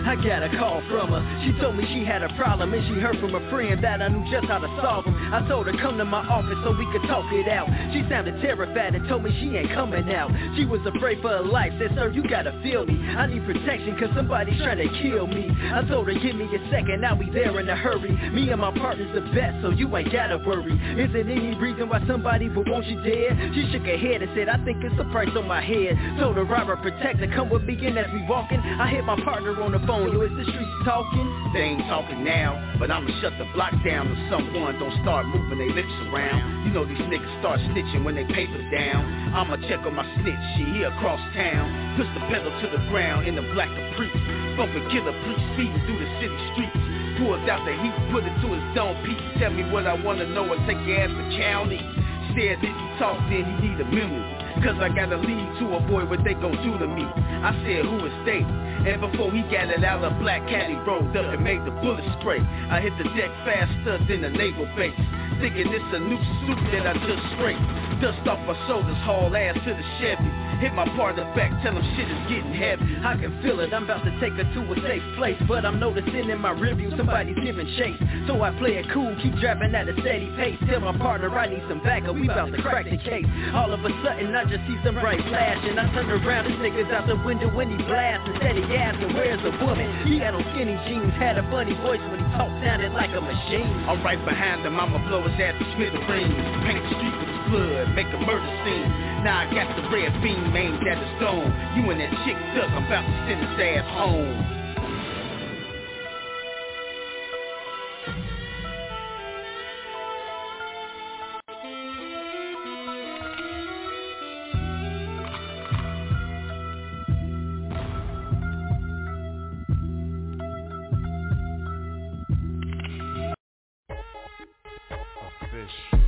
I 0.09 0.17
got 0.17 0.43
a 0.43 0.49
call 0.57 0.81
from 0.89 1.13
her. 1.13 1.21
She 1.45 1.53
told 1.61 1.77
me 1.77 1.85
she 1.93 2.01
had 2.03 2.23
a 2.23 2.33
problem 2.33 2.73
and 2.73 2.81
she 2.89 2.97
heard 2.99 3.21
from 3.21 3.35
a 3.35 3.45
friend 3.51 3.77
that 3.85 4.01
I 4.01 4.09
knew 4.09 4.25
just 4.33 4.49
how 4.49 4.57
to 4.57 4.71
solve 4.81 5.05
them. 5.05 5.13
I 5.13 5.47
told 5.47 5.67
her 5.69 5.77
come 5.77 5.99
to 5.99 6.05
my 6.07 6.25
office 6.25 6.57
so 6.65 6.73
we 6.73 6.89
could 6.97 7.05
talk 7.05 7.29
it 7.29 7.45
out. 7.53 7.69
She 7.93 8.01
sounded 8.09 8.41
terrified 8.41 8.97
and 8.97 9.07
told 9.07 9.29
me 9.29 9.37
she 9.37 9.53
ain't 9.53 9.69
coming 9.77 10.09
out. 10.09 10.33
She 10.57 10.65
was 10.65 10.81
afraid 10.89 11.21
for 11.21 11.29
her 11.29 11.45
life. 11.45 11.77
Said, 11.77 11.93
sir, 11.93 12.09
you 12.09 12.25
gotta 12.25 12.57
feel 12.65 12.89
me. 12.89 12.97
I 12.97 13.29
need 13.29 13.45
protection 13.45 14.01
cause 14.01 14.09
somebody's 14.17 14.57
trying 14.65 14.81
to 14.81 14.89
kill 15.05 15.29
me. 15.29 15.45
I 15.77 15.85
told 15.85 16.09
her 16.09 16.17
give 16.17 16.41
me 16.41 16.49
a 16.57 16.61
second, 16.73 17.05
I'll 17.05 17.21
be 17.21 17.29
there 17.29 17.61
in 17.61 17.69
a 17.69 17.77
hurry. 17.77 18.09
Me 18.33 18.49
and 18.49 18.65
my 18.65 18.73
partner's 18.81 19.13
the 19.13 19.21
best, 19.37 19.61
so 19.61 19.77
you 19.77 19.93
ain't 19.93 20.09
gotta 20.09 20.41
worry. 20.41 20.73
Is 20.97 21.13
there 21.13 21.29
any 21.29 21.53
reason 21.61 21.85
why 21.93 22.01
somebody 22.09 22.49
would 22.49 22.65
want 22.65 22.89
you 22.89 22.97
dead? 23.05 23.53
She 23.53 23.69
shook 23.77 23.85
her 23.85 24.01
head 24.01 24.25
and 24.25 24.33
said, 24.33 24.49
I 24.49 24.57
think 24.65 24.81
it's 24.81 24.97
a 24.97 25.05
price 25.13 25.29
on 25.37 25.45
my 25.45 25.61
head. 25.61 26.01
Told 26.17 26.41
her 26.41 26.49
robber 26.49 26.81
protector, 26.81 27.29
come 27.37 27.53
with 27.53 27.69
me 27.69 27.77
and 27.85 27.99
as 27.99 28.09
we 28.09 28.25
walking, 28.25 28.57
I 28.57 28.89
hit 28.89 29.05
my 29.05 29.21
partner 29.21 29.53
on 29.61 29.73
the 29.73 29.85
phone. 29.85 29.98
Yo, 29.99 30.23
is 30.23 30.31
the 30.31 30.47
streets 30.47 30.79
talking? 30.87 31.27
They 31.51 31.75
ain't 31.75 31.83
talking 31.91 32.23
now, 32.23 32.55
but 32.79 32.87
I'ma 32.87 33.11
shut 33.19 33.35
the 33.35 33.51
block 33.51 33.75
down 33.83 34.07
if 34.07 34.31
someone 34.31 34.79
don't 34.79 34.95
start 35.03 35.27
moving 35.27 35.59
their 35.59 35.75
lips 35.75 35.91
around. 36.07 36.67
You 36.67 36.71
know 36.71 36.87
these 36.87 37.03
niggas 37.03 37.35
start 37.43 37.59
snitching 37.75 38.07
when 38.07 38.15
they 38.15 38.23
paper 38.23 38.63
down. 38.71 39.03
I'ma 39.35 39.59
check 39.67 39.83
on 39.83 39.99
my 39.99 40.07
snitch, 40.23 40.39
shit, 40.55 40.71
he 40.71 40.87
across 40.87 41.19
town. 41.35 41.99
Push 41.99 42.07
the 42.15 42.23
pedal 42.31 42.55
to 42.63 42.67
the 42.79 42.83
ground 42.95 43.27
in 43.27 43.35
the 43.35 43.43
black 43.59 43.67
Caprice. 43.75 44.15
Bumping 44.55 44.87
killer 44.95 45.11
police 45.11 45.43
speeding 45.59 45.83
through 45.83 45.99
the 45.99 46.11
city 46.23 46.39
streets. 46.55 46.79
Pulled 47.19 47.43
out 47.51 47.67
the 47.67 47.75
heat, 47.83 47.97
put 48.15 48.23
it 48.23 48.35
to 48.39 48.55
his 48.55 48.63
dome 48.79 48.95
piece. 49.03 49.19
Tell 49.43 49.51
me 49.51 49.67
what 49.67 49.91
I 49.91 49.99
wanna 49.99 50.31
know 50.31 50.47
and 50.47 50.63
take 50.71 50.79
your 50.87 50.95
ass 50.95 51.11
to 51.11 51.27
county. 51.43 51.83
Said 52.39 52.63
if 52.63 52.71
he 52.71 52.87
talk, 53.03 53.19
then 53.27 53.43
he 53.43 53.67
need 53.67 53.83
a 53.83 53.89
memory. 53.91 54.48
Cause 54.63 54.75
I 54.81 54.89
gotta 54.89 55.17
lead 55.17 55.59
to 55.61 55.77
avoid 55.77 56.11
what 56.11 56.25
they 56.25 56.35
gon' 56.35 56.59
do 56.67 56.79
to 56.79 56.87
me. 56.87 57.05
I 57.07 57.55
said, 57.63 57.85
who 57.87 58.05
is 58.07 58.13
they? 58.27 58.43
And 58.43 59.01
before 59.01 59.31
he 59.31 59.43
it 59.71 59.85
out, 59.85 60.03
a 60.03 60.11
black 60.19 60.49
caddy 60.49 60.75
rolled 60.75 61.17
up 61.17 61.33
and 61.33 61.45
made 61.45 61.65
the 61.65 61.71
bullet 61.71 62.05
spray. 62.19 62.41
I 62.41 62.81
hit 62.81 62.93
the 62.99 63.05
deck 63.15 63.31
faster 63.47 63.99
than 64.09 64.23
the 64.23 64.31
naval 64.31 64.67
base. 64.75 64.99
Thinking 65.41 65.71
it's 65.71 65.95
a 65.95 65.99
new 66.01 66.19
suit 66.43 66.59
that 66.73 66.87
I 66.87 66.95
just 67.07 67.23
scraped. 67.35 67.88
Dust 67.99 68.23
off 68.31 68.39
my 68.47 68.55
shoulders, 68.71 68.95
haul 69.03 69.35
ass 69.35 69.59
to 69.67 69.75
the 69.75 69.87
Chevy. 69.99 70.31
Hit 70.63 70.71
my 70.75 70.87
partner 70.95 71.27
back, 71.35 71.51
tell 71.67 71.75
him 71.75 71.83
shit 71.99 72.07
is 72.07 72.23
getting 72.31 72.55
heavy. 72.55 72.87
I 73.03 73.19
can 73.19 73.35
feel 73.43 73.59
it, 73.59 73.75
I'm 73.75 73.91
about 73.91 74.07
to 74.07 74.15
take 74.23 74.39
her 74.39 74.47
to 74.47 74.61
a 74.71 74.77
safe 74.87 75.03
place. 75.19 75.35
But 75.51 75.67
I'm 75.67 75.83
noticing 75.83 76.31
in 76.31 76.39
my 76.39 76.55
review 76.55 76.95
somebody's 76.95 77.39
giving 77.43 77.67
chase. 77.75 77.99
So 78.31 78.39
I 78.43 78.55
play 78.59 78.79
it 78.79 78.87
cool, 78.95 79.11
keep 79.19 79.35
driving 79.43 79.75
at 79.75 79.91
a 79.91 79.95
steady 79.99 80.31
pace. 80.39 80.59
Tell 80.71 80.79
my 80.79 80.95
partner 80.95 81.27
I 81.35 81.51
need 81.51 81.63
some 81.67 81.83
backup, 81.83 82.15
we 82.15 82.31
about 82.31 82.55
to 82.55 82.63
crack 82.63 82.87
the 82.87 83.03
case. 83.03 83.27
All 83.51 83.75
of 83.75 83.83
a 83.83 83.91
sudden 84.07 84.31
I 84.31 84.47
just 84.47 84.63
see 84.71 84.79
some 84.87 84.95
bright 84.95 85.23
flash 85.27 85.59
And 85.67 85.79
I 85.79 85.91
turn 85.91 86.07
around, 86.07 86.47
this 86.47 86.59
nigga's 86.63 86.91
out 86.95 87.11
the 87.11 87.19
window 87.27 87.51
when 87.51 87.71
he 87.71 87.83
blasts 87.83 88.31
Instead 88.31 88.63
he 88.63 88.65
asking, 88.79 89.11
where's 89.15 89.43
the 89.43 89.51
woman? 89.59 90.07
He 90.07 90.23
had 90.23 90.39
on 90.39 90.47
skinny 90.55 90.79
jeans, 90.87 91.11
had 91.19 91.39
a 91.39 91.43
funny 91.51 91.75
voice 91.83 92.03
when 92.15 92.23
he 92.23 92.29
talked, 92.39 92.55
sounded 92.63 92.95
like 92.95 93.11
a 93.11 93.21
machine 93.21 93.67
I'm 93.91 94.03
right 94.07 94.23
behind 94.23 94.63
him, 94.63 94.79
I'ma 94.79 95.03
blow 95.11 95.27
his 95.27 95.35
ass 95.35 95.59
to 95.59 95.67
smithereens 95.75 96.35
Paint 96.63 96.83
the 96.83 96.95
street 96.95 97.28
blood, 97.51 97.95
make 97.95 98.07
a 98.07 98.19
murder 98.19 98.53
scene. 98.65 98.89
Now 99.25 99.49
I 99.49 99.55
got 99.55 99.75
the 99.77 99.83
red 99.91 100.13
beam 100.23 100.55
aimed 100.55 100.87
at 100.87 100.99
the 101.01 101.25
dome 101.25 101.53
You 101.77 101.91
and 101.91 102.01
that 102.01 102.11
chick 102.25 102.37
duck, 102.55 102.71
about 102.71 103.03
to 103.03 103.15
send 103.27 103.41
his 103.41 103.59
ass 103.61 103.89
home. 103.97 104.55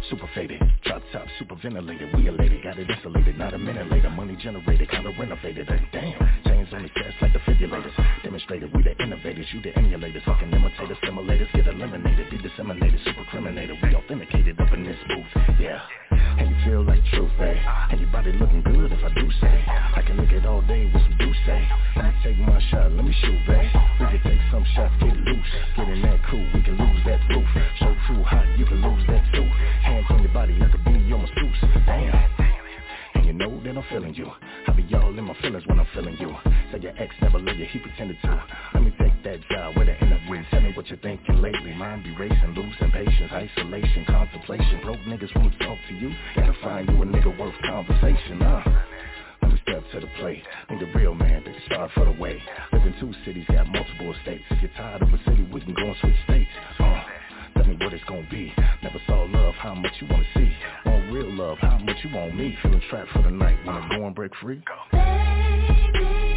Super 0.08 0.30
faded, 0.34 0.60
drop 1.38 1.48
top, 1.48 1.58
super 1.60 1.60
ventilated, 1.62 2.08
we 2.14 2.28
elated, 2.28 2.62
got 2.62 2.78
it 2.78 2.88
insulated, 2.90 3.38
not 3.38 3.54
a 3.54 3.58
minute 3.58 3.90
later, 3.90 4.10
money 4.10 4.36
generated, 4.36 4.88
kinda 4.90 5.10
renovated, 5.18 5.68
uh, 5.68 5.76
damn, 5.92 6.18
chains 6.44 6.68
on 6.72 6.82
the 6.82 6.88
gas 6.88 7.12
like 7.20 7.32
the 7.32 7.38
defibrillators, 7.38 8.22
demonstrated, 8.22 8.70
we 8.74 8.82
the 8.82 9.02
innovators, 9.02 9.46
you 9.52 9.60
the 9.62 9.70
emulators, 9.72 10.22
fucking 10.24 10.50
imitators, 10.52 10.96
simulators, 11.04 11.52
get 11.52 11.66
eliminated, 11.66 12.30
be 12.30 12.38
disseminated, 12.38 13.00
super 13.04 13.24
criminated, 13.30 13.76
we 13.82 13.94
authenticated 13.94 14.60
up 14.60 14.72
in 14.72 14.84
this 14.84 14.96
booth, 15.08 15.44
yeah, 15.58 15.80
and 16.10 16.50
you 16.50 16.56
feel 16.64 16.82
like 16.84 17.04
truth, 17.12 17.30
eh, 17.40 17.56
and 17.90 18.00
your 18.00 18.10
body 18.10 18.32
looking 18.32 18.62
good 18.62 18.92
if 18.92 19.04
I 19.04 19.12
do 19.14 19.30
say, 19.40 19.64
I 19.96 20.02
can 20.02 20.16
look 20.16 20.30
it 20.32 20.46
all 20.46 20.62
day 20.62 20.90
with 20.92 21.02
some 21.02 21.16
do 21.18 21.32
say, 21.46 21.68
let 21.96 22.04
me 22.04 22.12
take 22.24 22.38
my 22.38 22.60
shot, 22.70 22.92
let 22.92 23.04
me 23.04 23.14
shoot, 23.22 23.38
babe, 23.46 23.70
we 24.00 24.06
can 24.06 24.22
take 24.24 24.40
some 24.50 24.64
shots, 24.74 24.94
get 25.00 25.16
loose, 25.16 25.52
get 25.76 25.88
in 25.88 26.02
that 26.02 26.20
cool, 26.30 26.46
we 26.54 26.62
can 26.62 26.76
lose 26.76 27.02
that 27.06 27.20
roof, 27.30 27.46
so 27.78 27.94
too 28.08 28.22
hot, 28.24 28.46
you 28.58 28.66
can 28.66 28.80
lose 28.82 29.06
that 29.06 29.24
too, 29.34 29.44
hands 29.82 30.06
on 30.10 30.22
your 30.22 30.32
body, 30.32 30.56
I 30.60 30.68
could 30.70 30.84
be 30.84 30.99
damn, 31.86 32.30
and 33.14 33.26
you 33.26 33.32
know 33.32 33.60
that 33.62 33.76
I'm 33.76 33.84
feeling 33.90 34.14
you, 34.14 34.30
I 34.66 34.72
be 34.72 34.86
all 34.94 35.16
in 35.16 35.24
my 35.24 35.34
feelings 35.40 35.64
when 35.66 35.80
I'm 35.80 35.86
feeling 35.94 36.16
you, 36.18 36.34
say 36.72 36.78
your 36.80 36.92
ex 36.98 37.14
never 37.22 37.38
loved 37.38 37.58
you, 37.58 37.66
he 37.66 37.78
pretended 37.78 38.16
to, 38.22 38.44
let 38.74 38.82
me 38.82 38.94
take 38.98 39.22
that 39.24 39.40
job, 39.50 39.76
where 39.76 39.86
the 39.86 39.98
interview, 40.04 40.42
tell 40.50 40.60
me 40.60 40.72
what 40.74 40.86
you're 40.88 40.98
thinking 40.98 41.40
lately, 41.40 41.74
mind 41.74 42.04
be 42.04 42.14
racing, 42.16 42.54
losing 42.54 42.90
patience, 42.92 43.32
isolation, 43.32 44.04
contemplation, 44.06 44.80
broke 44.82 45.00
niggas 45.00 45.34
won't 45.36 45.58
talk 45.60 45.78
to 45.88 45.94
you, 45.94 46.12
gotta 46.36 46.54
find 46.62 46.88
you 46.88 47.02
a 47.02 47.06
nigga 47.06 47.38
worth 47.38 47.54
conversation, 47.62 48.40
huh? 48.40 48.62
Let 49.42 49.52
me 49.52 49.60
step 49.62 49.82
to 49.92 50.00
the 50.00 50.08
plate. 50.18 50.42
Need 50.70 50.82
a 50.82 50.98
real 50.98 51.14
man 51.14 51.42
can 51.42 51.54
start 51.66 51.90
for 51.94 52.04
the 52.04 52.12
way. 52.12 52.40
Live 52.72 52.82
in 52.82 52.94
two 53.00 53.12
cities, 53.24 53.44
got 53.48 53.66
multiple 53.68 54.14
states. 54.22 54.44
If 54.50 54.62
you're 54.62 54.70
tired 54.76 55.02
of 55.02 55.08
a 55.08 55.18
city, 55.24 55.48
we 55.50 55.60
can 55.60 55.74
go 55.74 55.82
and 55.82 55.96
switch 56.00 56.14
states. 56.24 56.50
Uh, 56.78 57.02
tell 57.54 57.64
me 57.64 57.76
what 57.80 57.92
it's 57.94 58.04
gonna 58.04 58.28
be. 58.30 58.52
Never 58.92 59.26
love, 59.26 59.54
how 59.54 59.74
much 59.74 59.92
you 60.00 60.06
wanna 60.10 60.24
see. 60.34 60.50
Want 60.84 61.12
real 61.12 61.32
love, 61.32 61.58
how 61.58 61.78
much 61.78 61.96
you 62.02 62.10
want 62.12 62.34
me. 62.34 62.56
Feeling 62.60 62.82
trapped 62.90 63.12
for 63.12 63.22
the 63.22 63.30
night, 63.30 63.56
wanna 63.64 63.86
go 63.96 64.04
and 64.06 64.14
break 64.14 64.32
free? 64.42 64.62
Baby, 64.90 66.29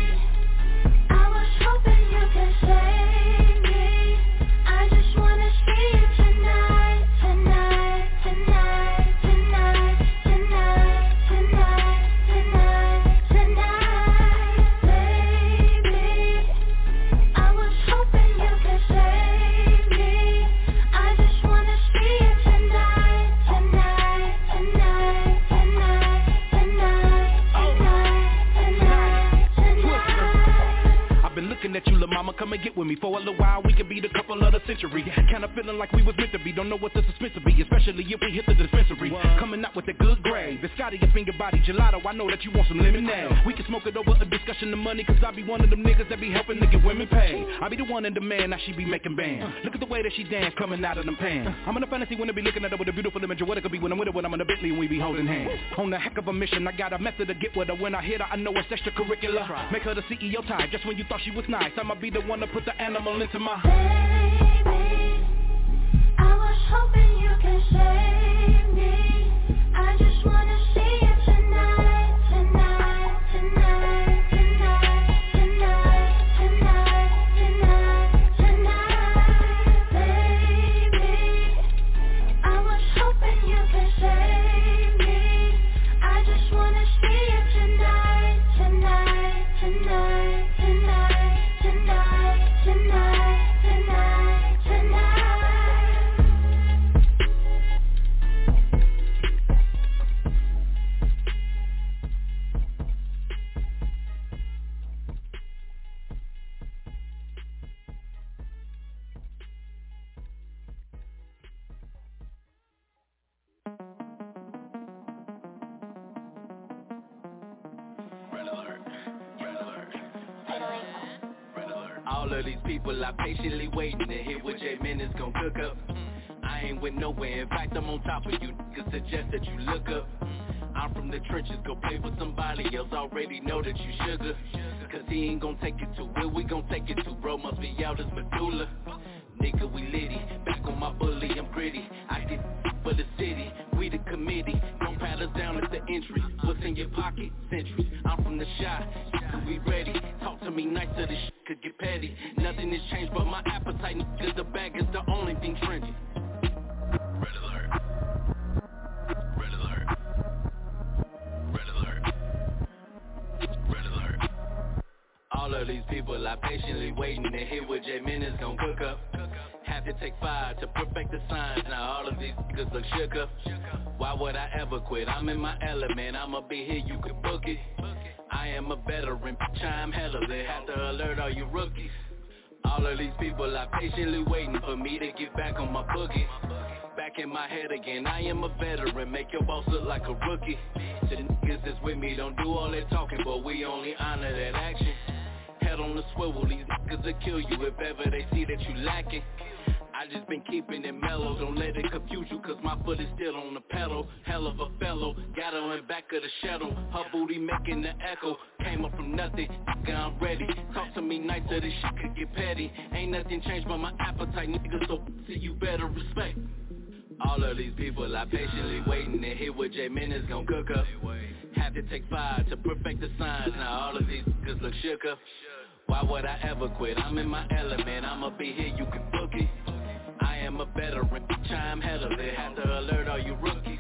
come 32.44 32.52
and 32.52 32.62
get 32.62 32.76
with 32.76 32.88
me. 32.88 32.98
For 33.00 33.08
a 33.08 33.20
little 33.20 33.38
while, 33.38 33.62
we 33.64 33.74
could 33.74 33.88
be 33.88 34.02
the 34.02 34.10
couple 34.10 34.44
of 34.44 34.52
the 34.52 34.60
century. 34.68 35.02
Kinda 35.32 35.50
feeling 35.56 35.78
like 35.78 35.94
we 35.94 36.04
was 36.04 36.14
meant 36.18 36.34
to 36.34 36.40
be. 36.40 36.52
Don't 36.52 36.68
know 36.68 36.78
what 36.78 36.94
the 36.94 37.02
suspense 37.08 37.34
will 37.36 37.46
be 37.46 37.62
Especially 37.62 38.04
if 38.04 38.20
we 38.20 38.32
hit 38.32 38.46
the 38.46 38.54
dispensary. 38.54 39.12
Coming 39.40 39.64
out 39.64 39.74
with 39.78 39.88
a 39.88 39.94
good 39.94 40.22
grade. 40.24 40.60
Biscotti, 40.62 41.00
your 41.02 41.10
finger 41.12 41.32
body, 41.40 41.64
gelato. 41.66 42.06
I 42.06 42.12
know 42.12 42.30
that 42.30 42.44
you 42.44 42.52
want 42.52 42.68
some 42.68 42.80
lemonade. 42.80 43.32
We 43.46 43.54
can 43.54 43.66
smoke 43.68 43.86
it 43.86 43.96
over 43.96 44.12
a 44.20 44.26
discussion 44.26 44.74
of 44.74 44.80
money 44.80 45.06
Cause 45.06 45.16
I 45.26 45.32
be 45.32 45.44
one 45.44 45.62
of 45.64 45.70
them 45.70 45.84
niggas 45.84 46.10
that 46.10 46.20
be 46.20 46.32
helping 46.32 46.60
to 46.60 46.68
get 46.68 46.84
women 46.84 47.08
paid. 47.08 47.48
I 47.62 47.70
be 47.70 47.78
the 47.78 47.86
one 47.86 48.04
in 48.04 48.14
demand, 48.14 48.52
now 48.52 48.58
she 48.66 48.74
be 48.74 48.84
making 48.84 49.16
bands. 49.16 49.54
Look 49.64 49.74
at 49.76 49.80
the 49.80 49.86
way 49.86 50.04
that 50.04 50.12
she 50.16 50.24
dance 50.24 50.54
coming 50.58 50.84
out 50.84 50.98
of 50.98 51.06
them 51.06 51.16
pants. 51.16 51.50
I'm 51.66 51.78
in 51.78 51.84
a 51.84 51.88
fantasy 51.88 52.18
when 52.18 52.30
I 52.30 52.34
be 52.34 52.42
looking 52.42 52.66
at 52.66 52.72
her 52.72 52.78
with 52.78 52.90
a 52.90 52.92
beautiful 52.94 53.24
image 53.24 53.42
of 53.42 53.48
what 53.48 53.58
it 53.58 53.62
could 53.62 53.72
be 53.72 53.80
when 53.80 53.94
I'm 53.94 53.98
with 53.98 54.10
her 54.10 54.12
When 54.12 54.26
I'm 54.26 54.34
in 54.34 54.42
a 54.42 54.46
Bentley 54.46 54.70
and 54.70 54.80
we 54.80 54.88
be 54.88 55.00
holding 55.00 55.28
hands. 55.28 55.60
On 55.78 55.90
the 55.90 55.98
heck 55.98 56.18
of 56.18 56.28
a 56.28 56.34
mission, 56.34 56.68
I 56.68 56.74
got 56.74 56.92
a 56.92 57.00
method 57.00 57.30
to 57.30 57.34
get 57.36 57.56
with 57.56 57.70
her. 57.70 57.76
When 57.76 57.96
I 57.96 58.02
hit 58.02 58.20
her, 58.20 58.28
I 58.28 58.36
know 58.36 58.52
it's 58.56 58.68
extracurricular. 58.68 59.72
Make 59.72 59.84
her 59.84 59.94
the 59.96 60.02
CEO 60.04 60.46
type, 60.46 60.70
just 60.72 60.86
when 60.86 60.98
you 60.98 61.06
thought 61.08 61.22
she 61.24 61.32
was 61.32 61.46
nice. 61.48 61.72
I'ma 61.78 61.96
be 61.96 62.10
the 62.10 62.22
one 62.22 62.33
to 62.42 62.48
put 62.48 62.66
the 62.66 62.82
animal 62.82 63.22
into 63.22 63.38
my 63.40 63.60
I 66.18 66.36
was 66.36 66.58
hoping 66.70 67.20
you 67.20 67.30
could 67.42 67.62
save 67.72 68.13
waiting 166.96 167.24
to 167.24 167.46
hear 167.46 167.68
what 167.68 167.84
J-Man 167.84 168.22
is 168.24 168.34
gon' 168.40 168.58
cook 168.58 168.82
up. 168.82 169.00
Have 169.66 169.86
to 169.86 169.94
take 169.94 170.14
five 170.22 170.60
to 170.60 170.68
perfect 170.68 171.12
the 171.12 171.20
signs. 171.30 171.64
Now 171.70 171.92
all 171.92 172.08
of 172.08 172.20
these 172.20 172.34
niggas 172.34 172.74
look 172.74 172.84
shook 172.98 173.16
up. 173.16 173.30
Why 173.98 174.14
would 174.14 174.36
I 174.36 174.50
ever 174.60 174.80
quit? 174.80 175.08
I'm 175.08 175.30
in 175.30 175.40
my 175.40 175.58
element. 175.66 176.16
I'ma 176.16 176.42
be 176.42 176.66
here, 176.66 176.82
you 176.86 177.00
can 177.02 177.22
book 177.22 177.44
it. 177.46 177.60
I 178.32 178.48
am 178.48 178.72
a 178.72 178.76
veteran, 178.76 179.38
I'm 179.64 179.92
hella 179.92 180.20
lit. 180.28 180.46
Have 180.46 180.66
to 180.68 180.92
alert 180.92 181.20
all 181.20 181.32
you 181.32 181.46
rookies. 181.46 181.92
All 182.66 182.86
of 182.86 182.98
these 182.98 183.12
people 183.20 183.56
are 183.56 183.68
patiently 183.80 184.24
waiting 184.24 184.60
for 184.66 184.76
me 184.76 184.98
to 185.00 185.12
get 185.12 185.34
back 185.36 185.60
on 185.60 185.72
my 185.72 185.84
boogie. 185.84 186.26
Back 186.96 187.14
in 187.18 187.30
my 187.30 187.48
head 187.48 187.72
again, 187.72 188.08
I 188.08 188.22
am 188.22 188.44
a 188.44 188.50
veteran, 188.60 189.12
make 189.12 189.28
your 189.32 189.44
boss 189.44 189.66
look 189.68 189.84
like 189.84 190.04
a 190.04 190.14
rookie. 190.14 190.58
The 191.10 191.16
niggas 191.16 191.66
that's 191.66 191.82
with 191.84 191.98
me 191.98 192.16
don't 192.16 192.36
do 192.38 192.54
all 192.54 192.72
that 192.72 192.90
talking, 192.90 193.20
but 193.26 193.44
we 193.44 193.66
only 193.66 193.96
honor 193.96 194.32
that 194.32 194.56
action. 194.56 194.94
Head 195.74 195.80
on 195.80 195.96
the 195.96 196.04
swivel, 196.14 196.46
these 196.46 196.66
niggas 196.70 197.04
will 197.04 197.14
kill 197.26 197.40
you 197.40 197.66
if 197.66 197.74
ever 197.80 198.08
they 198.08 198.28
see 198.32 198.46
that 198.46 198.62
you 198.62 198.76
lacking. 198.86 199.24
I 199.92 200.06
just 200.06 200.30
been 200.30 200.42
keeping 200.42 200.86
it 200.86 200.92
mellow, 200.92 201.36
don't 201.40 201.58
let 201.58 201.76
it 201.76 201.92
confuse 201.92 202.28
you 202.30 202.40
Cause 202.42 202.58
my 202.64 202.78
foot 202.86 203.00
is 203.00 203.08
still 203.16 203.36
on 203.36 203.56
the 203.56 203.60
pedal. 203.60 204.08
Hell 204.24 204.46
of 204.46 204.60
a 204.60 204.68
fellow, 204.80 205.16
got 205.36 205.54
her 205.54 205.76
in 205.76 205.88
back 205.88 206.04
of 206.14 206.22
the 206.22 206.28
shuttle. 206.44 206.76
Her 206.94 207.06
booty 207.12 207.40
making 207.40 207.82
the 207.82 207.94
echo, 208.08 208.38
came 208.64 208.86
up 208.86 208.96
from 208.96 209.16
nothing. 209.16 209.50
Nigga, 209.68 209.96
I'm 209.96 210.20
ready, 210.20 210.46
talk 210.76 210.94
to 210.94 211.02
me 211.02 211.18
nice 211.18 211.42
so 211.50 211.60
this 211.60 211.74
shit 211.82 211.98
could 212.00 212.16
get 212.18 212.36
petty. 212.36 212.72
Ain't 212.94 213.12
nothing 213.12 213.42
changed 213.42 213.68
but 213.68 213.80
my 213.80 213.94
appetite, 214.00 214.50
nigga 214.50 214.88
So 214.88 215.02
see 215.26 215.40
you 215.40 215.56
better 215.56 215.88
respect 215.88 216.38
all 217.22 217.44
of 217.44 217.58
these 217.58 217.74
people 217.78 218.16
are 218.16 218.26
patiently 218.26 218.82
waiting 218.88 219.22
to 219.22 219.36
hear 219.36 219.54
what 219.54 219.72
J-Man 219.72 220.12
is 220.12 220.26
gon' 220.28 220.46
cook 220.46 220.70
up. 220.76 220.86
Have 221.56 221.74
to 221.76 221.82
take 221.84 222.04
five 222.10 222.48
to 222.50 222.58
perfect 222.58 223.02
the 223.02 223.10
signs. 223.20 223.54
Now 223.56 223.88
all 223.88 223.98
of 223.98 224.08
these 224.08 224.24
niggas 224.24 224.62
look 224.62 224.74
shook 224.82 225.06
up. 225.10 225.20
Why 225.88 226.04
would 226.04 226.26
I 226.26 226.40
ever 226.44 226.70
quit? 226.70 226.98
I'm 226.98 227.18
in 227.18 227.28
my 227.28 227.46
element, 227.56 228.06
I'ma 228.06 228.30
be 228.32 228.54
here, 228.54 228.68
you 228.68 228.86
can 228.86 229.04
book 229.12 229.32
it. 229.34 229.50
I 230.22 230.38
am 230.38 230.62
a 230.62 230.66
veteran, 230.66 231.26
I'm 231.50 231.82
hell 231.82 232.04
of 232.04 232.20
it. 232.20 232.36
Have 232.36 232.56
to 232.56 232.80
alert 232.80 233.08
all 233.08 233.20
you 233.20 233.36
rookies 233.36 233.73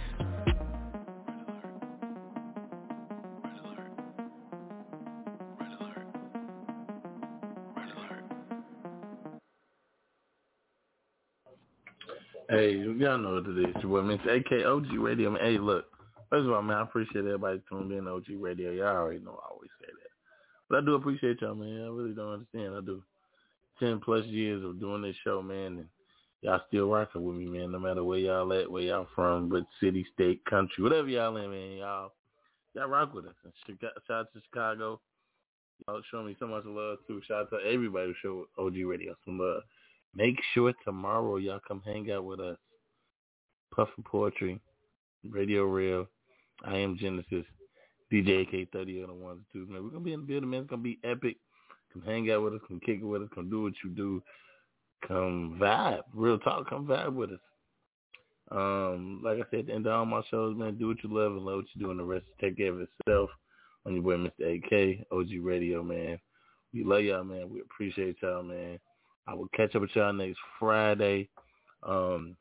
Hey, 12.53 12.75
y'all 12.75 13.17
know 13.17 13.41
what 13.41 13.47
it 13.47 13.57
is. 13.57 13.83
Boy, 13.83 14.01
Mr. 14.01 14.37
AK 14.37 14.63
OG 14.63 14.99
Radio. 14.99 15.35
Hey, 15.39 15.57
look. 15.57 15.85
First 16.29 16.45
of 16.45 16.51
all, 16.51 16.61
man, 16.61 16.77
I 16.77 16.83
appreciate 16.83 17.25
everybody 17.25 17.59
tuned 17.67 17.91
in 17.91 18.07
OG 18.07 18.25
Radio. 18.39 18.69
Y'all 18.69 18.95
already 18.95 19.21
know 19.21 19.39
I 19.43 19.51
always 19.51 19.71
say 19.81 19.87
that. 19.87 20.09
But 20.69 20.77
I 20.77 20.85
do 20.85 20.93
appreciate 20.93 21.41
y'all, 21.41 21.55
man. 21.55 21.81
I 21.81 21.87
really 21.87 22.13
don't 22.13 22.33
understand. 22.33 22.75
I 22.75 22.81
do. 22.81 23.01
Ten 23.79 23.99
plus 23.99 24.23
years 24.25 24.63
of 24.63 24.79
doing 24.79 25.01
this 25.01 25.15
show, 25.23 25.41
man, 25.41 25.79
and 25.79 25.85
y'all 26.41 26.61
still 26.67 26.91
rocking 26.91 27.23
with 27.23 27.35
me, 27.35 27.45
man. 27.45 27.71
No 27.71 27.79
matter 27.79 28.03
where 28.03 28.19
y'all 28.19 28.53
at, 28.53 28.69
where 28.69 28.83
y'all 28.83 29.07
from, 29.15 29.49
but 29.49 29.65
city, 29.79 30.05
state, 30.13 30.45
country, 30.45 30.83
whatever 30.83 31.07
y'all 31.07 31.35
in, 31.37 31.49
man, 31.49 31.77
y'all, 31.77 32.13
y'all 32.75 32.87
rock 32.87 33.15
with 33.15 33.25
us. 33.25 33.33
And 33.43 33.79
shout 33.81 33.91
out 34.11 34.31
to 34.31 34.41
Chicago. 34.43 35.01
Y'all 35.87 36.01
showing 36.11 36.27
me 36.27 36.35
so 36.39 36.45
much 36.45 36.65
love 36.65 36.99
too. 37.07 37.19
Shout 37.27 37.41
out 37.41 37.49
to 37.49 37.67
everybody 37.67 38.09
who 38.09 38.13
showed 38.21 38.45
OG 38.63 38.75
Radio 38.85 39.15
some 39.25 39.39
love. 39.39 39.63
Make 40.15 40.39
sure 40.53 40.73
tomorrow 40.83 41.37
y'all 41.37 41.59
come 41.67 41.81
hang 41.85 42.11
out 42.11 42.25
with 42.25 42.39
us. 42.39 42.57
Puffin 43.75 44.03
Poetry, 44.03 44.59
Radio 45.27 45.63
Real, 45.63 46.07
I 46.63 46.77
am 46.77 46.97
Genesis, 46.97 47.45
DJ 48.11 48.47
AK30 48.47 49.03
on 49.03 49.07
the 49.07 49.13
ones 49.13 49.39
and 49.39 49.45
twos, 49.51 49.69
man. 49.69 49.83
We're 49.83 49.89
gonna 49.89 50.03
be 50.03 50.13
in 50.13 50.21
the 50.21 50.27
building, 50.27 50.49
man. 50.51 50.61
It's 50.61 50.69
gonna 50.69 50.81
be 50.83 50.99
epic. 51.03 51.37
Come 51.91 52.03
hang 52.03 52.29
out 52.31 52.43
with 52.43 52.53
us, 52.53 52.61
come 52.67 52.79
kick 52.79 52.99
it 53.01 53.05
with 53.05 53.23
us, 53.23 53.29
come 53.33 53.49
do 53.49 53.63
what 53.63 53.73
you 53.83 53.89
do. 53.89 54.21
Come 55.07 55.57
vibe. 55.59 56.03
Real 56.13 56.37
talk, 56.39 56.69
come 56.69 56.85
vibe 56.85 57.13
with 57.13 57.31
us. 57.31 57.39
Um, 58.51 59.21
like 59.23 59.37
I 59.37 59.49
said, 59.49 59.69
end 59.69 59.87
of 59.87 59.93
all 59.93 60.05
my 60.05 60.21
shows, 60.29 60.55
man, 60.55 60.77
do 60.77 60.87
what 60.89 61.03
you 61.03 61.11
love 61.11 61.31
and 61.31 61.45
love 61.45 61.57
what 61.57 61.65
you 61.73 61.81
do 61.81 61.91
and 61.91 61.99
the 61.99 62.03
rest 62.03 62.25
take 62.39 62.57
care 62.57 62.71
of 62.71 62.81
itself. 62.81 63.29
On 63.85 63.93
your 63.93 64.03
boy 64.03 64.15
Mr. 64.15 64.55
AK, 64.55 65.07
OG 65.11 65.27
Radio, 65.41 65.83
man. 65.83 66.19
We 66.73 66.83
love 66.83 67.01
y'all, 67.01 67.23
man. 67.23 67.49
We 67.49 67.61
appreciate 67.61 68.17
y'all, 68.21 68.43
man. 68.43 68.79
I 69.27 69.33
will 69.33 69.47
catch 69.55 69.75
up 69.75 69.81
with 69.81 69.95
y'all 69.95 70.13
next 70.13 70.39
Friday. 70.59 71.29
Um, 71.83 72.35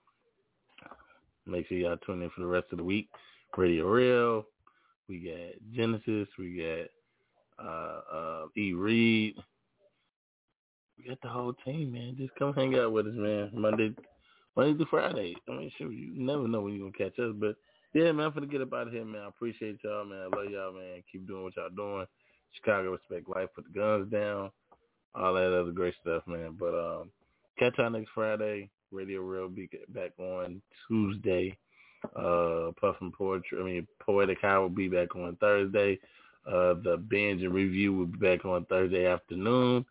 make 1.46 1.68
sure 1.68 1.78
y'all 1.78 1.96
tune 1.98 2.22
in 2.22 2.30
for 2.30 2.40
the 2.40 2.46
rest 2.46 2.66
of 2.72 2.78
the 2.78 2.84
week. 2.84 3.08
Radio 3.56 3.86
Real. 3.86 4.46
We 5.08 5.18
got 5.20 5.74
Genesis. 5.74 6.28
We 6.38 6.56
got 6.56 7.64
uh, 7.64 8.00
uh, 8.12 8.46
E. 8.56 8.72
Reed. 8.72 9.36
We 10.98 11.08
got 11.08 11.20
the 11.22 11.28
whole 11.28 11.54
team, 11.64 11.92
man. 11.92 12.16
Just 12.18 12.34
come 12.38 12.54
hang 12.54 12.74
out 12.76 12.92
with 12.92 13.06
us, 13.06 13.14
man. 13.14 13.50
Monday, 13.52 13.94
Monday 14.56 14.76
through 14.76 14.86
Friday. 14.90 15.34
I 15.48 15.52
mean, 15.52 15.70
sure, 15.76 15.92
you 15.92 16.12
never 16.14 16.48
know 16.48 16.62
when 16.62 16.74
you're 16.74 16.90
gonna 16.90 17.10
catch 17.10 17.18
us, 17.18 17.34
but 17.38 17.56
yeah, 17.94 18.10
man, 18.12 18.26
I'm 18.26 18.32
gonna 18.32 18.46
get 18.46 18.62
up 18.62 18.72
out 18.72 18.86
of 18.86 18.92
here, 18.92 19.04
man. 19.04 19.22
I 19.22 19.28
appreciate 19.28 19.78
y'all, 19.84 20.04
man. 20.04 20.28
I 20.32 20.36
love 20.36 20.50
y'all, 20.50 20.72
man. 20.72 21.02
Keep 21.10 21.26
doing 21.28 21.44
what 21.44 21.56
y'all 21.56 21.68
doing. 21.70 22.06
Chicago 22.54 22.92
respect 22.92 23.28
life. 23.28 23.48
Put 23.54 23.64
the 23.64 23.78
guns 23.78 24.10
down 24.10 24.50
all 25.14 25.34
that 25.34 25.58
other 25.58 25.72
great 25.72 25.94
stuff, 26.00 26.22
man. 26.26 26.56
But 26.58 26.74
um, 26.74 27.10
catch 27.58 27.74
y'all 27.78 27.90
next 27.90 28.10
Friday. 28.14 28.70
Radio 28.90 29.22
Real 29.22 29.48
be 29.48 29.68
back 29.88 30.12
on 30.18 30.60
Tuesday. 30.86 31.56
Uh, 32.16 32.72
Puffin 32.80 33.12
Poetry, 33.16 33.60
I 33.60 33.62
mean 33.62 33.86
Poetic 34.00 34.40
High 34.40 34.58
will 34.58 34.68
be 34.68 34.88
back 34.88 35.14
on 35.14 35.36
Thursday. 35.36 35.98
Uh, 36.46 36.74
the 36.82 37.00
binge 37.08 37.42
and 37.42 37.54
review 37.54 37.94
will 37.94 38.06
be 38.06 38.18
back 38.18 38.44
on 38.44 38.64
Thursday 38.64 39.06
afternoon. 39.06 39.86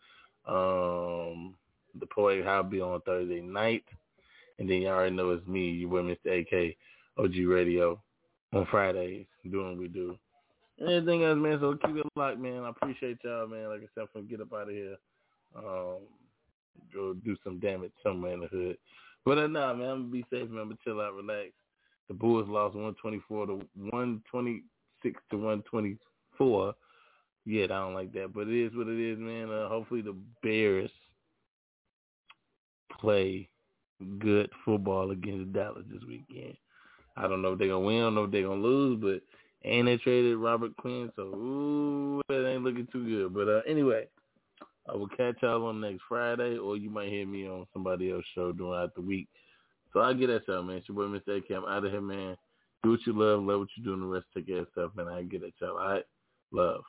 Um, 0.45 1.55
the 1.99 2.05
Poetic 2.13 2.45
High 2.45 2.59
will 2.59 2.69
be 2.69 2.81
on 2.81 3.01
Thursday 3.01 3.41
night, 3.41 3.85
and 4.59 4.69
then 4.69 4.81
you 4.81 4.89
already 4.89 5.15
know 5.15 5.31
it's 5.31 5.47
me, 5.47 5.69
you 5.69 5.87
with 5.87 6.03
Mr. 6.03 6.41
AK, 6.41 6.75
OG 7.17 7.47
Radio, 7.47 7.99
on 8.53 8.67
Fridays 8.69 9.25
doing 9.49 9.69
what 9.69 9.77
we 9.77 9.87
do. 9.87 10.17
Anything 10.81 11.23
else, 11.23 11.37
man? 11.37 11.59
So 11.61 11.77
keep 11.85 11.95
it 11.95 12.05
locked, 12.15 12.39
man. 12.39 12.63
I 12.63 12.69
appreciate 12.69 13.19
y'all, 13.23 13.47
man. 13.47 13.69
Like 13.69 13.81
I 13.81 13.87
said, 13.95 14.01
I'm 14.01 14.07
gonna 14.13 14.25
get 14.25 14.41
up 14.41 14.51
out 14.53 14.63
of 14.63 14.69
here 14.69 14.97
um, 15.55 15.99
go 16.93 17.13
do 17.13 17.35
some 17.43 17.59
damage 17.59 17.91
somewhere 18.03 18.33
in 18.33 18.41
the 18.41 18.47
hood. 18.47 18.77
But 19.25 19.37
uh, 19.37 19.47
nah, 19.47 19.73
man, 19.73 19.89
I'm 19.89 19.97
gonna 20.01 20.11
be 20.11 20.25
safe, 20.31 20.49
man. 20.49 20.69
But 20.69 20.81
chill 20.83 21.01
out, 21.01 21.13
relax. 21.13 21.51
The 22.07 22.13
Bulls 22.13 22.49
lost 22.49 22.75
124 22.75 23.45
to 23.47 23.53
126 23.75 25.21
to 25.29 25.37
124. 25.37 26.73
Yeah, 27.45 27.63
I 27.63 27.67
don't 27.67 27.93
like 27.93 28.11
that, 28.13 28.33
but 28.33 28.47
it 28.47 28.65
is 28.65 28.75
what 28.75 28.87
it 28.87 28.99
is, 28.99 29.17
man. 29.17 29.49
Uh, 29.49 29.67
hopefully 29.67 30.01
the 30.01 30.15
Bears 30.43 30.91
play 32.99 33.49
good 34.19 34.49
football 34.65 35.11
against 35.11 35.53
Dallas 35.53 35.85
this 35.91 36.03
weekend. 36.07 36.55
I 37.17 37.27
don't 37.27 37.41
know 37.41 37.53
if 37.53 37.59
they're 37.59 37.67
gonna 37.67 37.79
win, 37.81 37.97
I 37.97 38.01
don't 38.01 38.15
know 38.15 38.23
if 38.25 38.31
they're 38.31 38.47
gonna 38.47 38.61
lose, 38.61 38.99
but 39.01 39.21
and 39.67 39.87
they 39.87 39.97
traded 39.97 40.37
Robert 40.37 40.75
Quinn, 40.77 41.11
so 41.15 41.23
ooh, 41.23 42.21
that 42.29 42.47
ain't 42.47 42.63
looking 42.63 42.87
too 42.91 43.05
good. 43.05 43.33
But 43.33 43.47
uh, 43.47 43.61
anyway, 43.67 44.07
I 44.89 44.95
will 44.95 45.07
catch 45.07 45.35
y'all 45.41 45.67
on 45.67 45.81
next 45.81 46.01
Friday, 46.07 46.57
or 46.57 46.77
you 46.77 46.89
might 46.89 47.09
hear 47.09 47.25
me 47.25 47.47
on 47.47 47.67
somebody 47.73 48.11
else's 48.11 48.25
show 48.33 48.51
during 48.51 48.89
the 48.95 49.01
week. 49.01 49.27
So 49.93 50.01
I 50.01 50.13
get 50.13 50.29
at 50.29 50.47
y'all, 50.47 50.63
man. 50.63 50.77
It's 50.77 50.89
your 50.89 50.95
boy, 50.95 51.19
Mr. 51.19 51.37
AK. 51.37 51.51
I'm 51.51 51.65
out 51.65 51.85
of 51.85 51.91
here, 51.91 52.01
man. 52.01 52.35
Do 52.83 52.91
what 52.91 53.05
you 53.05 53.13
love, 53.13 53.43
love 53.43 53.59
what 53.59 53.69
you 53.77 53.83
do, 53.83 53.93
and 53.93 54.01
the 54.01 54.07
rest 54.07 54.25
take 54.35 54.47
care 54.47 54.59
of 54.59 54.67
stuff, 54.71 54.91
man. 54.95 55.07
I 55.07 55.23
get 55.23 55.43
at 55.43 55.51
y'all. 55.61 55.77
All 55.77 55.87
right? 55.87 56.03
Love. 56.51 56.81